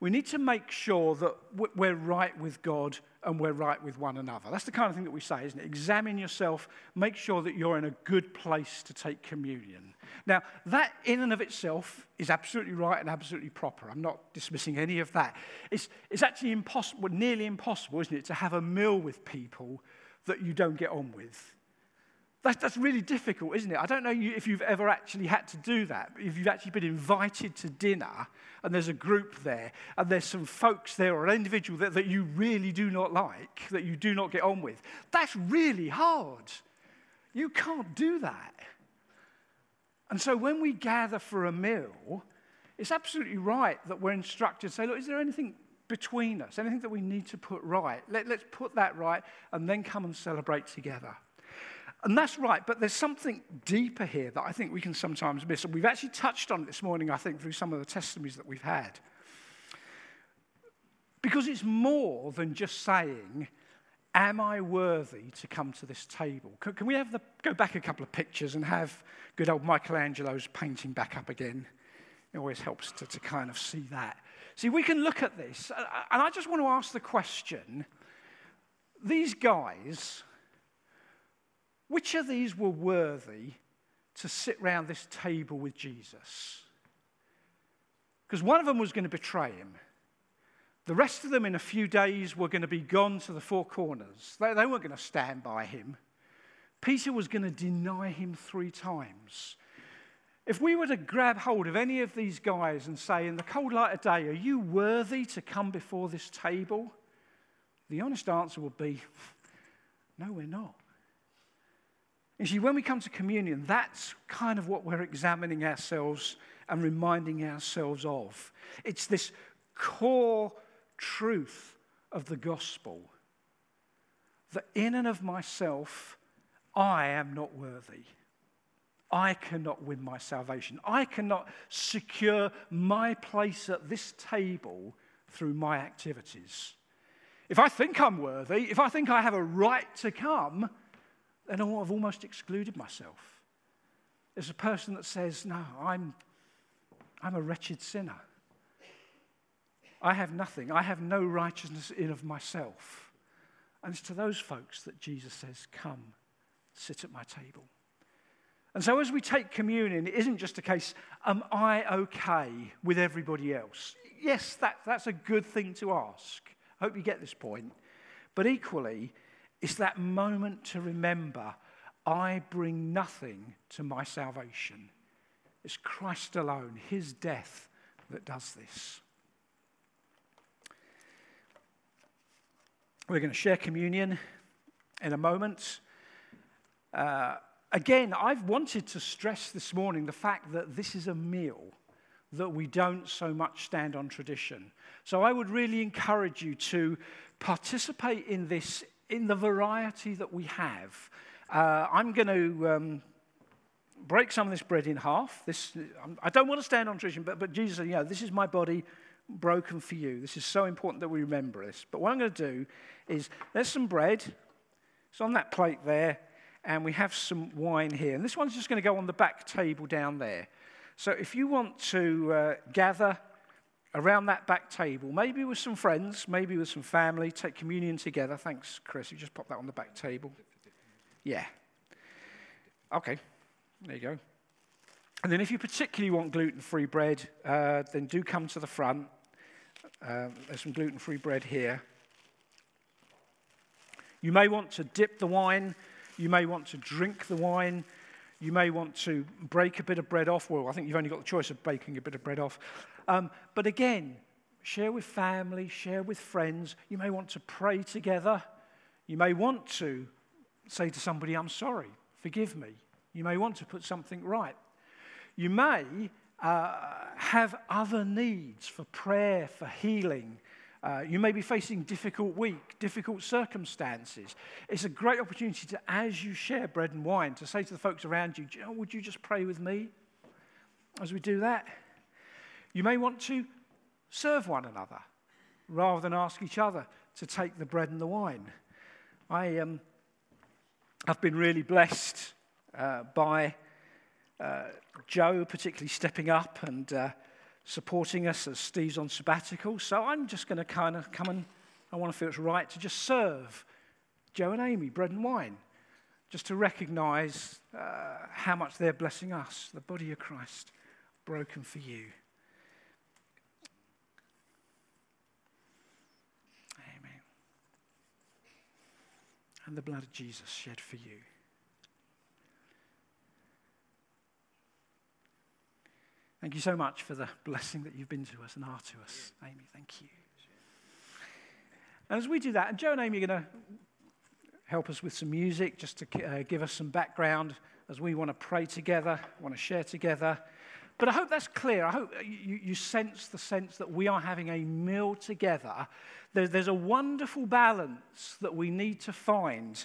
We 0.00 0.08
need 0.08 0.26
to 0.28 0.38
make 0.38 0.70
sure 0.70 1.14
that 1.16 1.36
we're 1.76 1.94
right 1.94 2.38
with 2.40 2.62
God 2.62 2.98
and 3.22 3.38
we're 3.38 3.52
right 3.52 3.82
with 3.82 3.98
one 3.98 4.16
another. 4.16 4.48
That's 4.50 4.64
the 4.64 4.72
kind 4.72 4.88
of 4.88 4.94
thing 4.94 5.04
that 5.04 5.10
we 5.10 5.20
say, 5.20 5.44
isn't 5.44 5.60
it? 5.60 5.66
Examine 5.66 6.16
yourself, 6.16 6.68
make 6.94 7.16
sure 7.16 7.42
that 7.42 7.54
you're 7.54 7.76
in 7.76 7.84
a 7.84 7.90
good 8.04 8.32
place 8.32 8.82
to 8.84 8.94
take 8.94 9.22
communion. 9.22 9.94
Now, 10.24 10.40
that 10.66 10.92
in 11.04 11.20
and 11.20 11.34
of 11.34 11.42
itself 11.42 12.06
is 12.18 12.30
absolutely 12.30 12.72
right 12.72 12.98
and 12.98 13.10
absolutely 13.10 13.50
proper. 13.50 13.90
I'm 13.90 14.00
not 14.00 14.32
dismissing 14.32 14.78
any 14.78 15.00
of 15.00 15.12
that. 15.12 15.36
It's, 15.70 15.90
it's 16.08 16.22
actually 16.22 16.52
impossible, 16.52 17.10
nearly 17.10 17.44
impossible, 17.44 18.00
isn't 18.00 18.16
it, 18.16 18.24
to 18.26 18.34
have 18.34 18.54
a 18.54 18.62
meal 18.62 18.98
with 18.98 19.22
people 19.26 19.82
that 20.24 20.40
you 20.40 20.54
don't 20.54 20.78
get 20.78 20.90
on 20.90 21.12
with. 21.14 21.54
That's, 22.42 22.60
that's 22.60 22.76
really 22.76 23.02
difficult, 23.02 23.54
isn't 23.56 23.70
it? 23.70 23.78
I 23.78 23.84
don't 23.86 24.02
know 24.02 24.14
if 24.14 24.46
you've 24.46 24.62
ever 24.62 24.88
actually 24.88 25.26
had 25.26 25.46
to 25.48 25.58
do 25.58 25.84
that. 25.86 26.12
If 26.18 26.38
you've 26.38 26.48
actually 26.48 26.70
been 26.70 26.84
invited 26.84 27.54
to 27.56 27.68
dinner 27.68 28.28
and 28.62 28.74
there's 28.74 28.88
a 28.88 28.94
group 28.94 29.42
there 29.42 29.72
and 29.98 30.08
there's 30.08 30.24
some 30.24 30.46
folks 30.46 30.96
there 30.96 31.14
or 31.14 31.26
an 31.26 31.34
individual 31.34 31.78
that, 31.80 31.94
that 31.94 32.06
you 32.06 32.22
really 32.22 32.72
do 32.72 32.90
not 32.90 33.12
like, 33.12 33.68
that 33.70 33.84
you 33.84 33.94
do 33.94 34.14
not 34.14 34.30
get 34.30 34.42
on 34.42 34.62
with, 34.62 34.80
that's 35.10 35.36
really 35.36 35.88
hard. 35.88 36.50
You 37.34 37.50
can't 37.50 37.94
do 37.94 38.20
that. 38.20 38.54
And 40.10 40.20
so 40.20 40.34
when 40.34 40.62
we 40.62 40.72
gather 40.72 41.18
for 41.18 41.44
a 41.44 41.52
meal, 41.52 42.24
it's 42.78 42.90
absolutely 42.90 43.36
right 43.36 43.78
that 43.86 44.00
we're 44.00 44.12
instructed 44.12 44.68
to 44.68 44.74
say, 44.74 44.86
look, 44.86 44.98
is 44.98 45.06
there 45.06 45.20
anything 45.20 45.54
between 45.88 46.40
us, 46.40 46.58
anything 46.58 46.80
that 46.80 46.90
we 46.90 47.02
need 47.02 47.26
to 47.26 47.36
put 47.36 47.62
right? 47.62 48.00
Let, 48.08 48.26
let's 48.26 48.44
put 48.50 48.74
that 48.76 48.96
right 48.96 49.22
and 49.52 49.68
then 49.68 49.82
come 49.82 50.06
and 50.06 50.16
celebrate 50.16 50.66
together. 50.66 51.14
And 52.02 52.16
that's 52.16 52.38
right, 52.38 52.66
but 52.66 52.80
there's 52.80 52.94
something 52.94 53.42
deeper 53.66 54.06
here 54.06 54.30
that 54.30 54.42
I 54.42 54.52
think 54.52 54.72
we 54.72 54.80
can 54.80 54.94
sometimes 54.94 55.46
miss. 55.46 55.64
And 55.64 55.74
we've 55.74 55.84
actually 55.84 56.10
touched 56.10 56.50
on 56.50 56.62
it 56.62 56.66
this 56.66 56.82
morning, 56.82 57.10
I 57.10 57.18
think, 57.18 57.40
through 57.40 57.52
some 57.52 57.72
of 57.72 57.78
the 57.78 57.84
testimonies 57.84 58.36
that 58.36 58.46
we've 58.46 58.62
had. 58.62 58.98
Because 61.20 61.46
it's 61.46 61.62
more 61.62 62.32
than 62.32 62.54
just 62.54 62.82
saying, 62.82 63.48
Am 64.14 64.40
I 64.40 64.60
worthy 64.60 65.30
to 65.40 65.46
come 65.46 65.72
to 65.74 65.86
this 65.86 66.04
table? 66.06 66.52
Can, 66.58 66.72
can 66.72 66.86
we 66.88 66.94
have 66.94 67.12
the, 67.12 67.20
go 67.42 67.54
back 67.54 67.76
a 67.76 67.80
couple 67.80 68.02
of 68.02 68.10
pictures 68.10 68.56
and 68.56 68.64
have 68.64 69.04
good 69.36 69.48
old 69.48 69.64
Michelangelo's 69.64 70.48
painting 70.48 70.90
back 70.92 71.16
up 71.16 71.28
again? 71.28 71.64
It 72.32 72.38
always 72.38 72.60
helps 72.60 72.90
to, 72.92 73.06
to 73.06 73.20
kind 73.20 73.50
of 73.50 73.56
see 73.56 73.84
that. 73.90 74.16
See, 74.56 74.68
we 74.68 74.82
can 74.82 75.04
look 75.04 75.22
at 75.22 75.36
this, 75.36 75.70
and 75.76 76.22
I 76.22 76.28
just 76.30 76.50
want 76.50 76.60
to 76.60 76.66
ask 76.66 76.92
the 76.92 77.00
question 77.00 77.86
these 79.02 79.32
guys, 79.32 80.24
which 81.90 82.14
of 82.14 82.28
these 82.28 82.56
were 82.56 82.70
worthy 82.70 83.54
to 84.14 84.28
sit 84.28 84.62
round 84.62 84.86
this 84.86 85.08
table 85.10 85.58
with 85.58 85.76
Jesus? 85.76 86.62
Because 88.26 88.44
one 88.44 88.60
of 88.60 88.66
them 88.66 88.78
was 88.78 88.92
going 88.92 89.02
to 89.02 89.10
betray 89.10 89.50
him. 89.50 89.74
The 90.86 90.94
rest 90.94 91.24
of 91.24 91.30
them, 91.30 91.44
in 91.44 91.56
a 91.56 91.58
few 91.58 91.88
days, 91.88 92.36
were 92.36 92.48
going 92.48 92.62
to 92.62 92.68
be 92.68 92.80
gone 92.80 93.18
to 93.20 93.32
the 93.32 93.40
four 93.40 93.66
corners. 93.66 94.36
They, 94.38 94.54
they 94.54 94.66
weren't 94.66 94.84
going 94.84 94.96
to 94.96 95.02
stand 95.02 95.42
by 95.42 95.64
him. 95.64 95.96
Peter 96.80 97.12
was 97.12 97.26
going 97.26 97.42
to 97.42 97.50
deny 97.50 98.10
him 98.10 98.34
three 98.34 98.70
times. 98.70 99.56
If 100.46 100.60
we 100.60 100.76
were 100.76 100.86
to 100.86 100.96
grab 100.96 101.38
hold 101.38 101.66
of 101.66 101.74
any 101.74 102.02
of 102.02 102.14
these 102.14 102.38
guys 102.38 102.86
and 102.86 102.96
say, 102.96 103.26
in 103.26 103.36
the 103.36 103.42
cold 103.42 103.72
light 103.72 103.94
of 103.94 104.00
day, 104.00 104.28
are 104.28 104.32
you 104.32 104.60
worthy 104.60 105.24
to 105.26 105.42
come 105.42 105.72
before 105.72 106.08
this 106.08 106.30
table? 106.30 106.92
The 107.88 108.00
honest 108.00 108.28
answer 108.28 108.60
would 108.60 108.76
be, 108.76 109.02
no, 110.18 110.32
we're 110.32 110.46
not. 110.46 110.79
You 112.40 112.46
see, 112.46 112.58
when 112.58 112.74
we 112.74 112.80
come 112.80 113.00
to 113.00 113.10
communion, 113.10 113.64
that's 113.66 114.14
kind 114.26 114.58
of 114.58 114.66
what 114.66 114.82
we're 114.82 115.02
examining 115.02 115.62
ourselves 115.62 116.36
and 116.70 116.82
reminding 116.82 117.44
ourselves 117.44 118.06
of. 118.06 118.50
It's 118.82 119.06
this 119.06 119.30
core 119.74 120.50
truth 120.96 121.76
of 122.10 122.24
the 122.24 122.38
gospel 122.38 123.02
that 124.52 124.64
in 124.74 124.94
and 124.94 125.06
of 125.06 125.22
myself, 125.22 126.16
I 126.74 127.08
am 127.08 127.34
not 127.34 127.54
worthy. 127.54 128.04
I 129.12 129.34
cannot 129.34 129.82
win 129.82 130.02
my 130.02 130.16
salvation. 130.16 130.80
I 130.82 131.04
cannot 131.04 131.46
secure 131.68 132.50
my 132.70 133.14
place 133.14 133.68
at 133.68 133.90
this 133.90 134.14
table 134.16 134.94
through 135.28 135.52
my 135.52 135.76
activities. 135.76 136.72
If 137.50 137.58
I 137.58 137.68
think 137.68 138.00
I'm 138.00 138.16
worthy, 138.16 138.70
if 138.70 138.78
I 138.78 138.88
think 138.88 139.10
I 139.10 139.20
have 139.20 139.34
a 139.34 139.42
right 139.42 139.94
to 139.96 140.10
come, 140.10 140.70
then 141.46 141.60
I've 141.60 141.90
almost 141.90 142.24
excluded 142.24 142.76
myself. 142.76 143.40
There's 144.34 144.50
a 144.50 144.54
person 144.54 144.94
that 144.94 145.04
says, 145.04 145.44
No, 145.44 145.64
I'm, 145.80 146.14
I'm 147.22 147.34
a 147.34 147.42
wretched 147.42 147.80
sinner. 147.80 148.20
I 150.02 150.14
have 150.14 150.32
nothing. 150.32 150.72
I 150.72 150.82
have 150.82 151.02
no 151.02 151.22
righteousness 151.22 151.90
in 151.90 152.10
of 152.10 152.24
myself. 152.24 153.12
And 153.82 153.92
it's 153.92 154.02
to 154.02 154.14
those 154.14 154.38
folks 154.38 154.82
that 154.84 155.00
Jesus 155.00 155.32
says, 155.32 155.66
Come, 155.72 156.14
sit 156.72 157.04
at 157.04 157.12
my 157.12 157.24
table. 157.24 157.64
And 158.74 158.84
so, 158.84 159.00
as 159.00 159.10
we 159.10 159.20
take 159.20 159.50
communion, 159.50 160.06
it 160.06 160.14
isn't 160.14 160.36
just 160.36 160.58
a 160.58 160.62
case, 160.62 160.94
Am 161.26 161.42
I 161.50 161.84
okay 161.92 162.50
with 162.84 162.98
everybody 162.98 163.54
else? 163.54 163.94
Yes, 164.22 164.54
that, 164.56 164.76
that's 164.86 165.06
a 165.06 165.12
good 165.12 165.44
thing 165.44 165.74
to 165.74 165.92
ask. 165.92 166.42
I 166.80 166.84
hope 166.84 166.96
you 166.96 167.02
get 167.02 167.20
this 167.20 167.34
point. 167.34 167.72
But 168.34 168.46
equally, 168.46 169.12
it's 169.62 169.74
that 169.74 169.98
moment 169.98 170.64
to 170.64 170.80
remember 170.80 171.54
I 172.06 172.42
bring 172.50 172.92
nothing 172.92 173.54
to 173.70 173.82
my 173.82 174.04
salvation. 174.04 174.88
It's 175.64 175.76
Christ 175.76 176.36
alone, 176.36 176.80
his 176.88 177.12
death, 177.12 177.68
that 178.08 178.24
does 178.24 178.54
this. 178.54 179.00
We're 183.08 183.20
going 183.20 183.30
to 183.30 183.36
share 183.36 183.56
communion 183.56 184.18
in 185.02 185.12
a 185.12 185.16
moment. 185.16 185.80
Uh, 186.94 187.36
again, 187.72 188.14
I've 188.14 188.48
wanted 188.48 188.86
to 188.88 189.00
stress 189.00 189.50
this 189.50 189.74
morning 189.74 190.06
the 190.06 190.12
fact 190.12 190.52
that 190.52 190.76
this 190.76 190.94
is 190.94 191.06
a 191.06 191.14
meal 191.14 191.60
that 192.32 192.48
we 192.48 192.66
don't 192.66 193.08
so 193.08 193.34
much 193.34 193.64
stand 193.64 193.96
on 193.96 194.08
tradition. 194.08 194.70
So 195.04 195.22
I 195.22 195.32
would 195.32 195.50
really 195.50 195.82
encourage 195.82 196.42
you 196.42 196.54
to 196.54 196.96
participate 197.40 198.26
in 198.26 198.46
this 198.46 198.84
in 199.10 199.26
the 199.26 199.34
variety 199.34 200.14
that 200.14 200.32
we 200.32 200.44
have. 200.44 201.10
Uh, 201.52 201.86
I'm 201.92 202.12
going 202.12 202.28
to 202.28 202.68
um, 202.68 203.02
break 204.06 204.32
some 204.32 204.46
of 204.46 204.50
this 204.50 204.62
bread 204.62 204.86
in 204.86 204.96
half. 204.96 205.42
This, 205.46 205.72
I 206.22 206.30
don't 206.30 206.48
want 206.48 206.60
to 206.60 206.64
stand 206.64 206.88
on 206.88 206.96
tradition, 206.96 207.22
but, 207.22 207.38
but 207.38 207.52
Jesus 207.52 207.78
said, 207.78 207.86
you 207.86 207.92
know, 207.92 208.04
this 208.04 208.22
is 208.22 208.30
my 208.30 208.46
body 208.46 208.84
broken 209.28 209.80
for 209.80 209.96
you. 209.96 210.20
This 210.20 210.36
is 210.36 210.44
so 210.44 210.64
important 210.64 211.00
that 211.00 211.08
we 211.08 211.20
remember 211.20 211.64
this. 211.64 211.84
But 211.90 212.00
what 212.00 212.12
I'm 212.12 212.18
going 212.18 212.32
to 212.32 212.52
do 212.52 212.66
is 213.08 213.28
there's 213.52 213.68
some 213.68 213.86
bread. 213.86 214.24
It's 215.10 215.20
on 215.20 215.32
that 215.34 215.50
plate 215.50 215.78
there. 215.84 216.18
And 216.64 216.84
we 216.84 216.92
have 216.92 217.14
some 217.14 217.54
wine 217.56 217.90
here. 217.90 218.14
And 218.14 218.24
this 218.24 218.36
one's 218.36 218.54
just 218.54 218.68
going 218.68 218.76
to 218.76 218.82
go 218.82 218.96
on 218.96 219.06
the 219.06 219.12
back 219.12 219.46
table 219.46 219.86
down 219.86 220.18
there. 220.18 220.48
So 220.96 221.12
if 221.12 221.34
you 221.34 221.46
want 221.46 221.78
to 221.90 222.32
uh, 222.32 222.54
gather 222.72 223.18
around 223.94 224.26
that 224.26 224.46
back 224.46 224.70
table, 224.70 225.10
maybe 225.12 225.44
with 225.44 225.58
some 225.58 225.74
friends, 225.74 226.28
maybe 226.28 226.56
with 226.56 226.68
some 226.68 226.82
family, 226.82 227.30
take 227.32 227.54
communion 227.54 227.96
together. 227.96 228.36
Thanks, 228.36 228.80
Chris. 228.84 229.10
You 229.10 229.18
just 229.18 229.34
pop 229.34 229.48
that 229.48 229.58
on 229.58 229.66
the 229.66 229.72
back 229.72 229.94
table. 229.94 230.32
Yeah. 231.24 231.44
Okay. 232.92 233.18
There 233.82 233.96
you 233.96 234.02
go. 234.02 234.18
And 235.22 235.32
then 235.32 235.40
if 235.40 235.50
you 235.50 235.58
particularly 235.58 236.10
want 236.10 236.32
gluten 236.32 236.60
free 236.60 236.86
bread, 236.86 237.28
uh, 237.44 237.82
then 237.92 238.06
do 238.06 238.22
come 238.22 238.46
to 238.48 238.60
the 238.60 238.66
front. 238.66 239.06
Uh, 240.02 240.28
there's 240.48 240.62
some 240.62 240.72
gluten 240.72 240.98
free 240.98 241.18
bread 241.18 241.44
here. 241.44 241.82
You 244.22 244.32
may 244.32 244.48
want 244.48 244.70
to 244.72 244.84
dip 244.84 245.18
the 245.18 245.26
wine, 245.26 245.74
you 246.16 246.28
may 246.28 246.46
want 246.46 246.66
to 246.68 246.76
drink 246.76 247.26
the 247.26 247.36
wine, 247.36 247.84
you 248.38 248.52
may 248.52 248.70
want 248.70 248.94
to 248.96 249.24
break 249.48 249.80
a 249.80 249.82
bit 249.82 249.98
of 249.98 250.08
bread 250.08 250.28
off. 250.28 250.48
Well, 250.48 250.68
I 250.68 250.72
think 250.72 250.88
you've 250.88 250.96
only 250.96 251.10
got 251.10 251.18
the 251.18 251.24
choice 251.24 251.50
of 251.50 251.62
baking 251.62 251.96
a 251.98 252.00
bit 252.00 252.14
of 252.14 252.22
bread 252.22 252.38
off. 252.38 252.58
Um, 253.10 253.28
but 253.56 253.66
again, 253.66 254.16
share 254.62 254.92
with 254.92 255.04
family, 255.04 255.66
share 255.66 256.04
with 256.04 256.18
friends. 256.18 256.76
You 256.88 256.96
may 256.96 257.10
want 257.10 257.30
to 257.30 257.40
pray 257.40 257.82
together. 257.82 258.40
You 259.08 259.16
may 259.16 259.32
want 259.32 259.66
to 259.78 260.06
say 260.68 260.90
to 260.90 261.00
somebody, 261.00 261.34
I'm 261.34 261.48
sorry, 261.48 261.90
forgive 262.22 262.54
me. 262.54 262.68
You 263.12 263.24
may 263.24 263.36
want 263.36 263.56
to 263.56 263.66
put 263.66 263.82
something 263.82 264.22
right. 264.22 264.54
You 265.34 265.50
may 265.50 265.84
uh, 266.40 266.72
have 267.16 267.56
other 267.68 268.04
needs 268.04 268.68
for 268.68 268.84
prayer, 268.84 269.48
for 269.48 269.66
healing. 269.66 270.38
Uh, 270.80 271.00
you 271.00 271.18
may 271.18 271.32
be 271.32 271.42
facing 271.42 271.82
difficult 271.82 272.36
week, 272.36 272.78
difficult 272.78 273.24
circumstances. 273.24 274.36
It's 274.68 274.84
a 274.84 274.88
great 274.88 275.18
opportunity 275.18 275.66
to, 275.66 275.80
as 275.88 276.24
you 276.24 276.32
share 276.32 276.68
bread 276.68 276.92
and 276.92 277.04
wine, 277.04 277.34
to 277.34 277.46
say 277.46 277.64
to 277.64 277.72
the 277.72 277.80
folks 277.80 278.04
around 278.04 278.38
you, 278.38 278.46
would 278.68 278.94
you 278.94 279.02
just 279.02 279.20
pray 279.20 279.46
with 279.46 279.58
me 279.58 279.88
as 281.02 281.12
we 281.12 281.18
do 281.18 281.40
that? 281.40 281.66
You 282.72 282.82
may 282.82 282.96
want 282.96 283.20
to 283.22 283.44
serve 284.10 284.48
one 284.48 284.64
another 284.64 285.00
rather 285.68 286.00
than 286.00 286.12
ask 286.12 286.42
each 286.42 286.58
other 286.58 286.86
to 287.16 287.26
take 287.26 287.58
the 287.58 287.66
bread 287.66 287.90
and 287.90 288.00
the 288.00 288.06
wine. 288.06 288.50
I, 289.28 289.58
um, 289.58 289.80
have 291.06 291.20
been 291.20 291.34
really 291.34 291.62
blessed 291.62 292.34
uh, 292.76 293.04
by 293.14 293.54
uh, 294.38 294.64
Joe, 295.06 295.44
particularly 295.44 295.88
stepping 295.88 296.30
up 296.30 296.58
and 296.62 296.92
uh, 296.92 297.08
supporting 297.64 298.26
us 298.26 298.46
as 298.46 298.58
Steve's 298.58 298.98
on 298.98 299.08
sabbatical. 299.08 299.78
So 299.78 300.02
I'm 300.02 300.26
just 300.26 300.46
going 300.46 300.58
to 300.58 300.64
kind 300.64 300.96
of 300.96 301.10
come 301.10 301.28
and 301.28 301.44
I 301.92 301.96
want 301.96 302.12
to 302.12 302.18
feel 302.18 302.28
it's 302.28 302.38
right 302.38 302.68
to 302.70 302.78
just 302.78 303.00
serve 303.00 303.64
Joe 304.34 304.52
and 304.52 304.60
Amy 304.60 304.90
bread 304.90 305.10
and 305.10 305.24
wine, 305.24 305.56
just 306.28 306.46
to 306.46 306.54
recognize 306.54 307.58
uh, 307.76 308.18
how 308.30 308.54
much 308.54 308.78
they're 308.78 308.92
blessing 308.92 309.32
us, 309.32 309.70
the 309.74 309.80
body 309.80 310.12
of 310.12 310.18
Christ 310.18 310.70
broken 311.24 311.62
for 311.62 311.78
you. 311.78 312.04
And 319.70 319.78
the 319.78 319.82
blood 319.82 320.02
of 320.02 320.10
Jesus 320.10 320.48
shed 320.48 320.80
for 320.80 320.96
you. 320.96 321.18
Thank 326.40 326.56
you 326.56 326.60
so 326.60 326.76
much 326.76 327.04
for 327.04 327.14
the 327.14 327.28
blessing 327.44 327.84
that 327.84 327.94
you've 327.94 328.08
been 328.08 328.24
to 328.24 328.42
us 328.42 328.56
and 328.56 328.64
are 328.64 328.80
to 328.80 329.00
us. 329.00 329.30
Amy, 329.44 329.68
thank 329.72 330.02
you. 330.02 330.08
And 332.08 332.18
as 332.18 332.26
we 332.26 332.40
do 332.40 332.50
that, 332.50 332.70
and 332.70 332.78
Joe 332.78 332.90
and 332.90 333.00
Amy 333.00 333.18
are 333.18 333.26
going 333.28 333.42
to 333.42 333.46
help 334.64 334.90
us 334.90 335.04
with 335.04 335.12
some 335.12 335.30
music 335.30 335.78
just 335.78 335.98
to 335.98 336.24
uh, 336.24 336.42
give 336.42 336.64
us 336.64 336.72
some 336.72 336.88
background 336.88 337.54
as 337.88 338.00
we 338.00 338.16
want 338.16 338.28
to 338.30 338.34
pray 338.34 338.66
together, 338.66 339.20
want 339.40 339.54
to 339.54 339.60
share 339.60 339.84
together. 339.84 340.36
But 341.00 341.08
I 341.08 341.12
hope 341.12 341.30
that's 341.30 341.48
clear. 341.48 341.86
I 341.86 341.92
hope 341.92 342.12
uh, 342.14 342.22
you, 342.22 342.60
you 342.62 342.74
sense 342.74 343.28
the 343.28 343.38
sense 343.38 343.78
that 343.78 343.90
we 343.90 344.06
are 344.06 344.20
having 344.20 344.50
a 344.50 344.58
meal 344.58 345.14
together. 345.14 345.88
There, 346.34 346.46
there's 346.46 346.68
a 346.68 346.74
wonderful 346.74 347.46
balance 347.46 348.36
that 348.42 348.54
we 348.54 348.70
need 348.70 349.00
to 349.00 349.12
find 349.12 349.82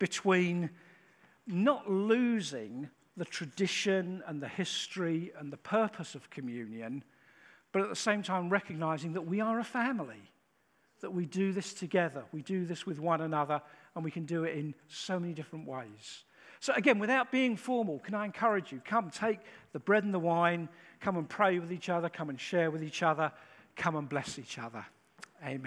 between 0.00 0.70
not 1.46 1.88
losing 1.88 2.90
the 3.16 3.24
tradition 3.24 4.24
and 4.26 4.42
the 4.42 4.48
history 4.48 5.32
and 5.38 5.52
the 5.52 5.56
purpose 5.56 6.16
of 6.16 6.28
communion, 6.30 7.04
but 7.70 7.82
at 7.82 7.88
the 7.88 7.96
same 7.96 8.22
time 8.22 8.50
recognizing 8.50 9.12
that 9.12 9.22
we 9.22 9.40
are 9.40 9.60
a 9.60 9.64
family, 9.64 10.32
that 11.00 11.12
we 11.12 11.26
do 11.26 11.52
this 11.52 11.74
together, 11.74 12.24
we 12.32 12.42
do 12.42 12.66
this 12.66 12.84
with 12.84 12.98
one 12.98 13.20
another, 13.20 13.62
and 13.94 14.04
we 14.04 14.10
can 14.10 14.26
do 14.26 14.42
it 14.42 14.56
in 14.56 14.74
so 14.88 15.20
many 15.20 15.32
different 15.32 15.66
ways. 15.66 16.24
So, 16.66 16.72
again, 16.74 16.98
without 16.98 17.30
being 17.30 17.56
formal, 17.56 18.00
can 18.00 18.16
I 18.16 18.24
encourage 18.24 18.72
you? 18.72 18.82
Come 18.84 19.08
take 19.08 19.38
the 19.72 19.78
bread 19.78 20.02
and 20.02 20.12
the 20.12 20.18
wine, 20.18 20.68
come 20.98 21.16
and 21.16 21.28
pray 21.28 21.60
with 21.60 21.70
each 21.70 21.88
other, 21.88 22.08
come 22.08 22.28
and 22.28 22.40
share 22.40 22.72
with 22.72 22.82
each 22.82 23.04
other, 23.04 23.30
come 23.76 23.94
and 23.94 24.08
bless 24.08 24.36
each 24.36 24.58
other. 24.58 24.84
Amen. 25.44 25.62